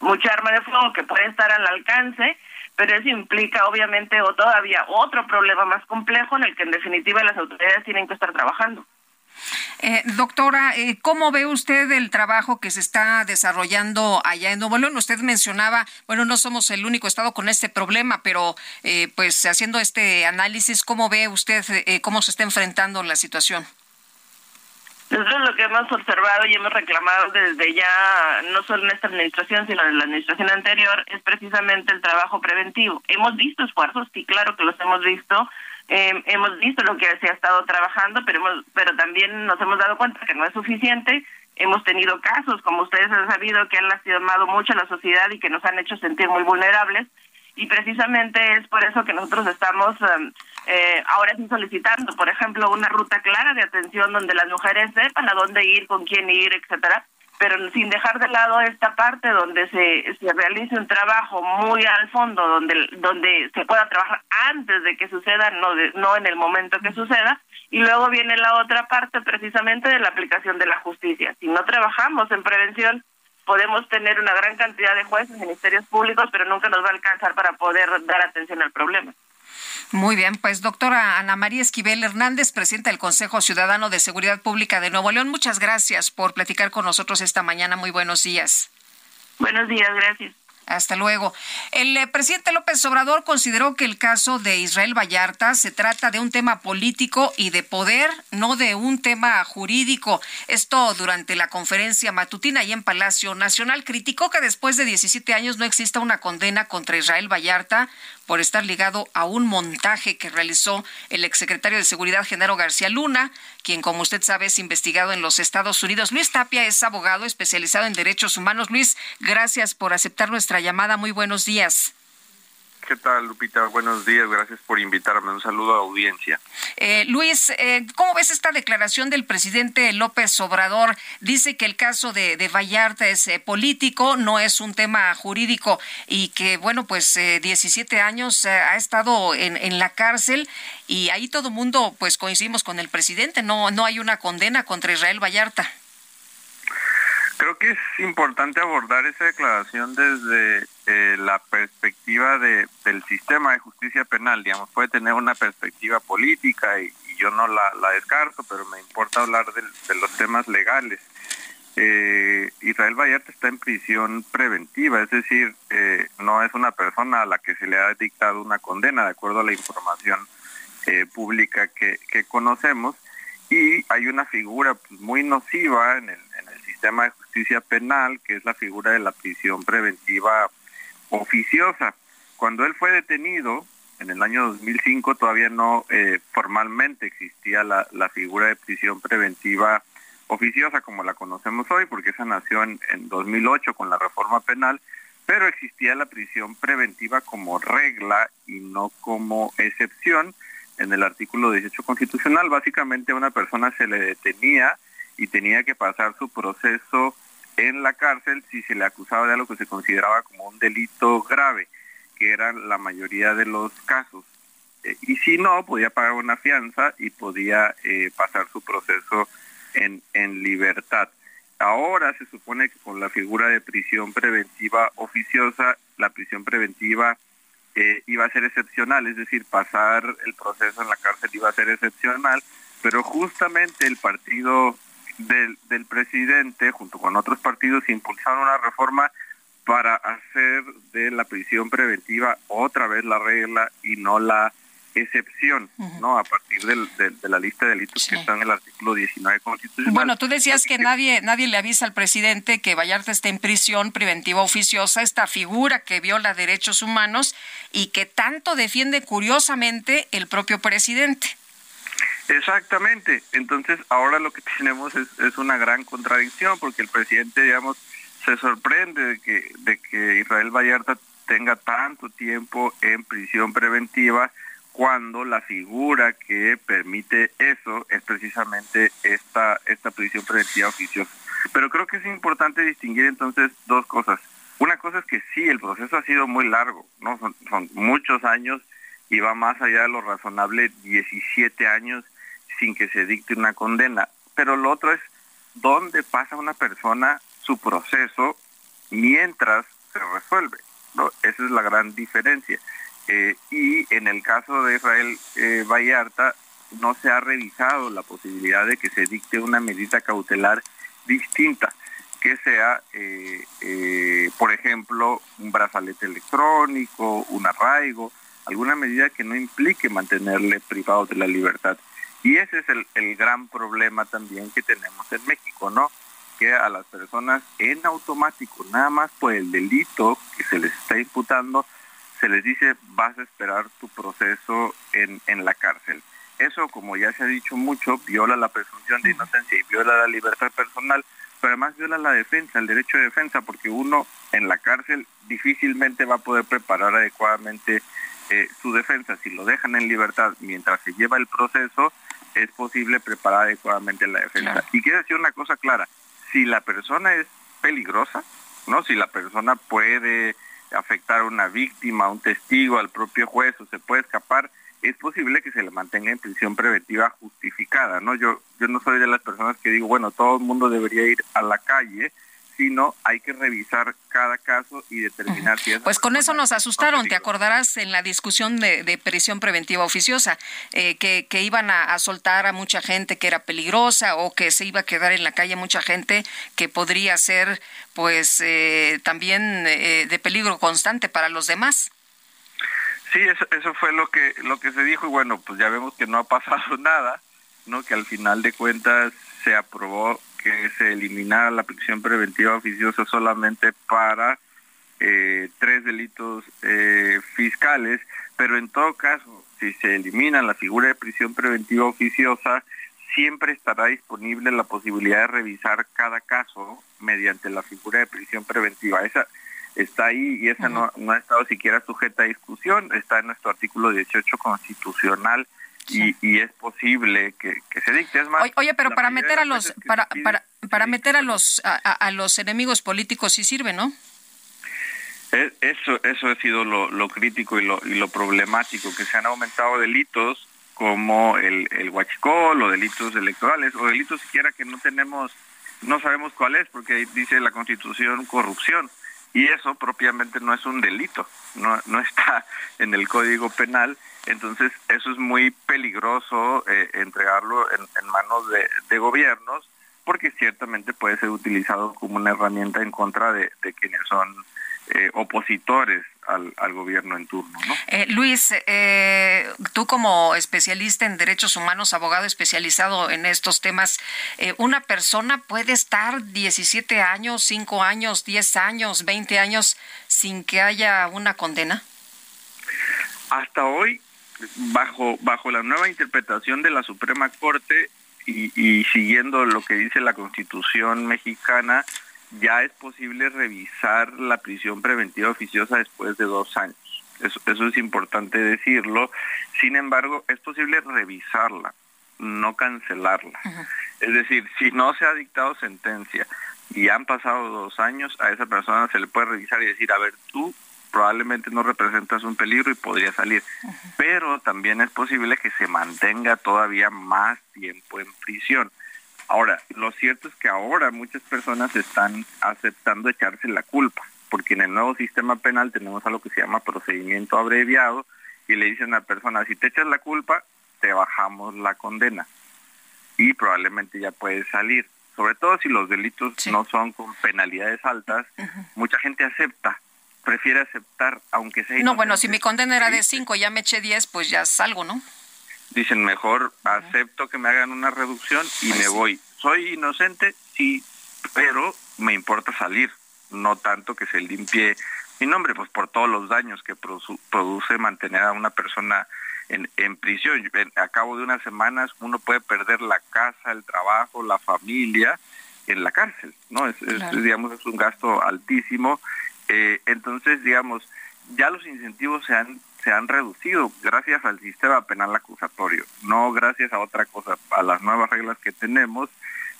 [0.00, 2.38] mucha arma de fuego que puede estar al alcance
[2.76, 7.22] pero eso implica obviamente o todavía otro problema más complejo en el que en definitiva
[7.22, 8.86] las autoridades tienen que estar trabajando.
[9.80, 14.78] Eh, doctora, eh, ¿cómo ve usted el trabajo que se está desarrollando allá en Nuevo
[14.78, 14.96] León?
[14.96, 19.78] Usted mencionaba, bueno, no somos el único estado con este problema, pero eh, pues haciendo
[19.78, 23.66] este análisis, ¿cómo ve usted eh, cómo se está enfrentando la situación?
[25.10, 29.66] Nosotros lo que hemos observado y hemos reclamado desde ya, no solo en esta administración,
[29.66, 33.02] sino en la administración anterior, es precisamente el trabajo preventivo.
[33.08, 35.50] Hemos visto esfuerzos, sí, claro que los hemos visto,
[35.92, 39.76] eh, hemos visto lo que se ha estado trabajando, pero, hemos, pero también nos hemos
[39.76, 41.26] dado cuenta que no es suficiente.
[41.56, 45.40] Hemos tenido casos, como ustedes han sabido, que han lastimado mucho a la sociedad y
[45.40, 47.08] que nos han hecho sentir muy vulnerables.
[47.56, 49.96] Y precisamente es por eso que nosotros estamos
[50.68, 55.28] eh, ahora sí solicitando, por ejemplo, una ruta clara de atención donde las mujeres sepan
[55.28, 57.04] a dónde ir, con quién ir, etcétera,
[57.40, 62.10] pero sin dejar de lado esta parte donde se, se realice un trabajo muy al
[62.10, 66.78] fondo, donde donde se pueda trabajar antes de que suceda, no no en el momento
[66.80, 67.40] que suceda,
[67.70, 71.34] y luego viene la otra parte precisamente de la aplicación de la justicia.
[71.40, 73.02] Si no trabajamos en prevención,
[73.46, 77.34] podemos tener una gran cantidad de jueces, ministerios públicos, pero nunca nos va a alcanzar
[77.34, 79.14] para poder dar atención al problema.
[79.92, 84.80] Muy bien, pues doctora Ana María Esquivel Hernández, presidenta del Consejo Ciudadano de Seguridad Pública
[84.80, 87.76] de Nuevo León, muchas gracias por platicar con nosotros esta mañana.
[87.76, 88.70] Muy buenos días.
[89.38, 90.34] Buenos días, gracias.
[90.70, 91.34] Hasta luego.
[91.72, 96.20] El eh, presidente López Obrador consideró que el caso de Israel Vallarta se trata de
[96.20, 100.20] un tema político y de poder, no de un tema jurídico.
[100.46, 105.58] Esto durante la conferencia matutina y en Palacio Nacional criticó que después de 17 años
[105.58, 107.88] no exista una condena contra Israel Vallarta
[108.30, 113.32] por estar ligado a un montaje que realizó el exsecretario de Seguridad, Genaro García Luna,
[113.64, 116.12] quien, como usted sabe, es investigado en los Estados Unidos.
[116.12, 118.70] Luis Tapia es abogado especializado en derechos humanos.
[118.70, 120.96] Luis, gracias por aceptar nuestra llamada.
[120.96, 121.92] Muy buenos días.
[122.90, 123.66] ¿Qué tal, Lupita?
[123.66, 125.30] Buenos días, gracias por invitarme.
[125.30, 126.40] Un saludo a la audiencia.
[126.76, 130.96] Eh, Luis, eh, ¿cómo ves esta declaración del presidente López Obrador?
[131.20, 135.78] Dice que el caso de, de Vallarta es eh, político, no es un tema jurídico
[136.08, 140.48] y que, bueno, pues 17 años ha estado en, en, la cárcel
[140.88, 144.92] y ahí todo mundo, pues coincidimos con el presidente, no, no hay una condena contra
[144.92, 145.70] Israel Vallarta.
[147.36, 153.58] Creo que es importante abordar esa declaración desde eh, la perspectiva de, del sistema de
[153.58, 158.64] justicia penal, digamos, puede tener una perspectiva política y, yo no la, la, descarto, pero
[158.64, 161.00] me importa hablar de, los temas legales.
[161.76, 167.26] Eh, Israel Vallarta está en prisión preventiva, es decir, eh, no es una persona a
[167.26, 170.26] la que se le ha dictado una condena, de acuerdo a la información
[171.12, 172.96] pública que, que, conocemos,
[173.50, 176.18] y hay una figura muy nociva en el
[176.64, 180.50] sistema de justicia penal, que es la figura de la prisión preventiva
[181.10, 181.94] oficiosa.
[182.36, 183.66] Cuando él fue detenido,
[184.00, 189.82] en el año 2005 todavía no eh, formalmente existía la, figura de prisión preventiva
[190.26, 194.80] oficiosa como la conocemos hoy, porque esa nació en, en 2008 con la reforma penal,
[195.26, 200.34] pero existía la prisión preventiva como regla y no como excepción.
[200.78, 204.78] En el artículo 18 constitucional, básicamente a una persona se le detenía
[205.18, 207.14] y tenía que pasar su proceso
[207.68, 211.22] en la cárcel si se le acusaba de algo que se consideraba como un delito
[211.22, 211.68] grave,
[212.16, 214.24] que eran la mayoría de los casos.
[214.84, 219.28] Eh, y si no, podía pagar una fianza y podía eh, pasar su proceso
[219.74, 221.08] en, en libertad.
[221.58, 227.18] Ahora se supone que con la figura de prisión preventiva oficiosa, la prisión preventiva
[227.74, 231.52] eh, iba a ser excepcional, es decir, pasar el proceso en la cárcel iba a
[231.52, 232.42] ser excepcional,
[232.82, 234.76] pero justamente el partido
[235.26, 239.10] del, del presidente, junto con otros partidos, impulsaron una reforma
[239.64, 244.52] para hacer de la prisión preventiva otra vez la regla y no la
[244.94, 245.70] excepción,
[246.00, 246.18] ¿no?
[246.18, 249.94] A partir del, de la lista de delitos que está en el artículo 19 constitucional.
[249.94, 253.92] Bueno, tú decías que nadie nadie le avisa al presidente que Vallarta esté en prisión
[253.92, 257.34] preventiva oficiosa, esta figura que viola derechos humanos
[257.72, 261.28] y que tanto defiende curiosamente el propio presidente.
[262.30, 263.24] Exactamente.
[263.32, 267.76] Entonces, ahora lo que tenemos es, una gran contradicción porque el presidente, digamos,
[268.24, 270.96] se sorprende de que, de que Israel Vallarta
[271.26, 274.30] tenga tanto tiempo en prisión preventiva
[274.72, 281.10] cuando la figura que permite eso es precisamente esta, esta prisión preventiva oficiosa.
[281.52, 284.20] Pero creo que es importante distinguir entonces dos cosas.
[284.58, 287.18] Una cosa es que sí, el proceso ha sido muy largo, ¿no?
[287.48, 288.62] Son muchos años
[289.08, 292.04] y va más allá de lo razonable, 17 años
[292.60, 294.08] sin que se dicte una condena.
[294.36, 295.00] Pero lo otro es
[295.54, 298.36] dónde pasa una persona su proceso
[298.90, 300.58] mientras se resuelve.
[301.22, 302.60] Esa es la gran diferencia.
[303.08, 306.34] Eh, y en el caso de Israel eh, Vallarta,
[306.80, 310.62] no se ha revisado la posibilidad de que se dicte una medida cautelar
[311.06, 311.74] distinta,
[312.20, 318.12] que sea, eh, por ejemplo, un brazalete electrónico, un arraigo,
[318.46, 321.76] alguna medida que no implique mantenerle privado de la libertad.
[322.22, 325.90] Y ese es el, el gran problema también que tenemos en México, ¿no?
[326.38, 330.98] Que a las personas en automático, nada más por el delito que se les está
[330.98, 331.64] imputando,
[332.20, 336.02] se les dice vas a esperar tu proceso en, en la cárcel.
[336.38, 340.06] Eso, como ya se ha dicho mucho, viola la presunción de inocencia y viola la
[340.06, 341.04] libertad personal,
[341.40, 346.04] pero además viola la defensa, el derecho de defensa, porque uno en la cárcel difícilmente
[346.04, 347.82] va a poder preparar adecuadamente
[348.30, 349.18] eh, su defensa.
[349.22, 351.92] Si lo dejan en libertad mientras se lleva el proceso,
[352.42, 354.64] es posible preparar adecuadamente la defensa.
[354.72, 355.88] Y quiero decir una cosa clara,
[356.32, 357.26] si la persona es
[357.60, 358.22] peligrosa,
[358.66, 358.82] ¿no?
[358.82, 360.34] Si la persona puede
[360.72, 364.50] afectar a una víctima, a un testigo, al propio juez o se puede escapar,
[364.82, 368.14] es posible que se le mantenga en prisión preventiva justificada, ¿no?
[368.14, 371.24] Yo yo no soy de las personas que digo, bueno, todo el mundo debería ir
[371.34, 372.12] a la calle,
[372.60, 375.80] sino hay que revisar cada caso y determinar si es...
[375.80, 380.38] Pues con eso nos asustaron, te acordarás en la discusión de, prisión preventiva oficiosa,
[380.72, 384.66] eh, que, que, iban a, soltar a mucha gente que era peligrosa o que se
[384.66, 386.22] iba a quedar en la calle mucha gente
[386.54, 387.62] que podría ser
[387.94, 391.90] pues eh, también eh, de peligro constante para los demás.
[393.10, 395.94] Sí, eso, eso fue lo que, lo que se dijo y bueno, pues ya vemos
[395.94, 397.22] que no ha pasado nada,
[397.64, 397.82] ¿no?
[397.82, 399.14] Que al final de cuentas
[399.44, 404.38] se aprobó que se eliminara la prisión preventiva oficiosa solamente para
[404.98, 408.00] eh, tres delitos eh, fiscales,
[408.36, 412.64] pero en todo caso, si se elimina la figura de prisión preventiva oficiosa,
[413.14, 419.04] siempre estará disponible la posibilidad de revisar cada caso mediante la figura de prisión preventiva.
[419.04, 419.26] Esa
[419.74, 423.50] está ahí y esa no, no ha estado siquiera sujeta a discusión, está en nuestro
[423.50, 425.46] artículo 18 constitucional
[425.90, 428.22] y, es posible que, se dicte.
[428.24, 432.38] más, oye, pero para meter a los para, para, para meter a los a, los
[432.38, 433.92] enemigos políticos sí sirve, ¿no?
[435.32, 439.16] E, eso eso ha sido lo, lo crítico y lo, y lo problemático, que se
[439.16, 444.78] han aumentado delitos como el, el huachicol o delitos electorales o delitos siquiera que no
[444.78, 445.30] tenemos,
[445.82, 448.90] no sabemos cuál es, porque dice la Constitución corrupción
[449.32, 452.44] y eso propiamente no es un delito, no, no está
[452.78, 453.96] en el Código Penal
[454.26, 458.44] entonces, eso es muy peligroso eh, entregarlo en, manos
[458.88, 459.68] de, gobiernos
[460.04, 464.34] porque ciertamente puede ser utilizado como una herramienta en contra de, quienes son
[464.94, 467.58] eh, opositores al, gobierno en turno.
[467.66, 467.74] ¿no?
[467.88, 468.54] Eh, Luis,
[469.72, 473.98] tú como especialista en derechos humanos, abogado especializado en estos temas,
[474.56, 479.76] ¿una persona puede estar 17 años, 5 años, 10 años, 20 años
[480.06, 481.82] sin que haya una condena?
[483.30, 484.00] Hasta hoy
[484.56, 487.90] bajo, bajo la nueva interpretación de la Suprema Corte
[488.26, 491.84] y, siguiendo lo que dice la Constitución mexicana,
[492.38, 496.76] ya es posible revisar la prisión preventiva oficiosa después de dos años.
[497.20, 499.10] Eso, eso es importante decirlo.
[499.60, 501.74] Sin embargo, es posible revisarla,
[502.18, 503.38] no cancelarla.
[504.00, 506.26] Es decir, si no se ha dictado sentencia
[506.74, 509.98] y han pasado dos años, a esa persona se le puede revisar y decir, a
[509.98, 510.54] ver, tú
[510.90, 513.42] probablemente no representas un peligro y podría salir.
[513.96, 518.70] Pero también es posible que se mantenga todavía más tiempo en prisión.
[519.30, 524.62] Ahora, lo cierto es que ahora muchas personas están aceptando echarse la culpa, porque en
[524.62, 528.04] el nuevo sistema penal tenemos algo que se llama procedimiento abreviado
[528.48, 530.42] y le dicen a la persona, si te echas la culpa,
[530.80, 532.26] te bajamos la condena
[533.18, 534.88] y probablemente ya puedes salir.
[535.14, 538.26] Sobre todo si los delitos no son con penalidades altas,
[538.74, 539.78] mucha gente acepta
[540.24, 541.82] prefiere aceptar, aunque sea...
[541.82, 544.84] No, bueno, si mi condena era de 5 ya me eché 10, pues ya salgo,
[544.84, 545.00] ¿no?
[545.70, 549.20] Dicen, mejor acepto que me hagan una reducción y me voy.
[549.38, 550.84] Soy inocente, sí,
[551.34, 552.90] pero me importa salir,
[553.30, 554.76] no tanto que se limpie
[555.20, 559.06] mi nombre, pues por todos los daños que produce mantener a una persona
[559.50, 560.42] en, en prisión.
[560.76, 565.20] a cabo de unas semanas uno puede perder la casa, el trabajo, la familia
[565.66, 566.66] en la cárcel, ¿no?
[566.66, 566.76] Es,
[567.22, 568.98] digamos, es un gasto altísimo.
[569.48, 570.88] Eh, entonces, digamos,
[571.36, 576.72] ya los incentivos se han se han reducido gracias al sistema penal acusatorio, no gracias
[576.72, 579.10] a otra cosa, a las nuevas reglas que tenemos,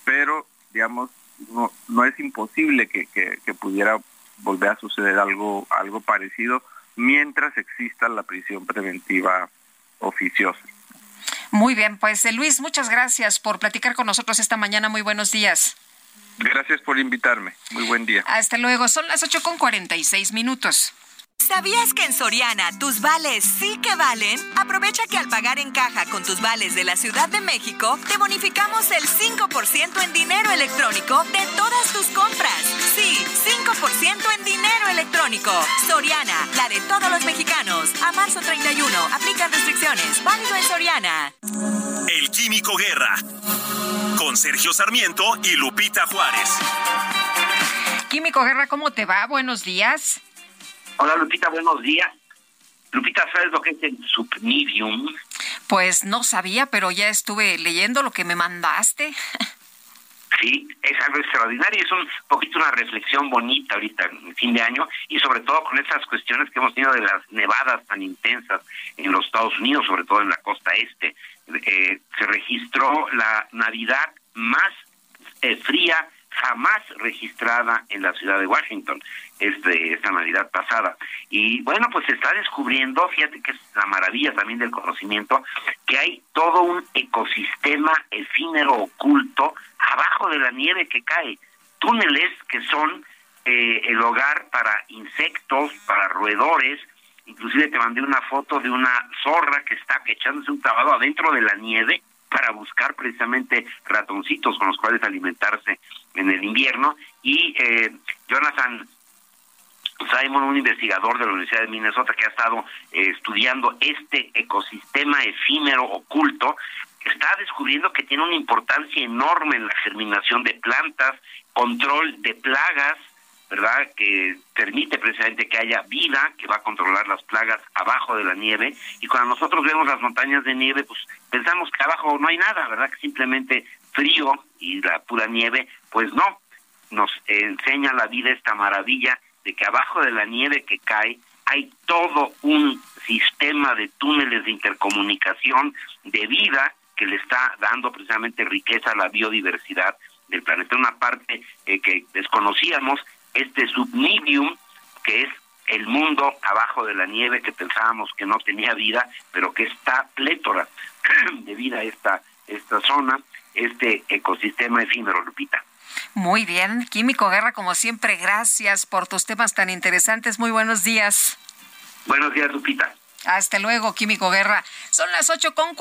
[0.05, 1.11] pero digamos
[1.51, 3.99] no, no es imposible que, que, pudiera
[4.39, 6.63] volver a suceder algo algo parecido
[6.97, 9.49] mientras exista la prisión preventiva
[10.01, 10.61] oficiosa.
[11.51, 14.89] Muy bien, pues eh, Luis, muchas gracias por platicar con nosotros esta mañana.
[14.89, 15.77] Muy buenos días.
[16.39, 17.55] Gracias por invitarme.
[17.73, 18.23] Muy buen día.
[18.27, 18.89] Hasta luego.
[18.89, 20.95] Son las 8 con 46 minutos.
[21.41, 24.39] ¿Sabías que en Soriana tus vales sí que valen?
[24.57, 28.19] Aprovecha que al pagar en caja con tus vales de la Ciudad de México, te
[28.19, 32.63] bonificamos el 5% en dinero electrónico de todas tus compras.
[32.95, 33.17] Sí,
[33.65, 35.51] 5% en dinero electrónico.
[35.87, 37.91] Soriana, la de todos los mexicanos.
[38.03, 40.23] A marzo 31, aplica restricciones.
[40.23, 41.33] Válido en Soriana.
[42.09, 43.17] El Químico Guerra.
[44.19, 46.51] Con Sergio Sarmiento y Lupita Juárez.
[48.09, 49.27] Químico Guerra, ¿cómo te va?
[49.27, 50.21] Buenos días.
[51.03, 52.13] Hola Lupita, buenos días.
[52.93, 55.09] Lupita, ¿sabes lo que es el submedium?
[55.67, 59.11] Pues no sabía, pero ya estuve leyendo lo que me mandaste.
[60.39, 64.87] Sí, es algo extraordinario, es un poquito una reflexión bonita ahorita en fin de año
[65.09, 68.61] y sobre todo con esas cuestiones que hemos tenido de las nevadas tan intensas
[68.99, 71.17] en los Estados Unidos, sobre todo en la costa este.
[71.65, 74.71] Eh, se registró la Navidad más
[75.41, 79.03] eh, fría jamás registrada en la ciudad de Washington
[79.41, 80.97] este, esta Navidad pasada.
[81.31, 85.43] Y bueno, pues se está descubriendo, fíjate que es la maravilla también del conocimiento,
[85.87, 91.39] que hay todo un ecosistema efímero oculto abajo de la nieve que cae,
[91.79, 93.05] túneles que son
[93.45, 96.81] eh, el hogar para insectos, para roedores,
[97.27, 101.43] inclusive te mandé una foto de una zorra que está echándose un clavado adentro de
[101.43, 105.81] la nieve para buscar precisamente ratoncitos con los cuales alimentarse
[106.15, 106.97] en el invierno.
[107.23, 107.91] Y eh,
[108.29, 108.87] Jonathan
[110.09, 115.23] Simon, un investigador de la Universidad de Minnesota que ha estado eh, estudiando este ecosistema
[115.23, 116.57] efímero oculto,
[117.05, 121.15] está descubriendo que tiene una importancia enorme en la germinación de plantas,
[121.53, 122.97] control de plagas,
[123.49, 123.91] ¿verdad?
[123.97, 128.35] Que permite precisamente que haya vida, que va a controlar las plagas abajo de la
[128.35, 128.75] nieve.
[129.01, 131.01] Y cuando nosotros vemos las montañas de nieve, pues
[131.31, 132.91] pensamos que abajo no hay nada, ¿verdad?
[132.91, 136.41] Que simplemente frío y la pura nieve, pues no.
[136.91, 141.71] Nos enseña la vida esta maravilla de que abajo de la nieve que cae hay
[141.85, 148.93] todo un sistema de túneles de intercomunicación de vida que le está dando precisamente riqueza
[148.93, 149.97] a la biodiversidad
[150.29, 150.77] del planeta.
[150.77, 153.01] Una parte eh, que desconocíamos,
[153.35, 154.57] este subnivium,
[155.03, 155.29] que es
[155.67, 160.09] el mundo abajo de la nieve que pensábamos que no tenía vida, pero que está
[160.15, 160.69] plétora
[161.33, 163.19] de vida esta, esta zona,
[163.55, 165.65] este ecosistema efímero, Lupita.
[166.15, 170.39] Muy bien, Químico Guerra, como siempre, gracias por tus temas tan interesantes.
[170.39, 171.39] Muy buenos días.
[172.07, 172.95] Buenos días, Lupita.
[173.25, 174.65] Hasta luego, Químico Guerra.
[174.91, 175.75] Son las ocho con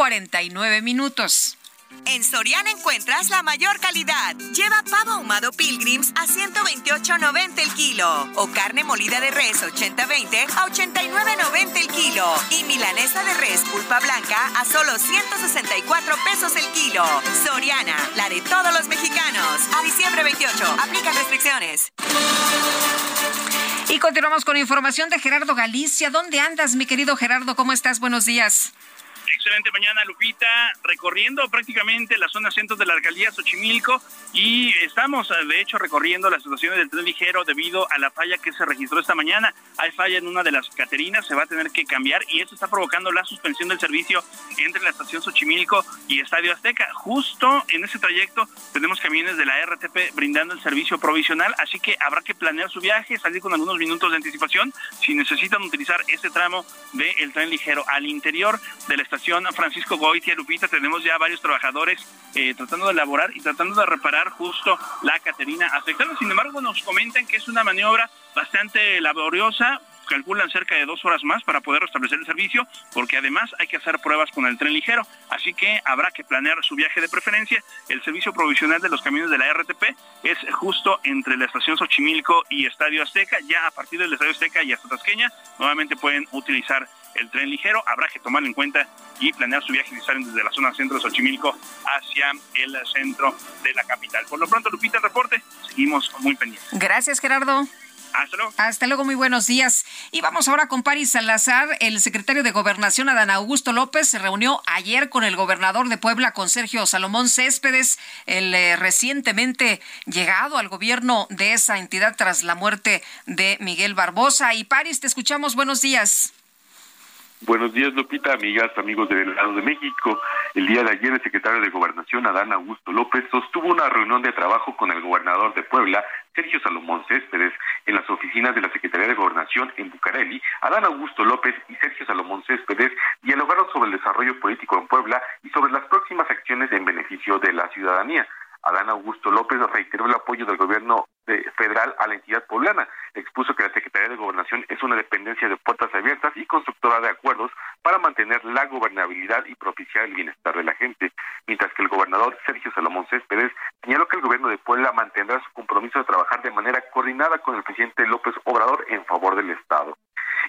[0.49, 1.59] nueve minutos.
[2.06, 4.36] En Soriana encuentras la mayor calidad.
[4.53, 10.68] Lleva pavo ahumado Pilgrims a 128.90 el kilo o carne molida de res 80-20 a
[10.68, 17.03] 89.90 el kilo y milanesa de res pulpa blanca a solo 164 pesos el kilo.
[17.45, 19.61] Soriana, la de todos los mexicanos.
[19.78, 21.91] A diciembre 28, aplica restricciones.
[23.90, 26.10] Y continuamos con información de Gerardo Galicia.
[26.11, 27.56] ¿Dónde andas, mi querido Gerardo?
[27.56, 27.99] ¿Cómo estás?
[27.99, 28.74] Buenos días.
[29.31, 30.47] Excelente mañana, Lupita,
[30.84, 34.01] recorriendo prácticamente la zona centro de la alcaldía Xochimilco
[34.34, 38.51] y estamos, de hecho, recorriendo las situaciones del tren ligero debido a la falla que
[38.51, 39.53] se registró esta mañana.
[39.77, 42.56] Hay falla en una de las caterinas, se va a tener que cambiar y eso
[42.56, 44.23] está provocando la suspensión del servicio
[44.57, 46.91] entre la estación Xochimilco y Estadio Azteca.
[46.93, 51.95] Justo en ese trayecto tenemos camiones de la RTP brindando el servicio provisional, así que
[51.99, 56.30] habrá que planear su viaje, salir con algunos minutos de anticipación si necesitan utilizar ese
[56.31, 59.18] tramo del tren ligero al interior de la estación
[59.53, 62.01] Francisco Goitia Lupita, tenemos ya varios trabajadores
[62.35, 66.15] eh, tratando de elaborar y tratando de reparar justo la Caterina afectada.
[66.17, 71.23] Sin embargo, nos comentan que es una maniobra bastante laboriosa, calculan cerca de dos horas
[71.23, 74.73] más para poder restablecer el servicio, porque además hay que hacer pruebas con el tren
[74.73, 77.63] ligero, así que habrá que planear su viaje de preferencia.
[77.89, 79.83] El servicio provisional de los camiones de la RTP
[80.23, 84.63] es justo entre la estación Xochimilco y Estadio Azteca, ya a partir del Estadio Azteca
[84.63, 85.29] y hasta Tasqueña,
[85.59, 88.88] nuevamente pueden utilizar el tren ligero, habrá que tomarlo en cuenta
[89.19, 93.36] y planear su viaje si salen desde la zona centro de Xochimilco hacia el centro
[93.64, 94.26] de la capital.
[94.30, 96.69] Por lo pronto, Lupita, el reporte, seguimos muy pendientes.
[96.72, 97.68] Gracias, Gerardo.
[98.14, 98.53] Hasta luego.
[98.57, 99.86] Hasta luego, muy buenos días.
[100.11, 101.77] Y vamos ahora con Paris Salazar.
[101.80, 106.31] El secretario de Gobernación, Adán Augusto López, se reunió ayer con el gobernador de Puebla,
[106.34, 112.56] con Sergio Salomón Céspedes, el eh, recientemente llegado al gobierno de esa entidad tras la
[112.56, 114.53] muerte de Miguel Barbosa.
[114.53, 115.56] Y Paris, te escuchamos.
[115.56, 116.34] Buenos días.
[117.48, 120.20] Buenos días, Lupita, amigas, amigos del Estado de México.
[120.53, 124.34] El día de ayer, el secretario de Gobernación, Adán Augusto López, sostuvo una reunión de
[124.34, 126.03] trabajo con el gobernador de Puebla,
[126.36, 127.53] Sergio Salomón Céspedes,
[127.86, 130.41] en las oficinas de la Secretaría de Gobernación en Bucareli.
[130.61, 132.91] Adán Augusto López y Sergio Salomón Céspedes
[133.22, 137.53] dialogaron sobre el desarrollo político en Puebla y sobre las próximas acciones en beneficio de
[137.53, 138.28] la ciudadanía.
[138.64, 141.06] Adán Augusto López reiteró el apoyo del gobierno
[141.57, 142.88] federal a la entidad poblana.
[143.14, 147.10] Expuso que la Secretaría de Gobernación es una dependencia de puertas abiertas y constructora de
[147.10, 151.11] acuerdos para mantener la gobernabilidad y propiciar el bienestar de la gente,
[151.48, 153.52] mientras que el gobernador Sergio Salomón Céspedes
[153.84, 157.56] señaló que el gobierno de Puebla mantendrá su compromiso de trabajar de manera coordinada con
[157.56, 159.98] el presidente López Obrador en favor del Estado.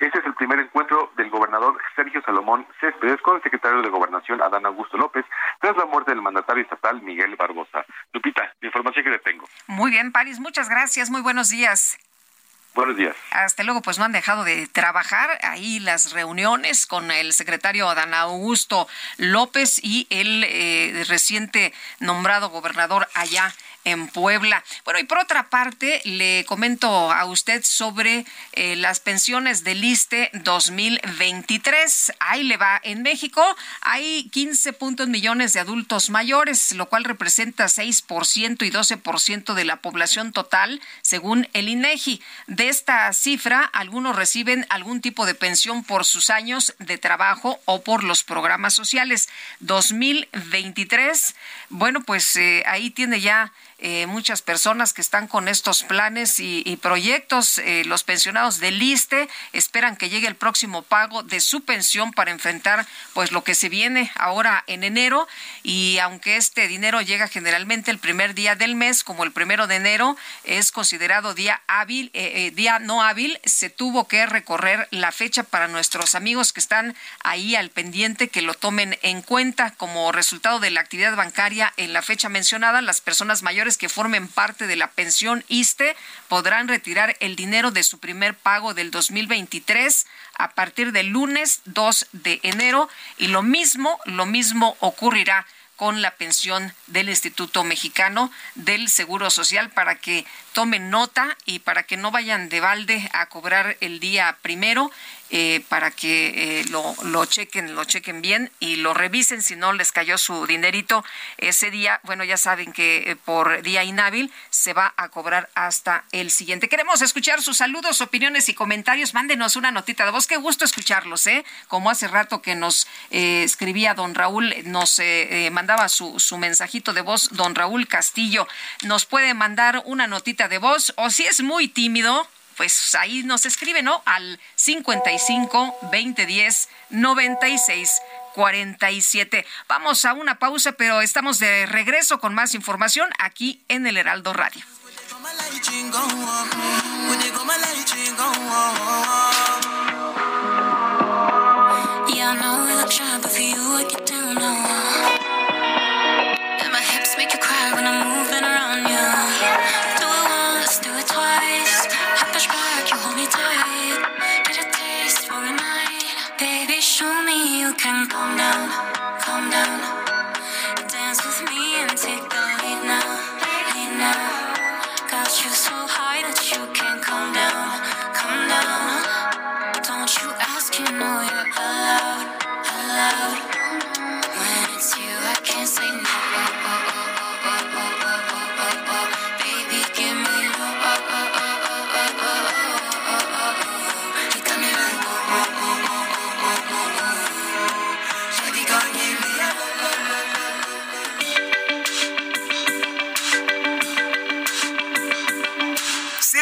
[0.00, 4.42] Este es el primer encuentro del gobernador Sergio Salomón Céspedes con el secretario de Gobernación
[4.42, 5.24] Adán Augusto López
[5.60, 7.84] tras la muerte del mandatario estatal Miguel Barbosa.
[8.12, 9.48] Lupita, la información que le tengo.
[9.66, 11.10] Muy bien, París, muchas gracias.
[11.10, 11.98] Muy buenos días.
[12.74, 13.16] Buenos días.
[13.32, 18.14] Hasta luego, pues no han dejado de trabajar ahí las reuniones con el secretario Adán
[18.14, 18.86] Augusto
[19.16, 23.52] López y el eh, reciente nombrado gobernador allá
[23.84, 24.62] en Puebla.
[24.84, 30.30] Bueno, y por otra parte, le comento a usted sobre eh, las pensiones del ISTE
[30.32, 32.12] 2023.
[32.20, 32.80] Ahí le va.
[32.82, 33.44] En México
[33.80, 39.76] hay 15 puntos millones de adultos mayores, lo cual representa 6% y 12% de la
[39.76, 42.20] población total, según el INEGI.
[42.46, 47.82] De esta cifra, algunos reciben algún tipo de pensión por sus años de trabajo o
[47.82, 49.28] por los programas sociales.
[49.60, 51.34] 2023,
[51.68, 53.52] bueno, pues eh, ahí tiene ya
[53.82, 57.58] eh, muchas personas que están con estos planes y, proyectos.
[57.58, 62.30] Eh, los pensionados del ISTE esperan que llegue el próximo pago de su pensión para
[62.30, 65.26] enfrentar pues lo que se viene ahora en enero
[65.62, 69.76] y aunque este dinero llega generalmente el primer día del mes, como el primero de
[69.76, 75.42] enero es considerado día hábil, eh, día no hábil, se tuvo que recorrer la fecha
[75.42, 80.60] para nuestros amigos que están ahí al pendiente que lo tomen en cuenta como resultado
[80.60, 82.82] de la actividad bancaria en la fecha mencionada.
[82.82, 85.96] Las personas mayores que formen parte de la pensión ISTE
[86.28, 92.06] podrán retirar el dinero de su primer pago del 2023 a partir del lunes 2
[92.12, 92.88] de enero
[93.18, 95.46] y lo mismo, lo mismo ocurrirá
[95.80, 101.84] con la pensión del Instituto Mexicano del Seguro Social para que tomen nota y para
[101.84, 104.90] que no vayan de balde a cobrar el día primero
[105.32, 109.72] eh, para que eh, lo, lo, chequen, lo chequen bien y lo revisen si no
[109.72, 111.04] les cayó su dinerito
[111.38, 112.00] ese día.
[112.02, 116.68] Bueno, ya saben que eh, por día inhábil se va a cobrar hasta el siguiente.
[116.68, 119.14] Queremos escuchar sus saludos, opiniones y comentarios.
[119.14, 120.26] Mándenos una notita de voz.
[120.26, 121.44] Qué gusto escucharlos, ¿eh?
[121.68, 125.00] Como hace rato que nos escribía don Raúl, nos
[125.52, 128.48] mandaba su, su mensajito de voz, don Raúl Castillo.
[128.82, 133.46] Nos puede mandar una notita de voz o si es muy tímido, pues ahí nos
[133.46, 134.02] escribe, ¿no?
[134.04, 138.00] Al 55 2010 96
[138.34, 139.46] 47.
[139.68, 144.32] Vamos a una pausa, pero estamos de regreso con más información aquí en el Heraldo
[144.32, 144.64] Radio.
[167.82, 168.68] Can calm down,
[169.24, 169.80] calm down.
[170.86, 173.08] Dance with me and take the lead now,
[173.72, 174.20] lead now.
[175.08, 177.00] Got you so high that you can't
[177.32, 177.80] down,
[178.52, 179.00] down.
[179.80, 182.28] Don't you ask, you know you're allowed,
[182.68, 183.48] allowed.
[184.36, 184.92] When it's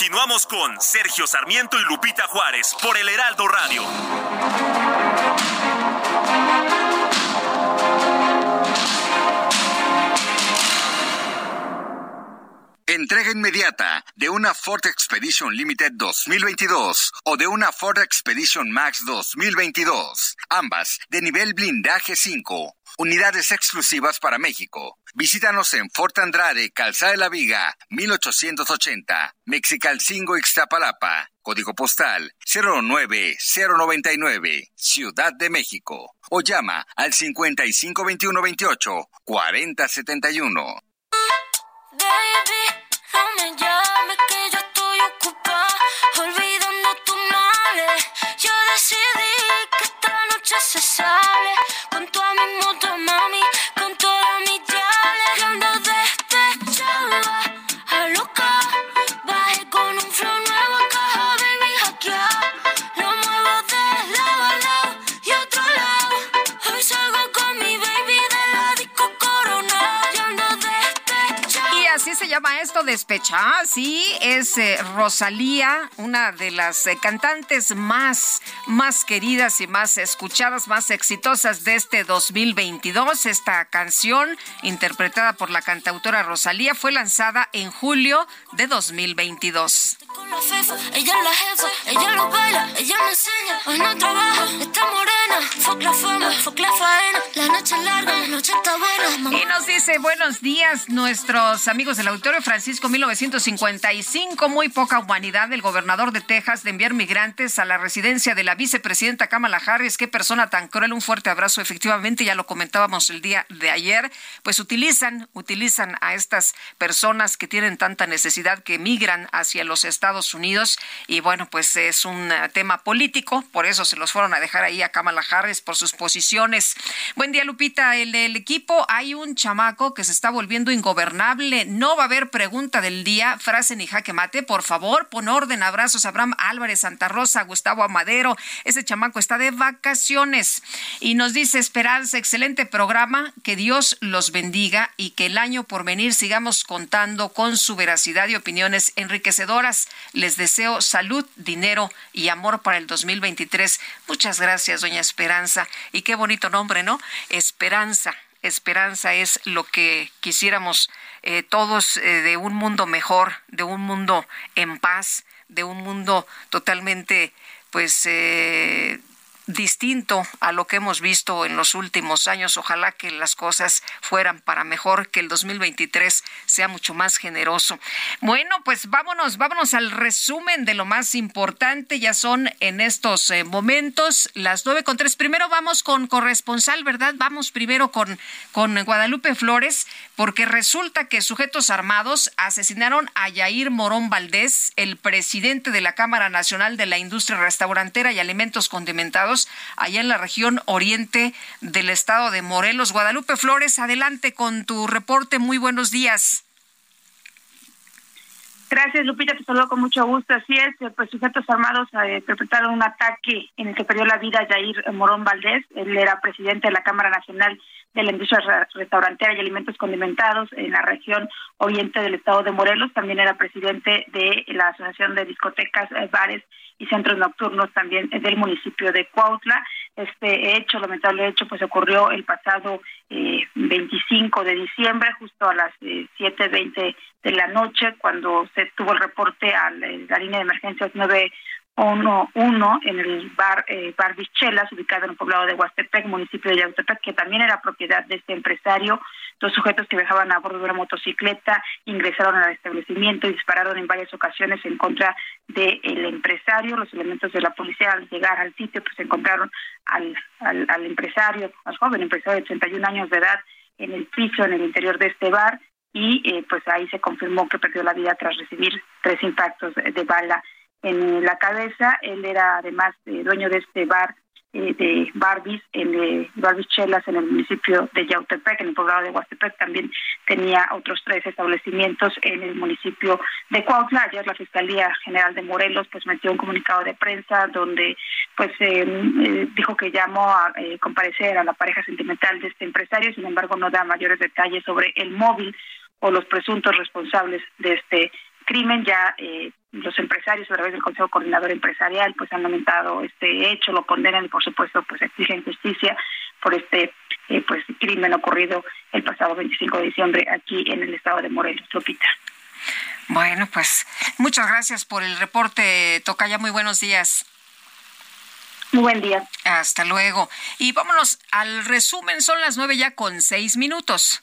[0.00, 3.82] Continuamos con Sergio Sarmiento y Lupita Juárez por el Heraldo Radio.
[12.86, 20.34] Entrega inmediata de una Ford Expedition Limited 2022 o de una Ford Expedition Max 2022,
[20.48, 24.98] ambas de nivel blindaje 5 Unidades exclusivas para México.
[25.14, 31.28] Visítanos en Fort Andrade, Calzada de la Viga, 1880, Mexicalcingo, Ixtapalapa.
[31.42, 36.14] Código postal 09099, Ciudad de México.
[36.30, 40.80] O llama al 552128 4071.
[41.92, 42.68] Baby,
[43.12, 45.76] no me llames que yo estoy ocupada,
[46.18, 48.06] olvidando tus males.
[48.38, 49.34] Yo decidí
[49.76, 51.54] que esta noche se sale
[51.90, 52.96] con toda mi moto,
[72.20, 79.06] se llama esto, despechada, sí, es eh, Rosalía, una de las eh, cantantes más, más
[79.06, 83.24] queridas y más escuchadas, más exitosas de este 2022.
[83.24, 89.96] Esta canción, interpretada por la cantautora Rosalía, fue lanzada en julio de 2022.
[99.30, 105.62] Y nos dice buenos días nuestros amigos del auditorio Francisco 1955, muy poca humanidad del
[105.62, 109.96] gobernador de Texas de enviar migrantes a la residencia de la vicepresidenta Kamala Harris.
[109.96, 110.92] Qué persona tan cruel.
[110.92, 111.60] Un fuerte abrazo.
[111.60, 114.10] Efectivamente, ya lo comentábamos el día de ayer.
[114.42, 119.99] Pues utilizan, utilizan a estas personas que tienen tanta necesidad que migran hacia los Estados
[120.34, 120.78] Unidos.
[121.06, 123.44] Y bueno, pues es un eh, tema político.
[123.52, 126.74] Por eso se los fueron a dejar ahí a Kamala Harris por sus posiciones.
[127.16, 127.96] Buen día, Lupita.
[127.96, 131.66] El del equipo hay un chamaco que se está volviendo ingobernable.
[131.66, 134.42] No va a haber pregunta del día, frase ni jaque mate.
[134.42, 135.62] Por favor, pon orden.
[135.62, 138.36] Abrazos, Abraham Álvarez, Santa Rosa, Gustavo Amadero.
[138.64, 140.62] Ese chamaco está de vacaciones.
[141.00, 143.34] Y nos dice Esperanza, excelente programa.
[143.42, 148.28] Que Dios los bendiga y que el año por venir sigamos contando con su veracidad
[148.28, 149.89] y opiniones enriquecedoras.
[150.12, 153.80] Les deseo salud, dinero y amor para el 2023.
[154.08, 155.68] Muchas gracias, doña Esperanza.
[155.92, 157.00] Y qué bonito nombre, ¿no?
[157.28, 160.90] Esperanza esperanza es lo que quisiéramos
[161.22, 166.26] eh, todos eh, de un mundo mejor, de un mundo en paz, de un mundo
[166.48, 167.32] totalmente,
[167.70, 169.00] pues, eh,
[169.52, 172.56] distinto a lo que hemos visto en los últimos años.
[172.56, 177.78] Ojalá que las cosas fueran para mejor, que el 2023 sea mucho más generoso.
[178.20, 182.00] Bueno, pues vámonos, vámonos al resumen de lo más importante.
[182.00, 185.16] Ya son en estos eh, momentos las nueve con tres.
[185.16, 187.14] Primero vamos con corresponsal, ¿verdad?
[187.16, 188.18] Vamos primero con,
[188.52, 189.86] con Guadalupe Flores,
[190.16, 196.28] porque resulta que sujetos armados asesinaron a Yair Morón Valdés, el presidente de la Cámara
[196.28, 199.39] Nacional de la Industria Restaurantera y Alimentos Condimentados,
[199.76, 202.92] allá en la región oriente del estado de Morelos.
[202.92, 205.38] Guadalupe Flores, adelante con tu reporte.
[205.38, 206.44] Muy buenos días.
[208.70, 210.32] Gracias, Lupita, te saludo con mucho gusto.
[210.32, 214.18] Así es, eh, pues sujetos armados eh, perpetraron un ataque en el que perdió la
[214.18, 215.64] vida Jair Morón Valdés.
[215.74, 217.60] Él era presidente de la Cámara Nacional
[217.94, 222.52] de la Industria Re- Restaurantera y Alimentos Condimentados en la región oriente del estado de
[222.52, 222.92] Morelos.
[222.92, 226.42] También era presidente de la Asociación de Discotecas, eh, Bares
[226.80, 229.64] y Centros Nocturnos también eh, del municipio de Cuautla.
[229.96, 232.80] Este hecho, lamentable hecho, pues ocurrió el pasado
[233.10, 238.92] eh, 25 de diciembre, justo a las eh, 7.20 de la noche, cuando se tuvo
[238.92, 239.88] el reporte a la,
[240.18, 240.94] línea de emergencias
[241.80, 246.58] 911 en el bar, eh, bar Bichelas, ubicado en el poblado de Huastepec, municipio de
[246.58, 249.00] Yautepec, que también era propiedad de este empresario.
[249.40, 253.86] Dos sujetos que viajaban a bordo de una motocicleta ingresaron al establecimiento y dispararon en
[253.86, 255.16] varias ocasiones en contra
[255.48, 256.76] del empresario.
[256.76, 259.50] Los elementos de la policía al llegar al sitio pues encontraron
[259.86, 263.40] al, empresario, al joven empresario de 81 años de edad
[263.78, 265.58] en el piso, en el interior de este bar
[265.94, 269.90] y eh, pues ahí se confirmó que perdió la vida tras recibir tres impactos de,
[269.90, 270.42] de bala
[270.82, 271.98] en la cabeza.
[272.02, 274.14] Él era además dueño de este bar
[274.52, 279.02] eh, de Barbies, en de Barbies Chelas en el municipio de Yautepec, en el poblado
[279.02, 279.92] de Huastepec, también
[280.26, 283.20] tenía otros tres establecimientos en el municipio
[283.50, 284.08] de Cuautla.
[284.10, 287.96] Ayer la Fiscalía General de Morelos pues metió un comunicado de prensa donde
[288.36, 293.14] pues eh, eh, dijo que llamó a comparecer a la pareja sentimental de este empresario,
[293.14, 295.54] sin embargo no da mayores detalles sobre el móvil
[296.00, 298.10] o los presuntos responsables de este
[298.50, 298.84] crimen.
[298.84, 303.70] Ya eh, los empresarios a través del Consejo Coordinador Empresarial pues han lamentado este hecho,
[303.70, 305.96] lo condenan y por supuesto pues exigen justicia
[306.42, 306.92] por este
[307.28, 311.68] eh, pues crimen ocurrido el pasado 25 de diciembre aquí en el estado de Morelos.
[311.72, 312.08] Lupita.
[313.06, 313.86] Bueno, pues
[314.18, 316.38] muchas gracias por el reporte, Tocaya.
[316.38, 317.24] Muy buenos días.
[318.72, 319.22] Muy buen día.
[319.44, 320.28] Hasta luego.
[320.58, 322.20] Y vámonos al resumen.
[322.20, 324.22] Son las nueve ya con seis minutos.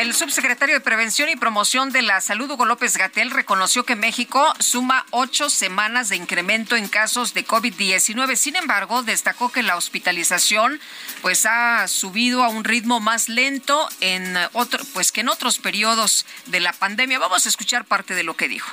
[0.00, 4.50] El subsecretario de Prevención y Promoción de la Salud, Hugo López Gatel, reconoció que México
[4.58, 8.34] suma ocho semanas de incremento en casos de COVID-19.
[8.36, 10.80] Sin embargo, destacó que la hospitalización
[11.20, 16.24] pues ha subido a un ritmo más lento en otro, pues que en otros periodos
[16.46, 17.18] de la pandemia.
[17.18, 18.72] Vamos a escuchar parte de lo que dijo.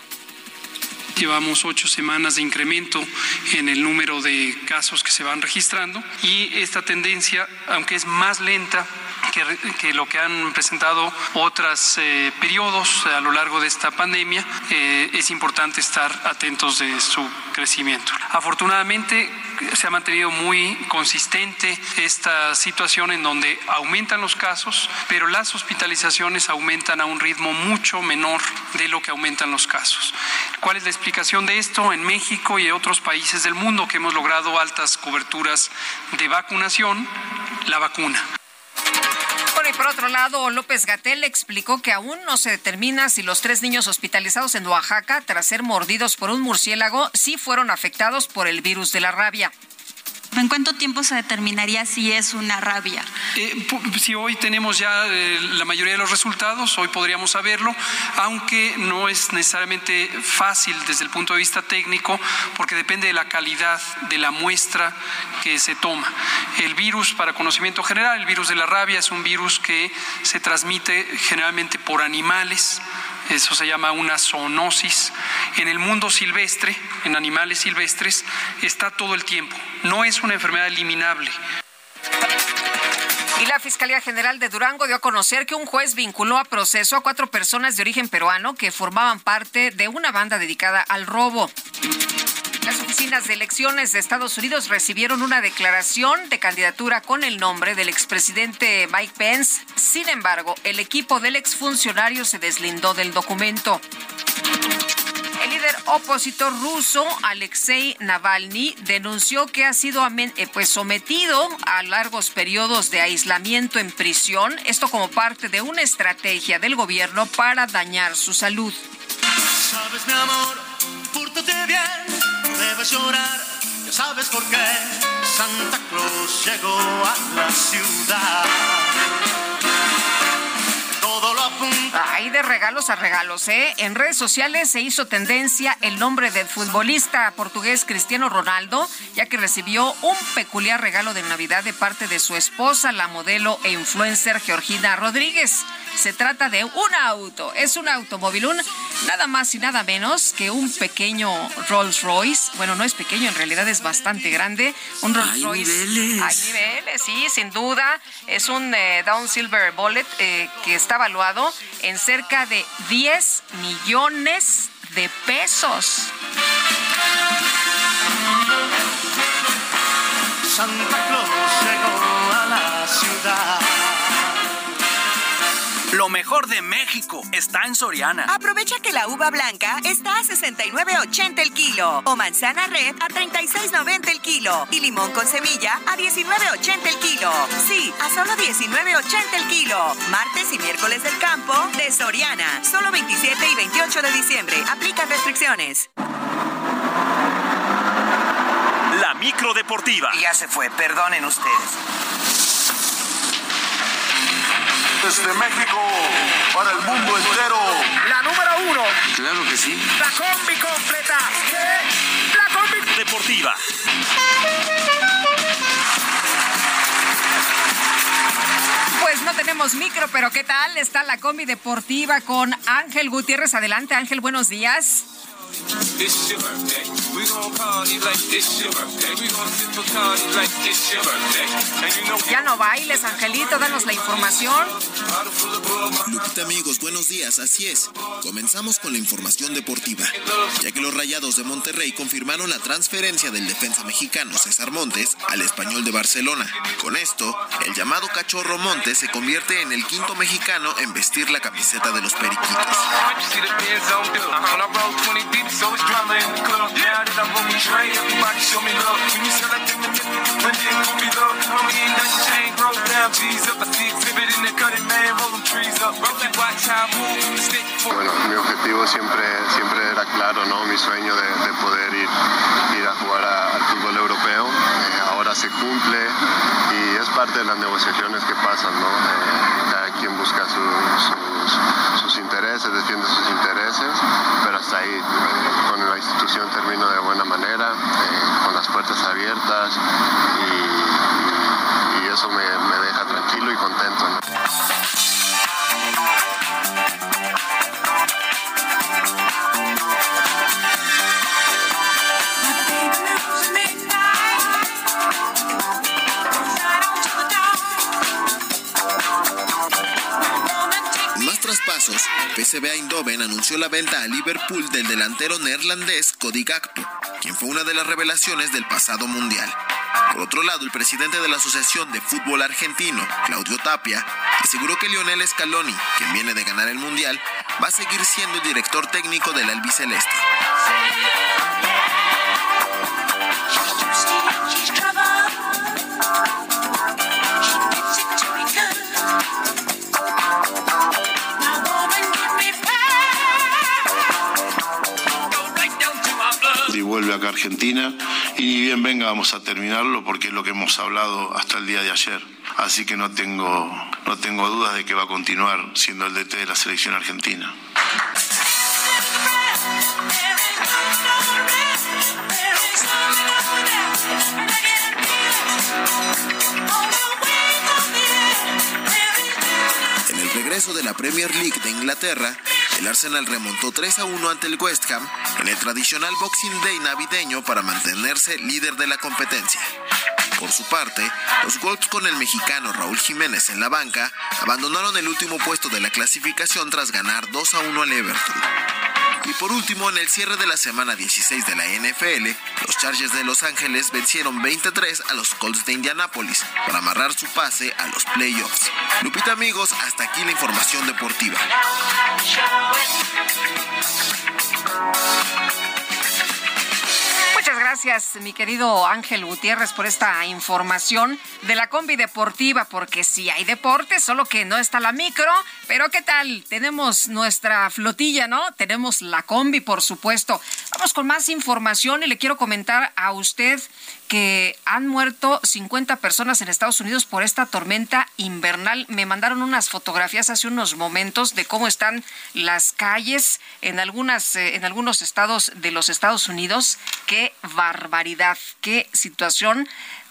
[1.17, 3.05] Llevamos ocho semanas de incremento
[3.51, 8.39] en el número de casos que se van registrando y esta tendencia, aunque es más
[8.39, 8.87] lenta,
[9.31, 15.09] que, lo que han presentado otros eh, periodos a lo largo de esta pandemia, eh,
[15.13, 18.11] es importante estar atentos de su crecimiento.
[18.29, 19.29] Afortunadamente,
[19.73, 26.49] se ha mantenido muy consistente esta situación en donde aumentan los casos, pero las hospitalizaciones
[26.49, 28.41] aumentan a un ritmo mucho menor
[28.73, 30.13] de lo que aumentan los casos.
[30.59, 31.93] ¿Cuál es la explicación de esto?
[31.93, 35.71] En México y en otros países del mundo que hemos logrado altas coberturas
[36.17, 37.07] de vacunación,
[37.67, 38.23] la vacuna
[39.69, 43.61] y por otro lado, López Gatel explicó que aún no se determina si los tres
[43.61, 48.61] niños hospitalizados en Oaxaca tras ser mordidos por un murciélago sí fueron afectados por el
[48.61, 49.51] virus de la rabia.
[50.35, 53.03] ¿En cuánto tiempo se determinaría si es una rabia?
[53.35, 53.67] Eh,
[53.99, 57.75] si hoy tenemos ya eh, la mayoría de los resultados, hoy podríamos saberlo,
[58.17, 62.19] aunque no es necesariamente fácil desde el punto de vista técnico,
[62.55, 64.95] porque depende de la calidad de la muestra
[65.41, 66.11] que se toma.
[66.59, 69.91] El virus, para conocimiento general, el virus de la rabia es un virus que
[70.23, 72.81] se transmite generalmente por animales
[73.29, 75.11] eso se llama una zoonosis.
[75.57, 78.23] En el mundo silvestre, en animales silvestres,
[78.61, 79.55] está todo el tiempo.
[79.83, 81.29] No es una enfermedad eliminable.
[83.41, 86.95] Y la Fiscalía General de Durango dio a conocer que un juez vinculó a proceso
[86.95, 91.51] a cuatro personas de origen peruano que formaban parte de una banda dedicada al robo.
[92.67, 97.75] Las oficinas de elecciones de Estados Unidos recibieron una declaración de candidatura con el nombre
[97.75, 99.61] del expresidente Mike Pence.
[99.77, 103.79] Sin embargo, el equipo del exfuncionario se deslindó del documento.
[105.45, 112.31] El líder opositor ruso, Alexei Navalny, denunció que ha sido eh, pues, sometido a largos
[112.31, 118.17] periodos de aislamiento en prisión, esto como parte de una estrategia del gobierno para dañar
[118.17, 118.73] su salud.
[119.71, 120.57] Sabes, mi amor,
[121.65, 123.39] bien debes llorar,
[123.85, 124.65] ya sabes por qué
[125.37, 129.36] Santa Claus llegó a la ciudad.
[131.19, 132.13] Todo lo apunta.
[132.13, 133.73] Ahí de regalos a regalos, ¿eh?
[133.77, 139.37] En redes sociales se hizo tendencia el nombre del futbolista portugués Cristiano Ronaldo, ya que
[139.37, 144.39] recibió un peculiar regalo de Navidad de parte de su esposa, la modelo e influencer
[144.39, 145.65] Georgina Rodríguez.
[145.95, 148.61] Se trata de un auto, es un automóvil, un
[149.07, 151.31] nada más y nada menos que un pequeño
[151.67, 152.51] Rolls Royce.
[152.57, 154.75] Bueno, no es pequeño, en realidad es bastante grande.
[155.01, 155.71] Un Rolls Royce.
[155.71, 156.21] Niveles.
[156.21, 157.99] Hay niveles, sí, sin duda.
[158.27, 161.53] Es un eh, Down Silver Bullet eh, que está evaluado
[161.83, 166.09] en cerca de 10 millones de pesos.
[170.53, 171.29] Santa Claus
[171.63, 173.86] llegó a la ciudad.
[175.93, 178.25] Lo mejor de México está en Soriana.
[178.29, 184.11] Aprovecha que la uva blanca está a 69.80 el kilo o manzana red a 36.90
[184.11, 187.31] el kilo y limón con semilla a 19.80 el kilo.
[187.67, 189.95] Sí, a solo 19.80 el kilo.
[190.11, 192.63] Martes y miércoles del campo de Soriana.
[192.65, 194.57] Solo 27 y 28 de diciembre.
[194.69, 195.89] Aplica restricciones.
[198.99, 200.11] La micro deportiva.
[200.21, 202.46] Ya se fue, perdonen ustedes.
[205.07, 205.79] Desde México
[206.53, 207.55] para el mundo entero.
[208.09, 208.83] La número uno.
[209.15, 209.73] Claro que sí.
[209.99, 211.17] La combi completa.
[212.35, 213.55] La combi deportiva.
[219.01, 220.77] Pues no tenemos micro, pero ¿qué tal?
[220.77, 223.53] Está la combi deportiva con Ángel Gutiérrez.
[223.53, 225.05] Adelante, Ángel, buenos días.
[232.29, 234.67] Ya no bailes, Angelito, danos la información.
[236.07, 237.89] Lupita amigos, buenos días, así es.
[238.21, 240.05] Comenzamos con la información deportiva,
[240.61, 245.41] ya que los Rayados de Monterrey confirmaron la transferencia del defensa mexicano César Montes al
[245.41, 246.49] español de Barcelona.
[246.81, 251.39] Con esto, el llamado cachorro Montes se convierte en el quinto mexicano en vestir la
[251.39, 252.77] camiseta de los Periquitos.
[267.93, 270.65] Bueno, mi objetivo siempre, siempre era claro, ¿no?
[270.65, 272.09] Mi sueño de, de poder ir,
[272.79, 274.47] ir, a jugar a, al fútbol europeo.
[274.47, 275.99] Eh, ahora se cumple
[276.73, 278.87] y es parte de las negociaciones que pasan, ¿no?
[278.87, 280.61] Eh, cada quien busca su,
[281.07, 283.91] sus, intereses, defiende sus intereses,
[284.43, 285.01] pero hasta ahí
[285.69, 289.77] con la institución termino de buena manera, eh, con las puertas abiertas
[290.47, 294.05] y, eso me, deja tranquilo y contento.
[311.77, 312.01] Traspasos,
[312.35, 316.83] PSV Eindhoven anunció la venta a Liverpool del delantero neerlandés Cody Gakpo,
[317.21, 319.51] quien fue una de las revelaciones del pasado mundial.
[320.13, 324.03] Por otro lado, el presidente de la Asociación de Fútbol Argentino, Claudio Tapia,
[324.43, 327.19] aseguró que Lionel Scaloni, quien viene de ganar el mundial,
[327.61, 330.15] va a seguir siendo el director técnico del albiceleste.
[346.87, 347.93] Vuelve acá a Argentina
[348.37, 351.67] y ni bien venga vamos a terminarlo porque es lo que hemos hablado hasta el
[351.67, 352.21] día de ayer.
[352.55, 353.69] Así que no tengo,
[354.05, 357.53] no tengo dudas de que va a continuar siendo el DT de la selección argentina.
[370.09, 372.35] En el regreso de la Premier League de Inglaterra,
[372.79, 375.07] el Arsenal remontó 3 a 1 ante el West Ham
[375.39, 379.61] en el tradicional Boxing Day navideño para mantenerse líder de la competencia.
[380.39, 381.01] Por su parte,
[381.43, 385.79] los Wolves con el mexicano Raúl Jiménez en la banca abandonaron el último puesto de
[385.79, 388.76] la clasificación tras ganar 2 a 1 al Everton.
[389.27, 392.27] Y por último, en el cierre de la semana 16 de la NFL,
[392.65, 397.27] los Chargers de Los Ángeles vencieron 23 a los Colts de Indianápolis para amarrar su
[397.27, 398.71] pase a los playoffs.
[399.01, 401.37] Lupita amigos, hasta aquí la información deportiva.
[407.69, 413.43] Gracias, mi querido Ángel Gutiérrez, por esta información de la combi deportiva, porque sí hay
[413.43, 415.29] deporte, solo que no está la micro,
[415.67, 416.45] pero ¿qué tal?
[416.47, 418.41] Tenemos nuestra flotilla, ¿no?
[418.53, 420.39] Tenemos la combi, por supuesto.
[420.71, 423.59] Vamos con más información y le quiero comentar a usted
[424.07, 428.85] que han muerto 50 personas en Estados Unidos por esta tormenta invernal.
[428.89, 432.03] Me mandaron unas fotografías hace unos momentos de cómo están
[432.33, 436.77] las calles en algunas eh, en algunos estados de los Estados Unidos.
[437.05, 439.67] Qué barbaridad, qué situación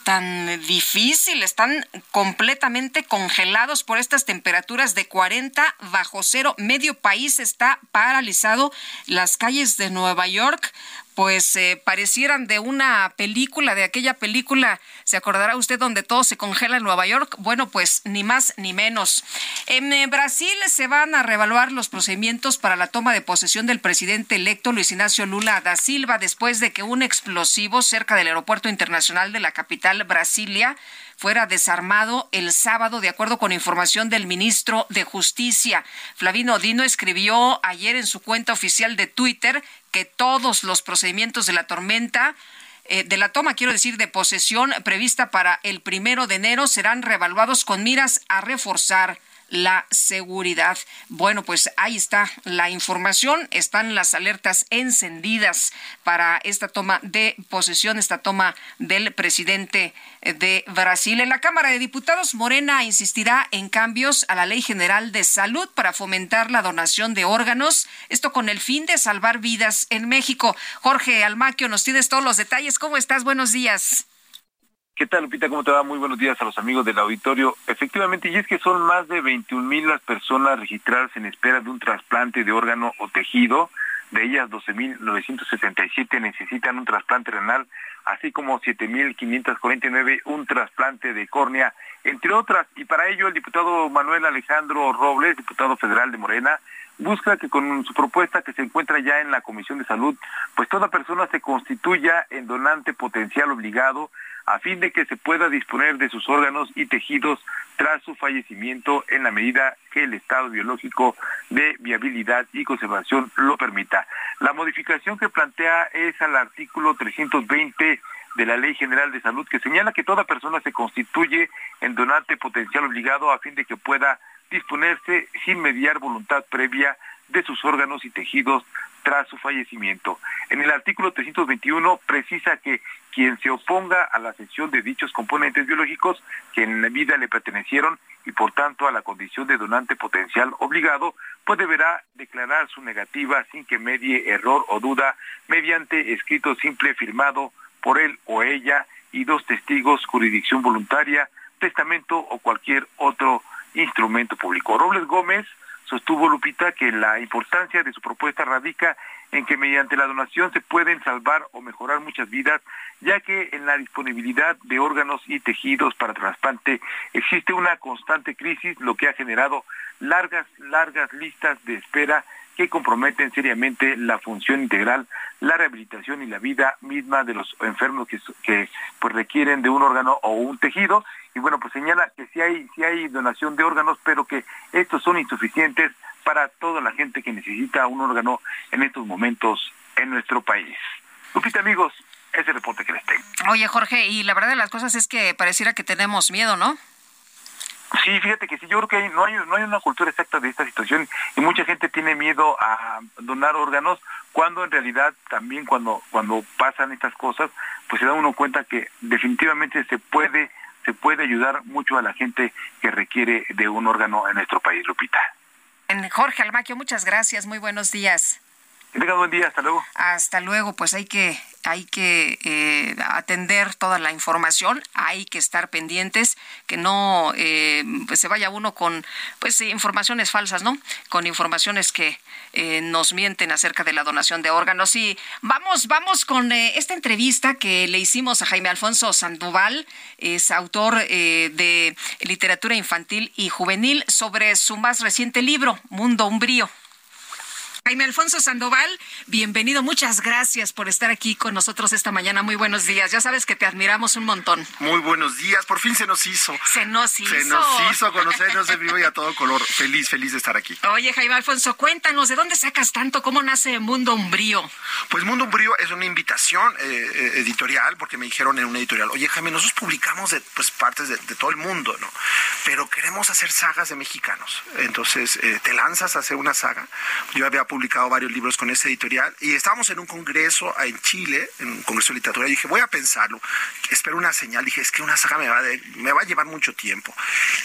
[0.06, 6.54] tan difícil, están completamente congelados por estas temperaturas de 40 bajo cero.
[6.58, 8.72] Medio país está paralizado.
[9.06, 10.72] Las calles de Nueva York
[11.16, 16.36] pues eh, parecieran de una película, de aquella película, ¿se acordará usted donde todo se
[16.36, 17.36] congela en Nueva York?
[17.38, 19.24] Bueno, pues ni más ni menos.
[19.66, 23.80] En eh, Brasil se van a revaluar los procedimientos para la toma de posesión del
[23.80, 28.68] presidente electo Luis Ignacio Lula da Silva después de que un explosivo cerca del aeropuerto
[28.68, 30.76] internacional de la capital Brasilia
[31.16, 35.84] fuera desarmado el sábado, de acuerdo con información del ministro de Justicia.
[36.14, 41.54] Flavino Dino escribió ayer en su cuenta oficial de Twitter que todos los procedimientos de
[41.54, 42.36] la tormenta
[42.88, 47.02] eh, de la toma, quiero decir, de posesión prevista para el primero de enero serán
[47.02, 49.18] revaluados con miras a reforzar
[49.48, 50.78] la seguridad.
[51.08, 55.72] Bueno, pues ahí está la información, están las alertas encendidas
[56.04, 61.20] para esta toma de posesión, esta toma del presidente de Brasil.
[61.20, 65.68] En la Cámara de Diputados, Morena insistirá en cambios a la Ley General de Salud
[65.74, 70.56] para fomentar la donación de órganos, esto con el fin de salvar vidas en México.
[70.80, 72.78] Jorge Almaquio, nos tienes todos los detalles.
[72.78, 73.24] ¿Cómo estás?
[73.24, 74.06] Buenos días.
[74.96, 75.50] ¿Qué tal, Lupita?
[75.50, 75.82] ¿Cómo te va?
[75.82, 77.54] Muy buenos días a los amigos del auditorio.
[77.66, 81.68] Efectivamente, y es que son más de 21 mil las personas registradas en espera de
[81.68, 83.68] un trasplante de órgano o tejido.
[84.10, 87.66] De ellas, 12.977 necesitan un trasplante renal,
[88.06, 92.66] así como 7.549 un trasplante de córnea, entre otras.
[92.74, 96.58] Y para ello, el diputado Manuel Alejandro Robles, diputado federal de Morena,
[96.96, 100.16] busca que con su propuesta que se encuentra ya en la Comisión de Salud,
[100.54, 104.10] pues toda persona se constituya en donante potencial obligado
[104.46, 107.44] a fin de que se pueda disponer de sus órganos y tejidos
[107.76, 111.16] tras su fallecimiento en la medida que el estado biológico
[111.50, 114.06] de viabilidad y conservación lo permita.
[114.40, 118.00] La modificación que plantea es al artículo 320
[118.36, 121.50] de la Ley General de Salud que señala que toda persona se constituye
[121.80, 124.18] en donante potencial obligado a fin de que pueda
[124.50, 126.96] disponerse sin mediar voluntad previa
[127.28, 128.64] de sus órganos y tejidos
[129.06, 130.18] tras su fallecimiento.
[130.50, 132.80] En el artículo 321 precisa que
[133.14, 136.20] quien se oponga a la cesión de dichos componentes biológicos
[136.52, 140.50] que en la vida le pertenecieron y por tanto a la condición de donante potencial
[140.58, 141.14] obligado,
[141.44, 145.14] pues deberá declarar su negativa sin que medie error o duda
[145.46, 151.28] mediante escrito simple firmado por él o ella y dos testigos, jurisdicción voluntaria,
[151.60, 153.40] testamento o cualquier otro
[153.74, 154.76] instrumento público.
[154.76, 155.46] Robles Gómez
[155.86, 158.96] sostuvo Lupita que la importancia de su propuesta radica
[159.32, 162.60] en que mediante la donación se pueden salvar o mejorar muchas vidas,
[163.00, 166.80] ya que en la disponibilidad de órganos y tejidos para trasplante
[167.12, 169.64] existe una constante crisis, lo que ha generado
[170.00, 172.24] largas, largas listas de espera
[172.56, 175.06] que comprometen seriamente la función integral,
[175.40, 178.08] la rehabilitación y la vida misma de los enfermos
[178.42, 178.68] que,
[178.98, 181.04] pues requieren de un órgano o un tejido
[181.36, 184.42] y bueno, pues señala que sí hay, sí hay donación de órganos, pero que
[184.72, 185.92] estos son insuficientes
[186.24, 188.40] para toda la gente que necesita un órgano
[188.70, 190.78] en estos momentos en nuestro país.
[191.34, 191.92] Lupita, amigos,
[192.32, 193.22] ese reporte que les tengo.
[193.50, 196.78] Oye, Jorge, y la verdad de las cosas es que pareciera que tenemos miedo, ¿no?
[198.02, 200.48] Sí, fíjate que sí, yo creo que no, hay, no hay una cultura exacta de
[200.48, 201.06] esta situación
[201.36, 204.00] y mucha gente tiene miedo a donar órganos
[204.32, 207.50] cuando en realidad también cuando, cuando pasan estas cosas,
[207.90, 210.50] pues se da uno cuenta que definitivamente se puede
[210.86, 214.86] se puede ayudar mucho a la gente que requiere de un órgano en nuestro país,
[214.86, 215.18] Lupita.
[216.10, 218.40] Jorge Almaquio, muchas gracias, muy buenos días.
[218.92, 219.84] Que buen día, hasta luego.
[219.94, 225.68] Hasta luego, pues hay que hay que eh, atender toda la información, hay que estar
[225.68, 229.04] pendientes, que no eh, pues se vaya uno con
[229.40, 230.78] pues informaciones falsas, ¿no?
[231.08, 232.20] Con informaciones que
[232.52, 234.94] eh, nos mienten acerca de la donación de órganos.
[234.94, 239.86] Y vamos, vamos con esta entrevista que le hicimos a Jaime Alfonso Sandoval,
[240.18, 246.70] es autor de literatura infantil y juvenil sobre su más reciente libro, Mundo Umbrío.
[247.86, 248.98] Jaime Alfonso Sandoval,
[249.28, 249.80] bienvenido.
[249.80, 252.42] Muchas gracias por estar aquí con nosotros esta mañana.
[252.42, 253.12] Muy buenos días.
[253.12, 254.66] Ya sabes que te admiramos un montón.
[254.80, 255.64] Muy buenos días.
[255.66, 256.52] Por fin se nos hizo.
[256.64, 257.30] Se nos hizo.
[257.32, 259.62] Se nos hizo conocernos de vivo y a todo color.
[259.62, 260.76] Feliz, feliz de estar aquí.
[260.90, 263.22] Oye, Jaime Alfonso, cuéntanos, ¿de dónde sacas tanto?
[263.22, 264.68] ¿Cómo nace Mundo Umbrío?
[265.08, 269.10] Pues Mundo Umbrío es una invitación eh, eh, editorial, porque me dijeron en una editorial,
[269.12, 272.10] oye, Jaime, nosotros publicamos de pues, partes de, todo el mundo, ¿no?
[272.64, 274.64] Pero queremos hacer sagas de mexicanos.
[274.78, 276.88] Entonces, eh, te lanzas a hacer una saga.
[277.36, 277.75] Yo había publicado
[278.08, 282.12] varios libros con ese editorial y estábamos en un congreso en Chile, en un congreso
[282.12, 283.40] de literatura, dije, voy a pensarlo,
[283.90, 285.60] espero una señal, dije, es que una saga me va,
[285.96, 287.14] me va a llevar mucho tiempo.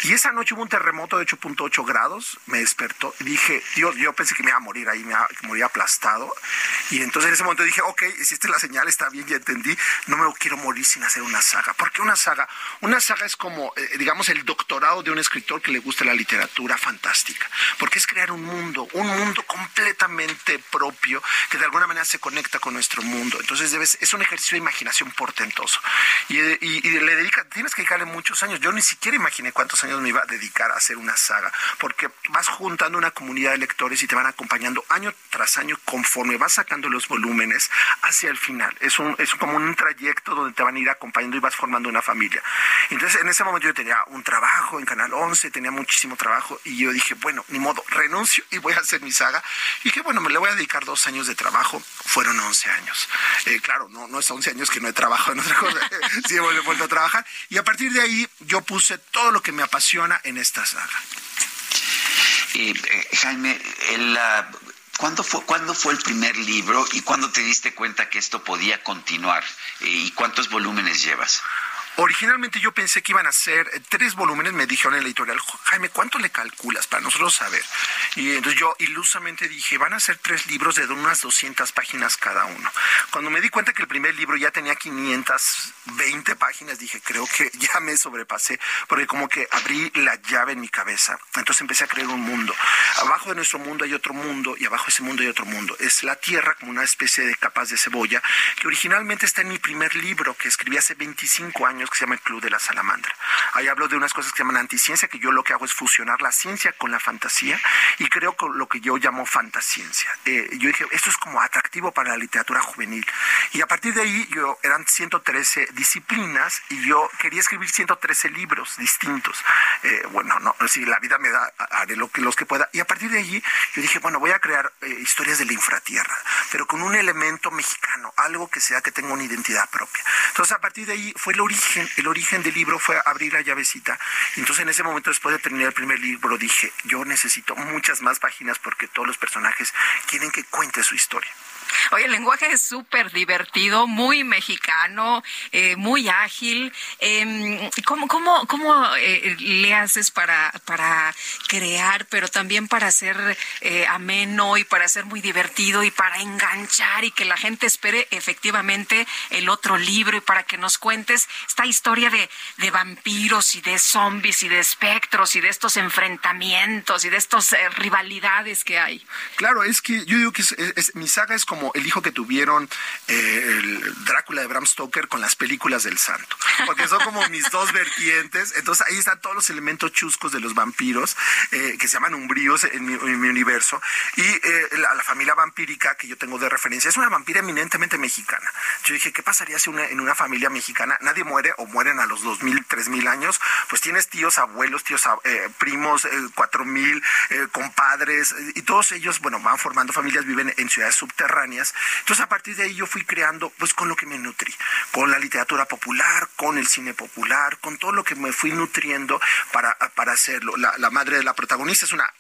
[0.04, 4.36] Y esa noche hubo un terremoto de 8.8 grados, me despertó dije, Dios, yo pensé
[4.36, 6.34] que me iba a morir ahí, me iba a morir aplastado.
[6.90, 9.76] Y entonces en ese momento dije, ok, es la señal, está bien, ya entendí,
[10.08, 11.74] no me quiero morir sin hacer una saga.
[11.74, 12.48] ¿Por qué una saga?
[12.82, 16.14] Una saga es como, eh, digamos, el doctorado de un escritor que le gusta la
[16.14, 17.48] literatura fantástica,
[17.78, 19.44] porque es crear un mundo, un mundo
[20.72, 23.38] propio que de alguna manera se conecta con nuestro mundo.
[23.40, 25.80] Entonces debes, es un ejercicio de imaginación portentoso.
[26.30, 28.60] Y, le dedica, tienes que dedicarle muchos años.
[28.60, 32.10] Yo ni siquiera imaginé cuántos años me iba a dedicar a hacer una saga, porque
[32.30, 36.54] vas juntando una comunidad de lectores y te van acompañando año tras año conforme vas
[36.54, 37.70] sacando los volúmenes
[38.04, 38.76] hacia el final.
[38.80, 38.96] Es,
[39.40, 42.42] como un trayecto donde te van a ir acompañando y vas formando una familia.
[42.90, 46.78] Entonces en ese momento yo tenía un trabajo en Canal 11, tenía muchísimo trabajo y
[46.78, 49.44] yo dije, bueno, ni modo, renuncio y voy a hacer mi saga.
[49.92, 53.10] Dije, bueno, me le voy a dedicar dos años de trabajo, fueron 11 años.
[53.46, 55.80] Eh, claro, no, no es 11 años que no he trabajado en otra cosa,
[56.28, 57.26] sí he vuelto a trabajar.
[57.50, 61.02] Y a partir de ahí yo puse todo lo que me apasiona en esta saga.
[62.54, 64.18] Eh, eh, Jaime, el,
[64.98, 68.82] ¿cuándo, fue, ¿cuándo fue el primer libro y cuándo te diste cuenta que esto podía
[68.84, 69.44] continuar?
[69.82, 71.42] ¿Y cuántos volúmenes llevas?
[71.98, 75.40] Originalmente yo pensé que iban a ser eh, tres volúmenes, me dijeron en el editorial,
[75.66, 77.64] Jaime, ¿cuánto le calculas para nosotros saber?
[78.16, 82.46] Y entonces yo ilusamente dije, van a ser tres libros de unas 200 páginas cada
[82.46, 82.72] uno.
[83.12, 87.52] Cuando me di cuenta que el primer libro ya tenía 520 páginas, dije, creo que
[87.58, 91.20] ya me sobrepasé, porque como que abrí la llave en mi cabeza.
[91.36, 92.56] Entonces empecé a crear un mundo.
[92.98, 95.76] Abajo de nuestro mundo hay otro mundo y abajo de ese mundo hay otro mundo.
[95.80, 98.22] Es la Tierra como una especie de capas de cebolla
[98.60, 102.16] que originalmente está en mi primer libro que escribí hace 25 años que se llama
[102.16, 103.16] el Club de la Salamandra.
[103.54, 105.74] Ahí hablo de unas cosas que se llaman anticiencia, que yo lo que hago es
[105.74, 107.60] fusionar la ciencia con la fantasía
[107.98, 110.10] y creo que lo que yo llamo fantasciencia.
[110.26, 113.06] Eh, yo dije, esto es como atractivo para la literatura juvenil.
[113.54, 118.78] Y a partir de ahí, yo eran 113 disciplinas y yo quería escribir 113 libros
[118.78, 119.44] distintos.
[119.84, 122.70] Eh, bueno, no, si la vida me da, haré lo que, los que pueda.
[122.74, 123.44] Y a partir de allí,
[123.74, 126.16] yo dije, bueno, voy a crear eh, historias de la infratierra,
[126.52, 130.04] pero con un elemento mexicano, algo que sea que tenga una identidad propia.
[130.30, 133.42] Entonces, a partir de ahí fue el origen el origen del libro fue abrir la
[133.42, 134.00] llavecita.
[134.36, 138.20] Entonces en ese momento, después de terminar el primer libro, dije, yo necesito muchas más
[138.20, 139.74] páginas porque todos los personajes
[140.08, 141.32] quieren que cuente su historia.
[141.92, 146.74] Oye, el lenguaje es súper divertido, muy mexicano, eh, muy ágil.
[147.00, 151.14] Eh, ¿Cómo, cómo, cómo eh, le haces para, para
[151.48, 157.04] crear, pero también para ser eh, ameno y para ser muy divertido y para enganchar
[157.04, 161.66] y que la gente espere efectivamente el otro libro y para que nos cuentes esta
[161.66, 167.10] historia de, de vampiros y de zombies y de espectros y de estos enfrentamientos y
[167.10, 169.06] de estas rivalidades que hay?
[169.36, 170.44] Claro, es que yo digo que
[170.94, 172.68] mi saga es como el hijo que tuvieron
[173.08, 176.36] eh, el Drácula de Bram Stoker con las películas del santo,
[176.66, 180.54] porque son como mis dos vertientes, entonces ahí están todos los elementos chuscos de los
[180.54, 181.16] vampiros,
[181.52, 182.96] eh, que se llaman umbríos en mi,
[183.30, 183.82] universo,
[184.16, 188.50] y eh, la, familia vampírica que yo tengo de referencia es una vampira eminentemente mexicana.
[188.86, 192.24] Yo dije, ¿qué pasaría si en una familia mexicana nadie muere o mueren a los
[192.24, 193.42] 2.000, 3.000 años?
[193.68, 195.02] Pues tienes tíos, abuelos, tíos,
[195.58, 202.20] primos, 4.000, compadres, y todos ellos, bueno, van formando familias, viven en ciudades subterráneas entonces
[202.20, 204.54] a partir de ahí yo fui creando pues con lo que me nutrí,
[204.92, 209.20] con la literatura popular, con el cine popular, con todo lo que me fui nutriendo
[209.52, 210.56] para, para hacerlo.
[210.58, 212.12] La, la madre de la protagonista es una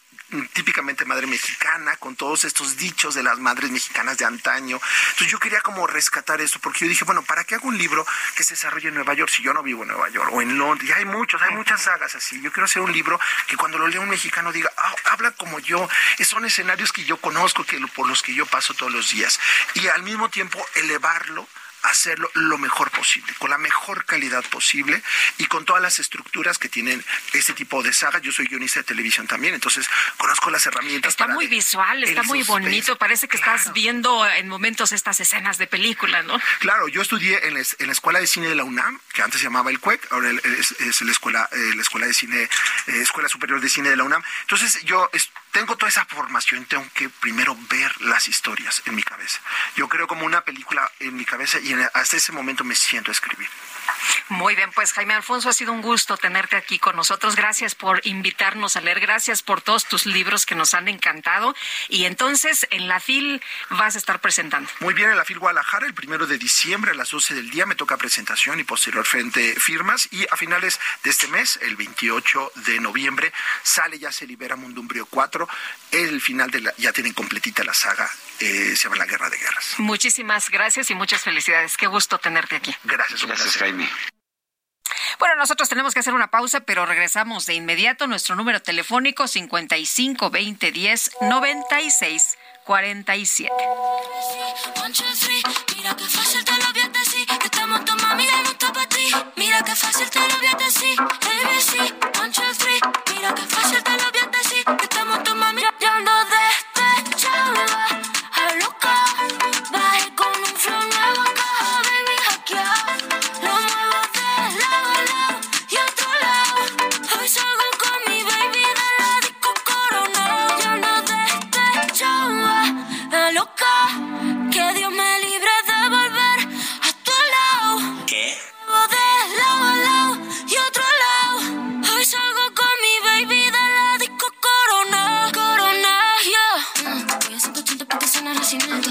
[0.53, 4.79] típicamente madre mexicana, con todos estos dichos de las madres mexicanas de antaño.
[5.09, 8.05] Entonces yo quería como rescatar esto, porque yo dije, bueno, ¿para qué hago un libro
[8.35, 10.57] que se desarrolle en Nueva York si yo no vivo en Nueva York o en
[10.57, 10.89] Londres?
[10.89, 12.41] Y hay muchos, hay muchas sagas así.
[12.41, 15.59] Yo quiero hacer un libro que cuando lo lea un mexicano diga, ah, habla como
[15.59, 15.87] yo,
[16.23, 19.39] son escenarios que yo conozco, que por los que yo paso todos los días.
[19.73, 21.47] Y al mismo tiempo elevarlo
[21.91, 25.01] hacerlo lo mejor posible, con la mejor calidad posible
[25.37, 27.03] y con todas las estructuras que tienen
[27.33, 28.21] este tipo de sagas.
[28.21, 29.87] Yo soy guionista de televisión también, entonces
[30.17, 31.11] conozco las herramientas.
[31.11, 35.67] Está muy visual, está muy bonito, parece que estás viendo en momentos estas escenas de
[35.67, 36.39] película, ¿no?
[36.59, 39.69] Claro, yo estudié en, la Escuela de Cine de la UNAM, que antes se llamaba
[39.69, 43.69] el CUEC, ahora es, la, escuela, eh, la Escuela de Cine, eh, Escuela Superior de
[43.69, 44.23] Cine de la UNAM.
[44.41, 45.09] Entonces yo
[45.51, 49.39] tengo toda esa formación, tengo que primero ver las historias en mi cabeza.
[49.75, 53.13] Yo creo como una película en mi cabeza y hasta ese momento me siento a
[53.13, 53.49] escribir.
[54.29, 57.35] Muy bien, pues Jaime Alfonso, ha sido un gusto tenerte aquí con nosotros.
[57.35, 61.53] Gracias por invitarnos a leer, gracias por todos tus libros que nos han encantado.
[61.89, 63.41] Y entonces, en la FIL
[63.71, 64.69] vas a estar presentando.
[64.79, 67.65] Muy bien, en la FIL Guadalajara, el primero de diciembre a las 12 del día
[67.65, 70.07] me toca presentación y posteriormente firmas.
[70.11, 73.33] Y a finales de este mes, el 28 de noviembre,
[73.63, 75.47] sale Ya se libera Mundumbrio 4.
[75.91, 78.09] El final de la, ya tienen completita la saga,
[78.41, 79.75] eh, se llama La Guerra de Guerras.
[79.77, 81.77] Muchísimas gracias y muchas felicidades.
[81.77, 82.75] Qué gusto tenerte aquí.
[82.83, 83.89] Gracias, gracias Jaime.
[85.19, 88.07] Bueno, nosotros tenemos que hacer una pausa, pero regresamos de inmediato.
[88.07, 93.53] Nuestro número telefónico 55 20 10 96 47.
[95.75, 97.27] Mira qué fácil te lo voy a decir.
[97.27, 99.11] Que estamos tu mami de nuestro para ti.
[99.35, 100.99] Mira qué fácil te lo voy a decir.
[100.99, 102.79] ABC, one, two, three.
[103.15, 103.90] Mira qué fácil te
[138.53, 138.90] I'm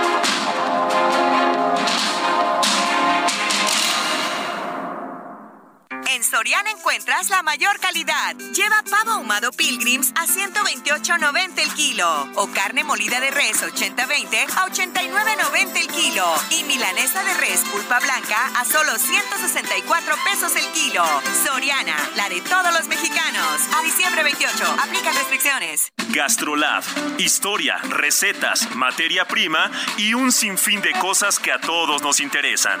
[6.31, 8.37] Soriana encuentras la mayor calidad.
[8.53, 14.65] Lleva pavo ahumado Pilgrims a 128.90 el kilo o carne molida de res 80-20 a
[14.69, 21.03] 89.90 el kilo y milanesa de res pulpa blanca a solo 164 pesos el kilo.
[21.43, 23.61] Soriana, la de todos los mexicanos.
[23.77, 25.91] A diciembre 28, aplica restricciones.
[26.11, 26.83] Gastrolab,
[27.17, 32.79] historia, recetas, materia prima y un sinfín de cosas que a todos nos interesan.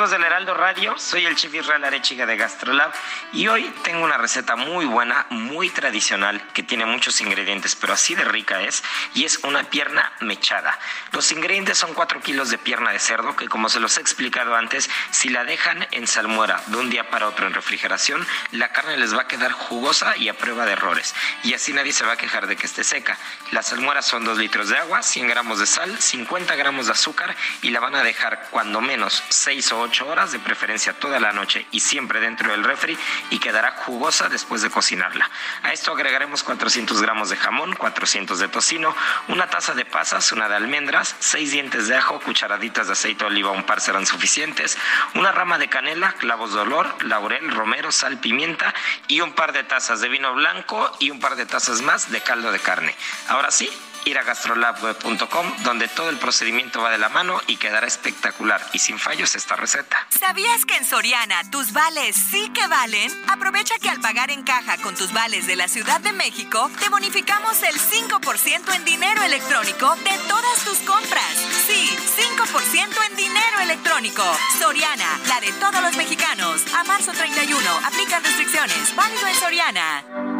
[0.00, 2.90] Amigos del Heraldo Radio, soy el chef Israel Arechiga de Gastrolab
[3.34, 8.14] y hoy tengo una receta muy buena, muy tradicional, que tiene muchos ingredientes, pero así
[8.14, 8.82] de rica es,
[9.12, 10.78] y es una pierna mechada.
[11.12, 14.56] Los ingredientes son 4 kilos de pierna de cerdo, que como se los he explicado
[14.56, 18.96] antes, si la dejan en salmuera de un día para otro en refrigeración, la carne
[18.96, 22.12] les va a quedar jugosa y a prueba de errores, y así nadie se va
[22.12, 23.18] a quejar de que esté seca.
[23.50, 27.36] Las salmueras son 2 litros de agua, 100 gramos de sal, 50 gramos de azúcar
[27.60, 31.32] y la van a dejar cuando menos 6 o 8 horas, de preferencia toda la
[31.32, 32.96] noche y siempre dentro del refri
[33.30, 35.28] y quedará jugosa después de cocinarla.
[35.62, 38.94] A esto agregaremos 400 gramos de jamón, 400 de tocino,
[39.28, 43.30] una taza de pasas, una de almendras, 6 dientes de ajo, cucharaditas de aceite de
[43.30, 44.78] oliva, un par serán suficientes,
[45.14, 48.72] una rama de canela, clavos de olor, laurel, romero, sal, pimienta
[49.08, 52.20] y un par de tazas de vino blanco y un par de tazas más de
[52.20, 52.94] caldo de carne.
[53.28, 53.68] Ahora sí,
[54.04, 58.78] ir a gastrolabweb.com donde todo el procedimiento va de la mano y quedará espectacular y
[58.78, 60.06] sin fallos esta receta.
[60.18, 63.10] ¿Sabías que en Soriana tus vales sí que valen?
[63.28, 66.88] Aprovecha que al pagar en caja con tus vales de la Ciudad de México, te
[66.88, 71.34] bonificamos el 5% en dinero electrónico de todas tus compras.
[71.66, 71.96] Sí,
[72.38, 74.22] 5% en dinero electrónico.
[74.58, 76.62] Soriana, la de todos los mexicanos.
[76.74, 78.94] A marzo 31, aplican restricciones.
[78.94, 80.39] Válido en Soriana.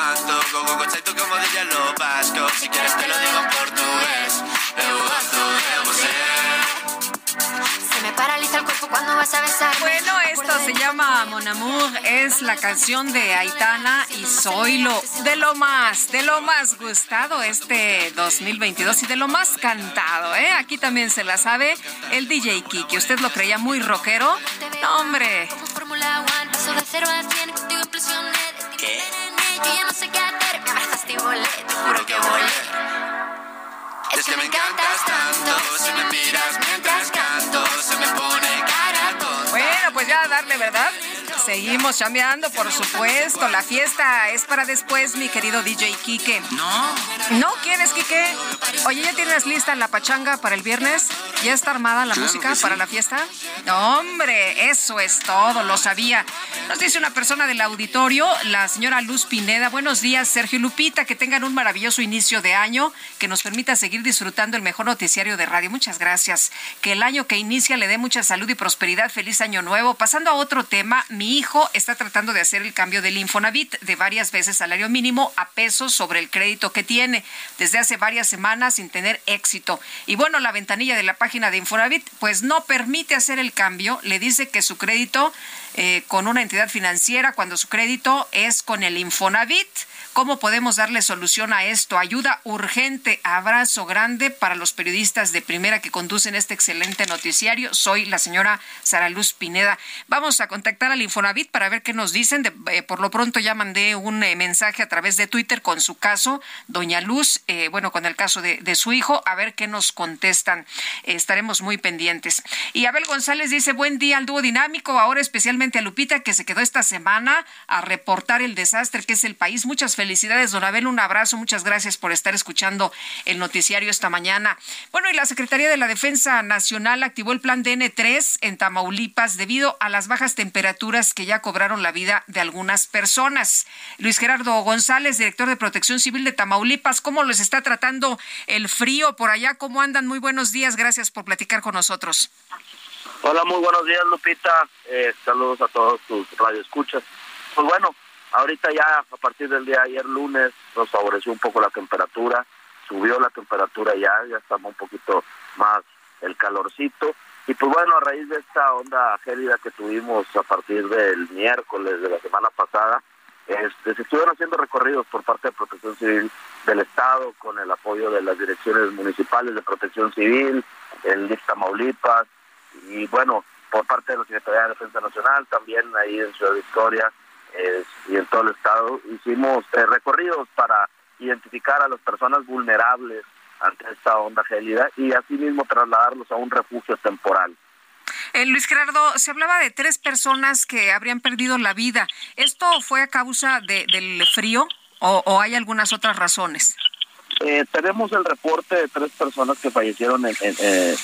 [0.00, 2.48] cuánto, go go go tú como diría lo vasco.
[2.58, 4.32] Si quieres te lo digo en portugués,
[4.88, 6.10] eu gosto de você.
[7.92, 9.74] Se me paraliza el cuerpo cuando vas a besar.
[9.80, 15.36] Bueno, esto se llama Mon Amour, es la canción de Aitana y soy lo de
[15.36, 20.52] lo más, de lo más gustado este 2022 y de lo más cantado, ¿eh?
[20.52, 21.74] Aquí también se la sabe
[22.12, 22.96] el DJ Kiki.
[22.96, 24.38] ¿Usted lo creía muy rockero?
[24.82, 25.48] No, hombre.
[26.00, 28.30] Fórmula One, paso de cero a cien, contigo impresioné.
[28.56, 28.86] De ti
[29.36, 32.58] me yo ya no sé qué hacer, me abrazaste y volé, te juro que volé.
[34.16, 39.50] Es que me encantas tanto, si me miras mientras canto, se me pone cara tonta.
[39.50, 40.90] Bueno, pues ya darle, ¿verdad?
[41.50, 43.48] Seguimos chambeando, por supuesto.
[43.48, 46.40] La fiesta es para después, mi querido DJ Kike.
[46.52, 46.94] No.
[47.40, 48.24] ¿No quieres, Kike?
[48.86, 51.08] Oye, ¿ya tienes lista la pachanga para el viernes?
[51.42, 52.62] ¿Ya está armada la Claro música sí.
[52.62, 53.18] para la fiesta?
[53.68, 56.24] Hombre, eso es todo, lo sabía.
[56.68, 59.70] Nos dice una persona del auditorio, la señora Luz Pineda.
[59.70, 61.04] Buenos días, Sergio Lupita.
[61.04, 65.36] Que tengan un maravilloso inicio de año que nos permita seguir disfrutando el mejor noticiario
[65.36, 65.68] de radio.
[65.68, 66.52] Muchas gracias.
[66.80, 69.10] Que el año que inicia le dé mucha salud y prosperidad.
[69.10, 69.94] Feliz año nuevo.
[69.94, 73.96] Pasando a otro tema, mi hijo está tratando de hacer el cambio del Infonavit de
[73.96, 77.24] varias veces salario mínimo a pesos sobre el crédito que tiene
[77.58, 79.80] desde hace varias semanas sin tener éxito.
[80.06, 83.98] Y bueno, la ventanilla de la página de Infonavit pues no permite hacer el cambio.
[84.02, 85.32] Le dice que su crédito
[85.74, 89.68] eh, con una entidad financiera, cuando su crédito es con el Infonavit,
[90.12, 91.96] ¿Cómo podemos darle solución a esto?
[91.96, 97.72] Ayuda urgente, abrazo grande para los periodistas de primera que conducen este excelente noticiario.
[97.72, 99.78] Soy la señora Sara Luz Pineda.
[100.08, 102.52] Vamos a contactar al Infonavit para ver qué nos dicen.
[102.72, 105.96] Eh, por lo pronto ya mandé un eh, mensaje a través de Twitter con su
[105.96, 109.68] caso, doña Luz, eh, bueno, con el caso de, de, su hijo, a ver qué
[109.68, 110.66] nos contestan.
[111.04, 112.42] estaremos muy pendientes.
[112.72, 116.44] Y Abel González dice, buen día al dúo dinámico, ahora especialmente a Lupita que se
[116.44, 119.66] quedó esta semana a reportar el desastre que es el país.
[119.66, 122.90] Muchas felicidades, don Abel, un abrazo, muchas gracias por estar escuchando
[123.26, 124.56] el noticiario esta mañana.
[124.92, 129.76] Bueno, y la Secretaría de la Defensa Nacional activó el plan DN3 en Tamaulipas debido
[129.78, 133.66] a las bajas temperaturas que ya cobraron la vida de algunas personas.
[133.98, 139.16] Luis Gerardo González, director de Protección Civil de Tamaulipas, ¿cómo les está tratando el frío
[139.16, 139.56] por allá?
[139.56, 140.06] ¿Cómo andan?
[140.06, 142.30] Muy buenos días, gracias por platicar con nosotros.
[143.20, 144.66] Hola, muy buenos días, Lupita.
[144.86, 147.02] Eh, saludos a todos tus radioescuchas.
[147.54, 147.94] Pues bueno,
[148.32, 152.44] ahorita ya a partir del día de ayer lunes nos favoreció un poco la temperatura,
[152.88, 155.24] subió la temperatura ya, ya estamos un poquito
[155.56, 155.82] más
[156.20, 157.14] el calorcito.
[157.46, 162.00] Y pues bueno, a raíz de esta onda gélida que tuvimos a partir del miércoles
[162.00, 163.02] de la semana pasada,
[163.46, 166.30] este, se estuvieron haciendo recorridos por parte de Protección Civil
[166.66, 170.64] del Estado con el apoyo de las direcciones municipales de Protección Civil,
[171.02, 172.28] el LIF Tamaulipas,
[172.88, 177.12] y bueno, por parte de la Secretaría de Defensa Nacional, también ahí en Ciudad Victoria
[178.08, 183.24] y en todo el estado, hicimos eh, recorridos para identificar a las personas vulnerables
[183.60, 187.54] ante esta onda gélida y asimismo trasladarlos a un refugio temporal.
[188.32, 192.06] Eh, Luis Gerardo, se hablaba de tres personas que habrían perdido la vida.
[192.36, 194.66] ¿Esto fue a causa de, del frío
[195.00, 196.76] o, hay algunas otras razones?
[197.40, 200.94] Eh, tenemos el reporte de tres personas que fallecieron en, eh,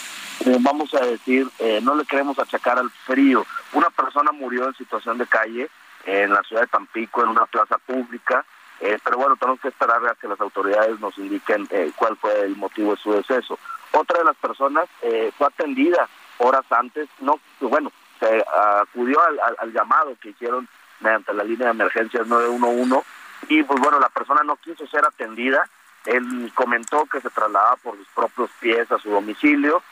[0.61, 3.47] vamos a decir, eh, no le queremos achacar al frío.
[3.73, 5.71] Una persona murió en situación de calle
[6.07, 8.45] en la ciudad de Tampico, en una plaza pública,
[8.81, 12.41] eh, pero bueno, tenemos que esperar a que las autoridades nos indiquen eh, cuál fue
[12.43, 13.59] el motivo de su deceso.
[13.93, 16.09] Otra de las personas fue atendida
[16.39, 17.91] horas antes, no, bueno,
[18.83, 19.19] acudió
[19.59, 20.69] al, llamado que hicieron
[21.01, 23.07] mediante la línea de emergencias 911
[23.49, 25.69] y pues bueno, la persona no quiso ser atendida,
[26.05, 29.83] él comentó que se trasladaba por sus propios pies a su domicilio,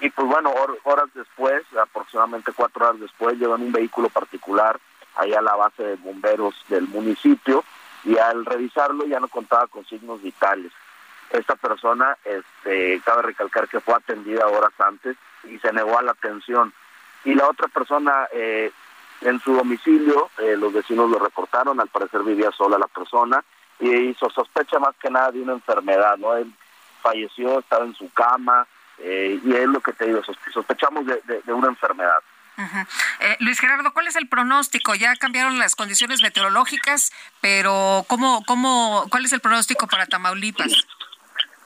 [0.00, 0.52] y pues bueno,
[0.84, 4.78] horas después, aproximadamente cuatro horas después, llevan un vehículo particular
[5.16, 7.64] ahí a la base de bomberos del municipio
[8.04, 10.72] y al revisarlo ya no contaba con signos vitales.
[11.30, 16.12] Esta persona, este, cabe recalcar que fue atendida horas antes y se negó a la
[16.12, 16.72] atención.
[17.24, 18.70] Y la otra persona, eh,
[19.22, 23.42] en su domicilio, eh, los vecinos lo reportaron, al parecer vivía sola la persona
[23.80, 26.36] y hizo sospecha más que nada de una enfermedad, ¿no?
[26.36, 26.52] Él
[27.02, 28.66] falleció, estaba en su cama,
[28.98, 30.22] eh, y es lo que te digo,
[30.52, 32.22] sospechamos de, una enfermedad.
[32.56, 34.94] Eh, Luis Gerardo, ¿cuál es el pronóstico?
[34.94, 40.72] Ya cambiaron las condiciones meteorológicas, pero ¿cómo, cómo, ¿cuál es el pronóstico para Tamaulipas?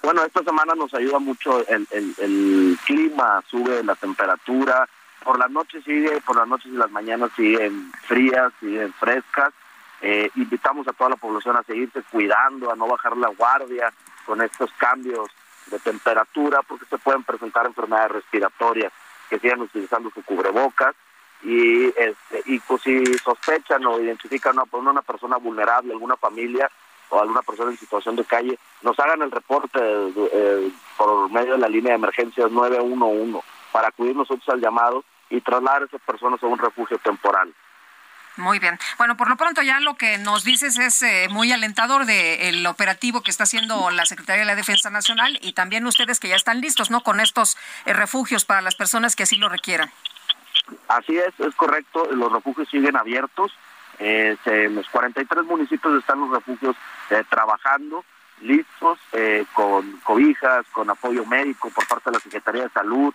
[0.02, 4.88] Bueno, esta semana nos ayuda mucho el, el, clima, sube la temperatura,
[5.22, 9.52] por la noche sigue, por las noches y las mañanas siguen frías, siguen frescas.
[10.00, 13.92] Eh, invitamos a toda la población a seguirse cuidando, a no bajar la guardia
[14.24, 15.28] con estos cambios
[15.66, 18.92] de temperatura porque se pueden presentar enfermedades respiratorias
[19.28, 20.94] que sigan utilizando su cubrebocas
[21.42, 26.70] y este y pues si sospechan o identifican a una, una persona vulnerable, alguna familia
[27.10, 31.58] o alguna persona en situación de calle, nos hagan el reporte eh, por medio de
[31.58, 33.40] la línea de emergencias 911
[33.72, 37.52] para acudir nosotros al llamado y trasladar a esas personas a un refugio temporal.
[38.38, 38.78] Muy bien.
[38.98, 43.20] Bueno, por lo pronto ya lo que nos dices es eh, muy alentador del operativo
[43.20, 46.60] que está haciendo la Secretaría de la Defensa Nacional y también ustedes que ya están
[46.60, 47.02] listos, ¿no?
[47.02, 49.90] Con estos eh, refugios para las personas que así lo requieran.
[50.86, 52.08] Así es, es correcto.
[52.12, 53.50] Los refugios siguen abiertos.
[53.98, 56.76] Eh, en los 43 municipios están los refugios
[57.30, 58.04] trabajando,
[58.42, 59.00] listos,
[59.52, 63.12] con cobijas, con apoyo médico por parte de la Secretaría de Salud,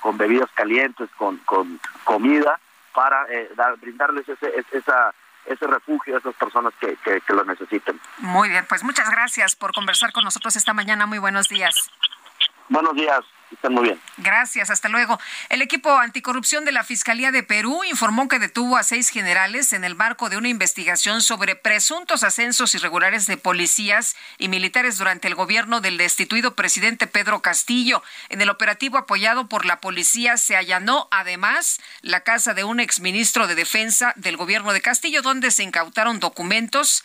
[0.00, 2.58] con bebidas calientes, con, con comida
[2.94, 3.50] para eh,
[3.80, 5.14] brindarles ese, esa,
[5.44, 8.00] ese refugio a esas personas que, que, que lo necesiten.
[8.18, 11.06] Muy bien, pues muchas gracias por conversar con nosotros esta mañana.
[11.06, 11.90] Muy buenos días.
[12.68, 13.24] Buenos días
[13.70, 14.00] muy bien.
[14.18, 15.18] Gracias, hasta luego.
[15.48, 19.84] El equipo anticorrupción de la Fiscalía de Perú informó que detuvo a seis generales en
[19.84, 25.34] el marco de una investigación sobre presuntos ascensos irregulares de policías y militares durante el
[25.34, 28.02] gobierno del destituido presidente Pedro Castillo.
[28.28, 33.46] En el operativo apoyado por la policía se allanó además la casa de un exministro
[33.46, 37.04] de Defensa del gobierno de Castillo, donde se incautaron documentos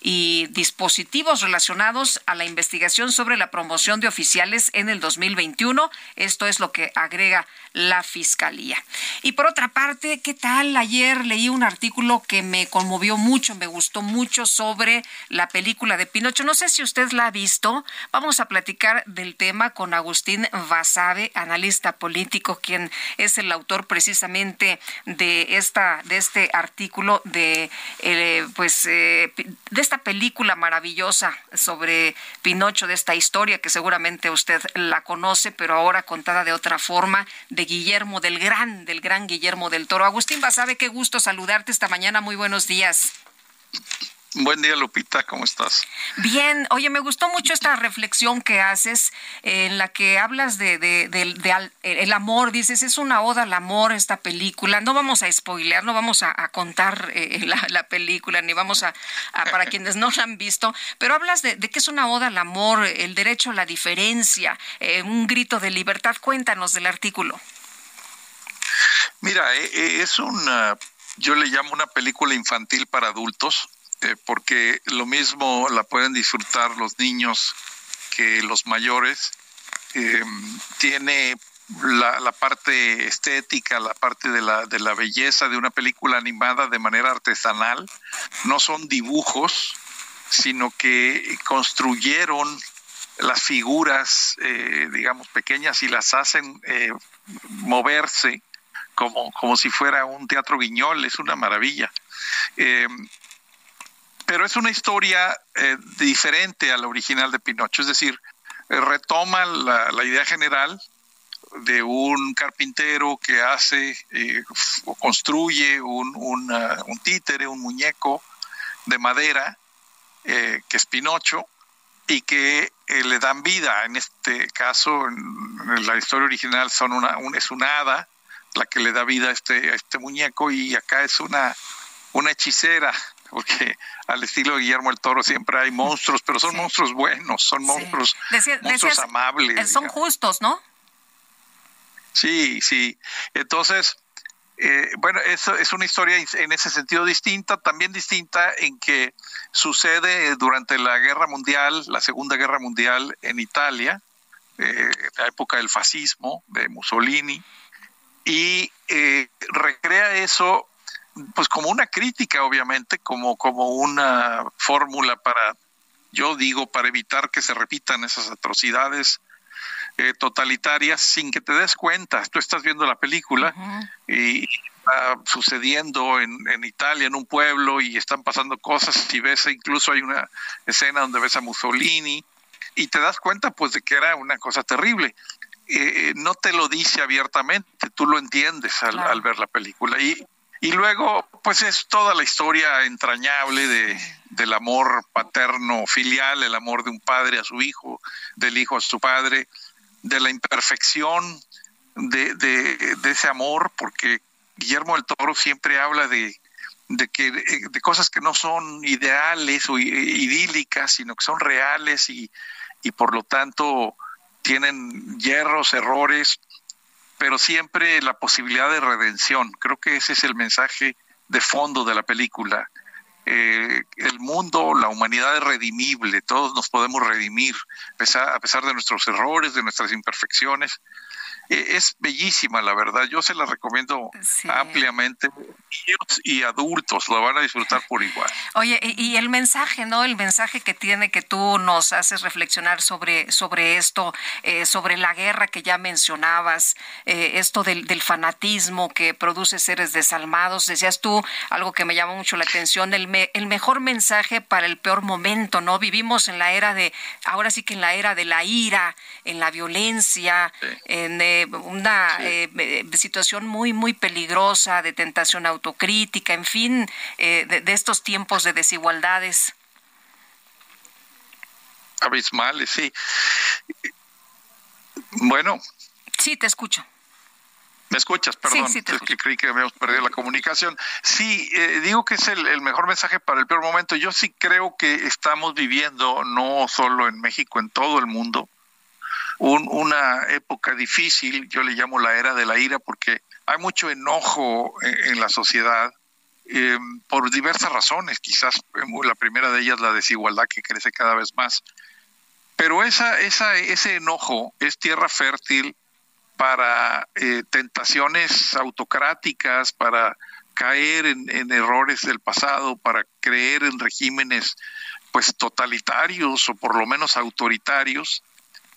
[0.00, 5.90] y dispositivos relacionados a la investigación sobre la promoción de oficiales en el 2021.
[6.16, 8.82] Esto es lo que agrega la Fiscalía.
[9.22, 10.76] Y por otra parte, ¿qué tal?
[10.76, 16.06] Ayer leí un artículo que me conmovió mucho, me gustó mucho sobre la película de
[16.06, 16.44] Pinocho.
[16.44, 17.84] No sé si usted la ha visto.
[18.12, 24.78] Vamos a platicar del tema con Agustín Basabe, analista político, quien es el autor precisamente
[25.04, 27.70] de esta de este artículo de
[28.00, 29.32] eh, pues eh,
[29.70, 35.74] de esta película maravillosa sobre Pinocho, de esta historia que seguramente usted la conoce, pero
[35.74, 40.04] ahora contada de otra forma, de Guillermo, del gran, del gran Guillermo del Toro.
[40.04, 42.20] Agustín Basabe, qué gusto saludarte esta mañana.
[42.20, 43.12] Muy buenos días.
[44.38, 45.88] Buen día, Lupita, ¿cómo estás?
[46.18, 51.68] Bien, oye, me gustó mucho esta reflexión que haces en la que hablas de, de,
[51.82, 55.94] el amor, dices, es una oda al amor esta película, no vamos a spoilear, no
[55.94, 58.92] vamos a, contar eh, la, película, ni vamos a,
[59.32, 62.84] para quienes no la han visto, pero hablas de, que es una oda al amor,
[62.84, 67.40] el derecho a la diferencia, eh, un grito de libertad, cuéntanos del artículo.
[69.22, 70.76] Mira, eh, es una,
[71.16, 73.70] yo le llamo una película infantil para adultos,
[74.06, 77.54] eh, porque lo mismo la pueden disfrutar los niños
[78.14, 79.32] que los mayores.
[79.94, 80.22] Eh,
[80.78, 81.36] tiene
[81.82, 86.78] la, parte estética, la parte de la, de la belleza de una película animada de
[86.78, 87.90] manera artesanal.
[88.44, 89.74] No son dibujos,
[90.28, 92.60] sino que construyeron
[93.18, 96.60] las figuras, eh, digamos, pequeñas y las hacen
[97.48, 98.42] moverse
[98.94, 101.04] como, como si fuera un teatro guiñol.
[101.04, 101.90] Es una maravilla
[104.26, 108.20] pero es una historia eh, diferente a la original de Pinocho, es decir,
[108.68, 110.80] eh, retoma la, idea general
[111.62, 114.42] de un carpintero que hace eh,
[114.84, 118.20] o construye un, un, títere, un muñeco
[118.86, 119.56] de madera,
[120.24, 121.46] que es Pinocho,
[122.08, 123.84] y que le dan vida.
[123.84, 128.08] En este caso, en, la historia original son una, es una hada
[128.54, 131.54] la que le da vida a este, a este muñeco y acá es una,
[132.12, 132.92] una hechicera
[133.30, 137.62] porque al estilo de Guillermo el Toro siempre hay monstruos, pero son monstruos buenos, son
[137.64, 138.16] monstruos,
[138.62, 139.58] monstruos amables.
[139.58, 140.60] Eh, son justos, ¿no?
[142.12, 142.98] Sí, sí.
[143.34, 143.96] Entonces,
[144.56, 149.14] eh, bueno, eso es una historia en ese sentido distinta, también distinta en que
[149.52, 154.00] sucede durante la Guerra Mundial, la Segunda Guerra Mundial en Italia,
[154.58, 157.42] eh, la época del fascismo de Mussolini,
[158.24, 158.72] y
[159.52, 160.68] recrea eso
[161.34, 165.56] pues como una crítica, obviamente, como, como una fórmula para,
[166.12, 169.20] yo digo, para evitar que se repitan esas atrocidades
[169.98, 172.22] eh, totalitarias sin que te des cuenta.
[172.24, 173.54] Tú estás viendo la película
[174.06, 179.46] y está sucediendo en, en, Italia, en un pueblo, y están pasando cosas y ves,
[179.46, 180.28] incluso hay una
[180.66, 182.22] escena donde ves a Mussolini
[182.74, 185.14] y te das cuenta pues de que era una cosa terrible.
[185.68, 190.00] Eh, no te lo dice abiertamente, tú lo entiendes al, al ver la película.
[190.00, 190.24] Y,
[190.60, 196.84] y luego, pues es toda la historia entrañable de, del amor paterno filial, el amor
[196.84, 198.00] de un padre a su hijo,
[198.36, 199.48] del hijo a su padre,
[200.02, 201.40] de la imperfección
[201.96, 204.20] de, de, ese amor, porque
[204.56, 206.38] Guillermo del Toro siempre habla de,
[206.88, 212.30] de que de cosas que no son ideales o idílicas, sino que son reales y,
[212.82, 213.96] y por lo tanto
[214.42, 216.38] tienen hierros, errores,
[217.18, 219.52] pero siempre la posibilidad de redención.
[219.52, 220.96] Creo que ese es el mensaje
[221.28, 222.70] de fondo de la película.
[223.28, 227.56] Eh, el mundo, la humanidad es redimible, todos nos podemos redimir,
[227.98, 230.80] a pesar de nuestros errores, de nuestras imperfecciones,
[231.48, 233.04] es bellísima, la verdad.
[233.10, 234.10] Yo se la recomiendo
[234.48, 235.28] ampliamente.
[235.36, 238.30] Niños y adultos lo van a disfrutar por igual.
[238.54, 240.04] Oye, y, el mensaje, ¿no?
[240.04, 245.14] El mensaje que tiene que tú nos haces reflexionar sobre, sobre esto, eh, sobre la
[245.14, 250.66] guerra que ya mencionabas, eh, esto del, del, fanatismo que produce seres desalmados.
[250.66, 254.78] Decías tú algo que me llamó mucho la atención, el, el mejor mensaje para el
[254.78, 255.78] peor momento, ¿no?
[255.78, 256.92] Vivimos en la era de,
[257.24, 260.52] ahora sí que en la era de la ira, en la violencia,
[260.84, 266.86] en una eh, eh, situación muy, muy peligrosa de tentación autocrítica, en fin,
[267.18, 269.54] eh, de, estos tiempos de desigualdades.
[272.00, 272.92] Abismales, sí.
[275.12, 275.60] Bueno.
[276.18, 276.84] Sí, te escucho.
[277.88, 278.36] ¿Me escuchas?
[278.36, 280.76] Perdón, es que creí que habíamos perdido la comunicación.
[281.02, 281.48] Sí,
[281.82, 283.94] digo que es el, mejor mensaje para el peor momento.
[283.94, 288.48] Yo sí creo que estamos viviendo, no solo en México, en todo el mundo,
[289.38, 294.74] una época difícil, yo le llamo la era de la ira porque hay mucho enojo
[294.82, 295.92] en, la sociedad,
[296.46, 298.60] eh, por diversas razones, quizás
[299.04, 301.62] la primera de ellas la desigualdad que crece cada vez más.
[302.56, 305.76] Pero esa, esa, ese enojo es tierra fértil
[306.36, 310.16] para eh, tentaciones autocráticas, para
[310.54, 314.56] caer en, en, errores del pasado, para creer en regímenes
[315.12, 318.22] pues totalitarios o por lo menos autoritarios.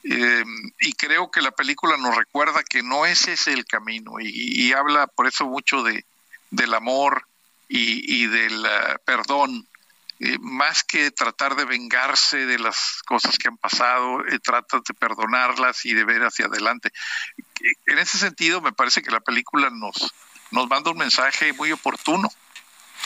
[0.04, 0.46] Eh,
[0.80, 5.08] y creo que la película nos recuerda que no ese es el camino y, habla
[5.08, 6.06] por eso mucho de,
[6.52, 7.26] del amor
[7.68, 9.68] y, y del uh, perdón,
[10.22, 14.94] eh, más que tratar de vengarse de las cosas que han pasado, eh, trata de
[14.94, 16.92] perdonarlas y de ver hacia adelante.
[17.86, 20.14] En ese sentido, me parece que la película nos,
[20.52, 22.30] nos manda un mensaje muy oportuno.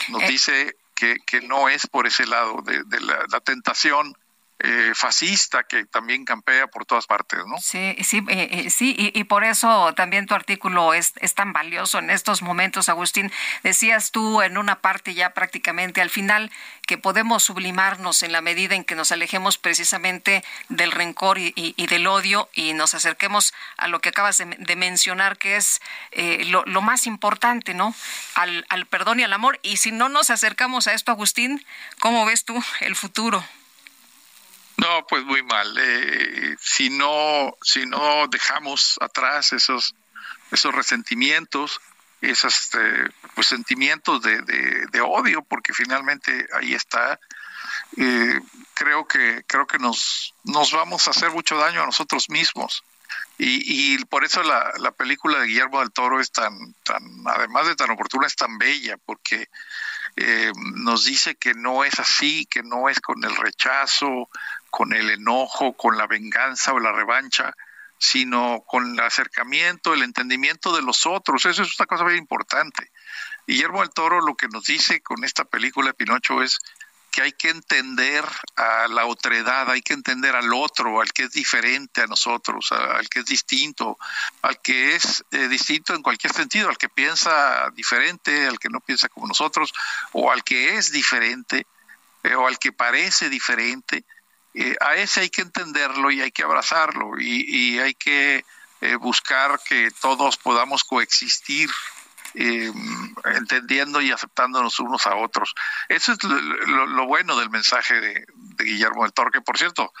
[0.08, 0.28] Nos Eh.
[0.28, 4.16] dice que, que no es por ese lado de, de la, la tentación
[4.64, 7.58] eh, fascista que también campea por todas partes, ¿no?
[7.60, 11.52] Sí, sí, eh, eh, sí, y, y por eso también tu artículo es, es tan
[11.52, 13.30] valioso en estos momentos, Agustín.
[13.62, 16.50] Decías tú en una parte ya prácticamente al final
[16.86, 21.52] que podemos sublimarnos en la medida en que nos alejemos precisamente del rencor y,
[21.86, 25.80] del odio y nos acerquemos a lo que acabas de, de mencionar, que es
[26.12, 27.94] eh, lo, lo más importante, ¿no?
[28.34, 29.60] Al, al perdón y al amor.
[29.62, 31.64] Y si no nos acercamos a esto, Agustín,
[32.00, 33.44] ¿cómo ves tú el futuro?
[34.76, 35.76] No, pues muy mal.
[35.78, 39.94] Eh, si no, si no dejamos atrás esos,
[40.50, 41.80] esos resentimientos,
[42.20, 47.18] esos eh, pues, sentimientos de, de- de odio, porque finalmente ahí está.
[47.96, 48.40] eh,
[48.74, 52.82] creo que creo que nos nos vamos a hacer mucho daño a nosotros mismos
[53.38, 57.66] y, y por eso la, la película de Guillermo del Toro es tan tan además
[57.66, 59.48] de tan oportuna es tan bella porque
[60.16, 64.28] eh, nos dice que no es así, que no es con el rechazo,
[64.74, 67.54] con el enojo, con la venganza o la revancha,
[67.96, 71.46] sino con el acercamiento, el entendimiento de los otros.
[71.46, 72.90] Eso es una cosa muy importante.
[73.46, 76.58] Guillermo del Toro lo que nos dice con esta película Pinocho es
[77.12, 78.24] que hay que entender
[78.56, 83.08] a la otredad, hay que entender al otro, al que es diferente a nosotros, al
[83.08, 83.96] que es distinto,
[84.42, 88.80] al que es eh, distinto en cualquier sentido, al que piensa diferente, al que no
[88.80, 89.72] piensa como nosotros,
[90.10, 91.64] o al que es diferente,
[92.24, 94.04] eh, o al que parece diferente.
[94.54, 98.44] Eh, a ese hay que entenderlo y hay que abrazarlo y, y hay que
[98.80, 101.70] eh, buscar que todos podamos coexistir
[102.34, 102.70] eh,
[103.24, 105.54] entendiendo y aceptándonos unos a otros.
[105.88, 109.58] Eso es lo, lo- lo bueno del mensaje de, de Guillermo del Toro, que por
[109.58, 109.92] cierto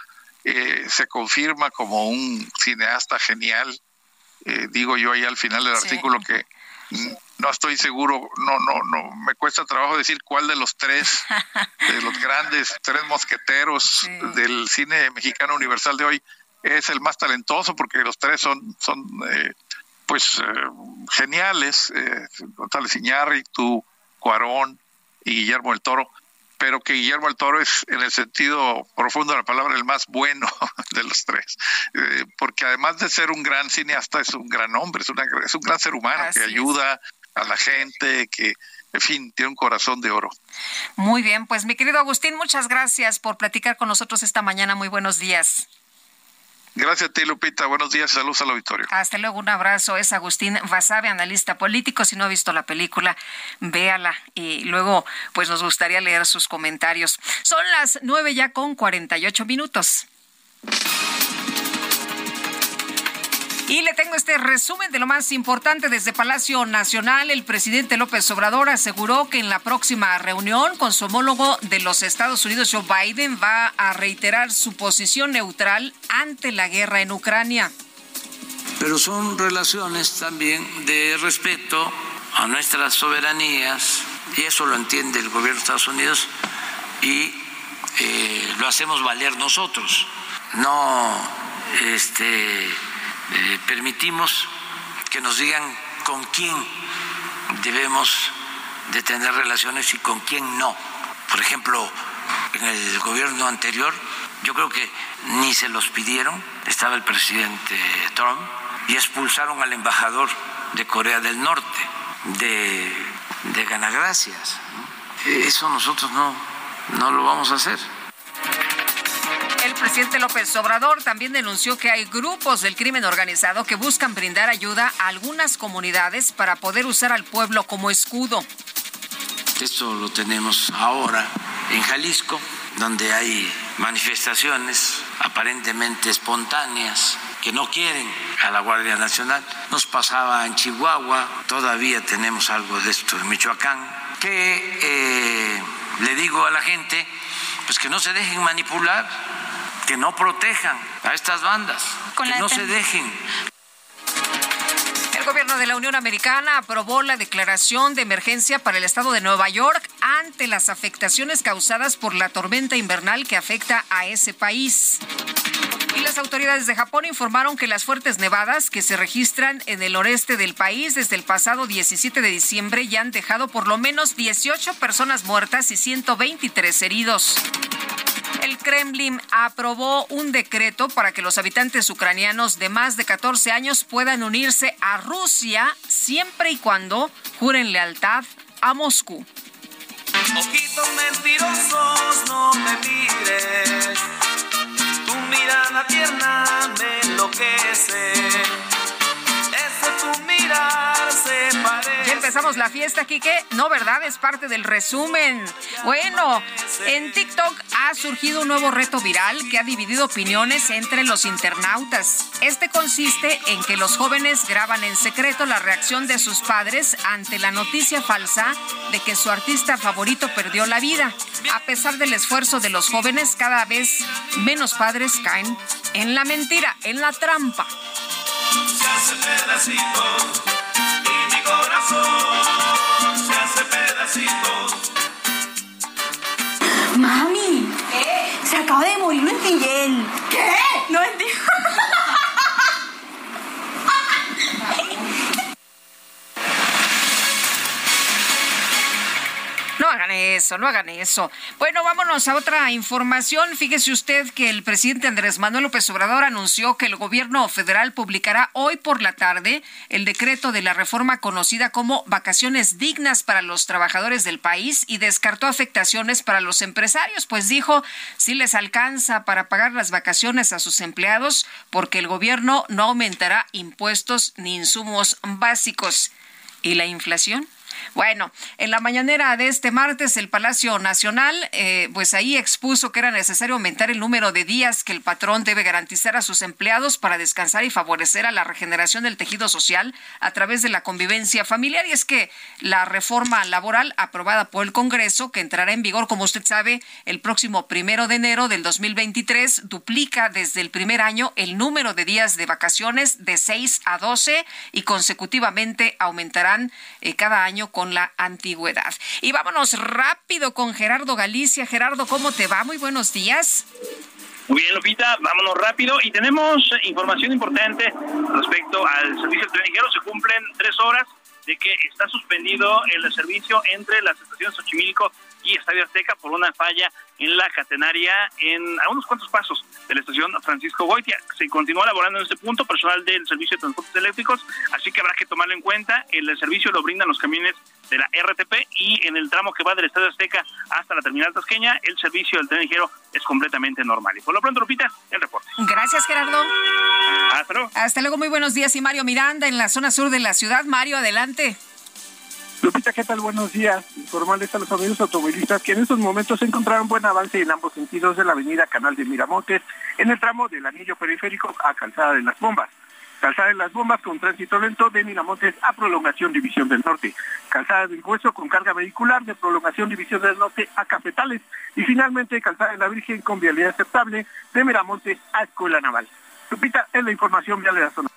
[0.44, 3.78] eh, se confirma como un cineasta genial.
[4.70, 5.84] Digo yo ahí al final del Sí.
[5.88, 6.44] artículo que
[7.38, 11.22] no estoy seguro, no, no, no, me cuesta trabajo decir cuál de los tres,
[11.88, 16.22] de los grandes tres mosqueteros del cine mexicano universal de hoy
[16.62, 19.52] es el más talentoso porque los tres son, son eh,
[20.06, 20.44] pues eh,
[21.10, 23.84] geniales, eh, González Iñárritu,
[24.18, 24.78] Cuarón
[25.24, 26.08] y Guillermo del Toro,
[26.56, 30.04] pero que Guillermo del Toro es en el sentido profundo de la palabra el más
[30.06, 30.46] bueno
[30.92, 31.56] de los tres,
[31.94, 35.54] Eh, porque además de ser un gran cineasta es un gran hombre, es, una- es
[35.54, 36.52] un gran ser humano Así que es.
[37.34, 38.54] A la gente, que
[38.92, 40.30] en fin, tiene un corazón de oro.
[40.96, 44.76] Muy bien, pues mi querido Agustín, muchas gracias por platicar con nosotros esta mañana.
[44.76, 45.68] Muy buenos días.
[46.76, 47.66] Gracias a ti, Lupita.
[47.66, 48.10] Buenos días.
[48.10, 48.86] Saludos al auditorio.
[48.90, 49.96] Hasta luego, un abrazo.
[49.96, 52.04] Es Agustín Basabe, analista político.
[52.04, 53.16] Si no ha visto la película,
[53.60, 57.18] véala y luego pues nos gustaría leer sus comentarios.
[57.42, 60.06] Son las nueve ya con 48 minutos.
[63.66, 67.30] Y le tengo este resumen de lo más importante desde Palacio Nacional.
[67.30, 72.02] El presidente López Obrador aseguró que en la próxima reunión con su homólogo de los
[72.02, 77.72] Estados Unidos, Joe Biden, va a reiterar su posición neutral ante la guerra en Ucrania.
[78.78, 81.90] pero son relaciones también de respeto
[82.34, 84.02] a nuestras soberanías,
[84.36, 86.28] y eso lo entiende el gobierno de Estados Unidos,
[87.00, 87.32] y
[88.00, 90.06] eh, lo hacemos valer nosotros.
[90.54, 91.16] No
[91.94, 92.68] este,
[93.34, 94.48] eh, permitimos
[95.10, 95.62] que nos digan
[96.04, 96.54] con quién
[97.62, 98.30] debemos
[98.92, 100.76] de tener relaciones y con quién no.
[101.30, 101.90] Por ejemplo,
[102.54, 103.92] en el gobierno anterior,
[104.42, 104.90] yo creo que
[105.26, 107.76] ni se los pidieron, estaba el presidente
[108.14, 108.40] Trump,
[108.88, 110.28] y expulsaron al embajador
[110.74, 111.88] de Corea del Norte,
[112.38, 114.58] de, Ganagracias.
[115.26, 116.34] Eso nosotros no,
[116.98, 117.78] no lo vamos a hacer.
[119.74, 124.48] El presidente López Obrador también denunció que hay grupos del crimen organizado que buscan brindar
[124.48, 128.44] ayuda a algunas comunidades para poder usar al pueblo como escudo.
[129.60, 131.26] Esto lo tenemos ahora
[131.70, 132.40] en Jalisco,
[132.76, 138.08] donde hay manifestaciones aparentemente espontáneas que no quieren
[138.42, 139.44] a la Guardia Nacional.
[139.70, 143.78] Nos pasaba en Chihuahua, todavía tenemos algo de esto en Michoacán,
[144.20, 145.62] que eh,
[146.00, 147.06] le digo a la gente,
[147.66, 149.33] pues que no se dejen manipular,
[149.86, 151.82] que no protejan a estas bandas,
[152.16, 153.12] que no se dejen.
[155.18, 159.20] El gobierno de la Unión Americana aprobó la declaración de emergencia para el estado de
[159.20, 164.98] Nueva York ante las afectaciones causadas por la tormenta invernal que afecta a ese país.
[165.96, 169.96] Y las autoridades de Japón informaron que las fuertes nevadas que se registran en el
[169.96, 174.16] oeste del país desde el pasado 17 de diciembre ya han dejado por lo menos
[174.16, 177.36] 18 personas muertas y 123 heridos.
[178.44, 183.84] El Kremlin aprobó un decreto para que los habitantes ucranianos de más de 14 años
[183.84, 188.22] puedan unirse a Rusia siempre y cuando juren lealtad
[188.60, 189.24] a Moscú.
[190.36, 193.98] Ojitos mentirosos, no me mires.
[196.78, 198.12] Me enloquece.
[202.24, 203.44] Empezamos la fiesta, Quique.
[203.50, 204.02] No, ¿verdad?
[204.02, 205.44] Es parte del resumen.
[205.84, 206.42] Bueno,
[206.86, 212.30] en TikTok ha surgido un nuevo reto viral que ha dividido opiniones entre los internautas.
[212.40, 217.38] Este consiste en que los jóvenes graban en secreto la reacción de sus padres ante
[217.38, 218.54] la noticia falsa
[218.90, 221.12] de que su artista favorito perdió la vida.
[221.52, 223.98] A pesar del esfuerzo de los jóvenes, cada vez
[224.38, 225.58] menos padres caen
[225.92, 227.66] en la mentira, en la trampa.
[233.16, 234.92] Se hace pedacitos.
[236.96, 237.68] Mami,
[238.44, 240.06] se acaba de morir un Miguel.
[240.30, 240.52] ¿Qué?
[240.90, 241.53] No entiendo.
[249.94, 251.30] Hagan eso, no hagan eso.
[251.58, 253.56] Bueno, vámonos a otra información.
[253.56, 258.50] Fíjese usted que el presidente Andrés Manuel López Obrador anunció que el gobierno federal publicará
[258.52, 263.66] hoy por la tarde el decreto de la reforma conocida como vacaciones dignas para los
[263.66, 267.82] trabajadores del país y descartó afectaciones para los empresarios, pues dijo
[268.16, 273.46] si les alcanza para pagar las vacaciones a sus empleados porque el gobierno no aumentará
[273.52, 276.12] impuestos ni insumos básicos.
[276.62, 277.46] ¿Y la inflación?
[277.94, 283.00] Bueno, en la mañanera de este martes, el Palacio Nacional, eh, pues ahí expuso que
[283.00, 286.98] era necesario aumentar el número de días que el patrón debe garantizar a sus empleados
[286.98, 291.44] para descansar y favorecer a la regeneración del tejido social a través de la convivencia
[291.44, 291.86] familiar.
[291.86, 292.30] Y es que
[292.60, 297.20] la reforma laboral aprobada por el Congreso, que entrará en vigor, como usted sabe, el
[297.20, 302.36] próximo primero de enero del 2023, duplica desde el primer año el número de días
[302.36, 308.94] de vacaciones de 6 a 12 y consecutivamente aumentarán eh, cada año con la antigüedad.
[309.20, 311.66] Y vámonos rápido con Gerardo Galicia.
[311.66, 312.64] Gerardo, ¿cómo te va?
[312.64, 313.66] Muy buenos días.
[314.48, 315.98] Muy bien, Lupita, vámonos rápido.
[316.02, 317.92] Y tenemos información importante
[318.34, 319.90] respecto al servicio ligero.
[319.92, 321.06] Se cumplen tres horas
[321.46, 325.12] de que está suspendido el servicio entre las estaciones Xochimilco
[325.42, 329.94] y Estadio Azteca por una falla en la catenaria en a unos cuantos pasos de
[329.94, 331.16] la estación Francisco Goitia.
[331.36, 335.14] Se continúa elaborando en este punto personal del servicio de transportes eléctricos, así que habrá
[335.14, 336.06] que tomarlo en cuenta.
[336.10, 337.54] El servicio lo brindan los camiones
[337.90, 341.32] de la RTP y en el tramo que va del Estadio Azteca hasta la terminal
[341.32, 344.16] tasqueña, el servicio del tren ligero es completamente normal.
[344.16, 345.48] Y por lo pronto, Lupita, el reporte.
[345.58, 346.42] Gracias, Gerardo.
[347.32, 347.70] Hasta luego.
[347.74, 348.74] Hasta luego, muy buenos días.
[348.76, 350.64] Y Mario Miranda en la zona sur de la ciudad.
[350.64, 351.56] Mario, adelante.
[352.64, 353.20] Lupita, ¿qué tal?
[353.20, 353.84] Buenos días.
[353.98, 357.74] Informarles a los amigos automovilistas que en estos momentos se encontraron buen avance en ambos
[357.74, 359.60] sentidos de la avenida Canal de Miramontes,
[359.98, 362.70] en el tramo del anillo periférico a Calzada de las Bombas.
[363.20, 367.14] Calzada de las Bombas con tránsito lento de Miramontes a Prolongación División del Norte.
[367.50, 371.42] Calzada del Hueso con carga vehicular de Prolongación División del Norte a Cafetales.
[371.76, 376.08] Y finalmente Calzada de la Virgen con vialidad aceptable de Miramontes a Escuela Naval.
[376.48, 378.08] Lupita, es la información vial de la zona.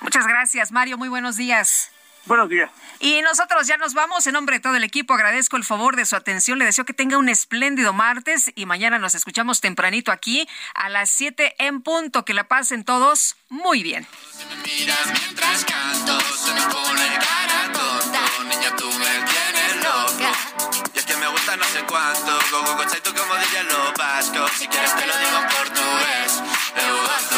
[0.00, 0.98] Muchas gracias, Mario.
[0.98, 1.90] Muy buenos días.
[2.26, 2.70] Buenos días.
[3.00, 4.26] Y nosotros ya nos vamos.
[4.26, 6.58] En nombre de todo el equipo, agradezco el favor de su atención.
[6.58, 11.08] Le deseo que tenga un espléndido martes y mañana nos escuchamos tempranito aquí a las
[11.10, 12.24] 7 en punto.
[12.24, 14.06] Que la pasen todos muy bien.
[14.64, 18.20] Mira mientras canto, se me pone cara tonta.
[18.44, 20.32] Niña, tú me tienes loca.
[20.94, 22.38] Y es que me gusta no sé cuánto.
[22.50, 24.48] Go, go, go, tú como diría lo vasco.
[24.58, 26.42] Si quieres te lo digo en portugués.
[26.78, 27.37] Eu gosto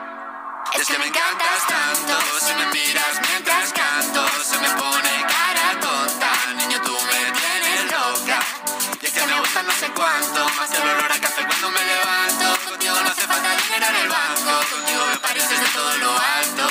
[0.79, 6.31] Es que me encantas tanto, si me miras mientras canto, se me pone cara tonta,
[6.55, 8.39] niño tú me tienes loca.
[9.01, 11.69] Y es que me gusta no sé cuánto, más que el olor a café cuando
[11.71, 15.97] me levanto, contigo no hace falta dinero en el banco, contigo me pareces de todo
[15.97, 16.70] lo alto.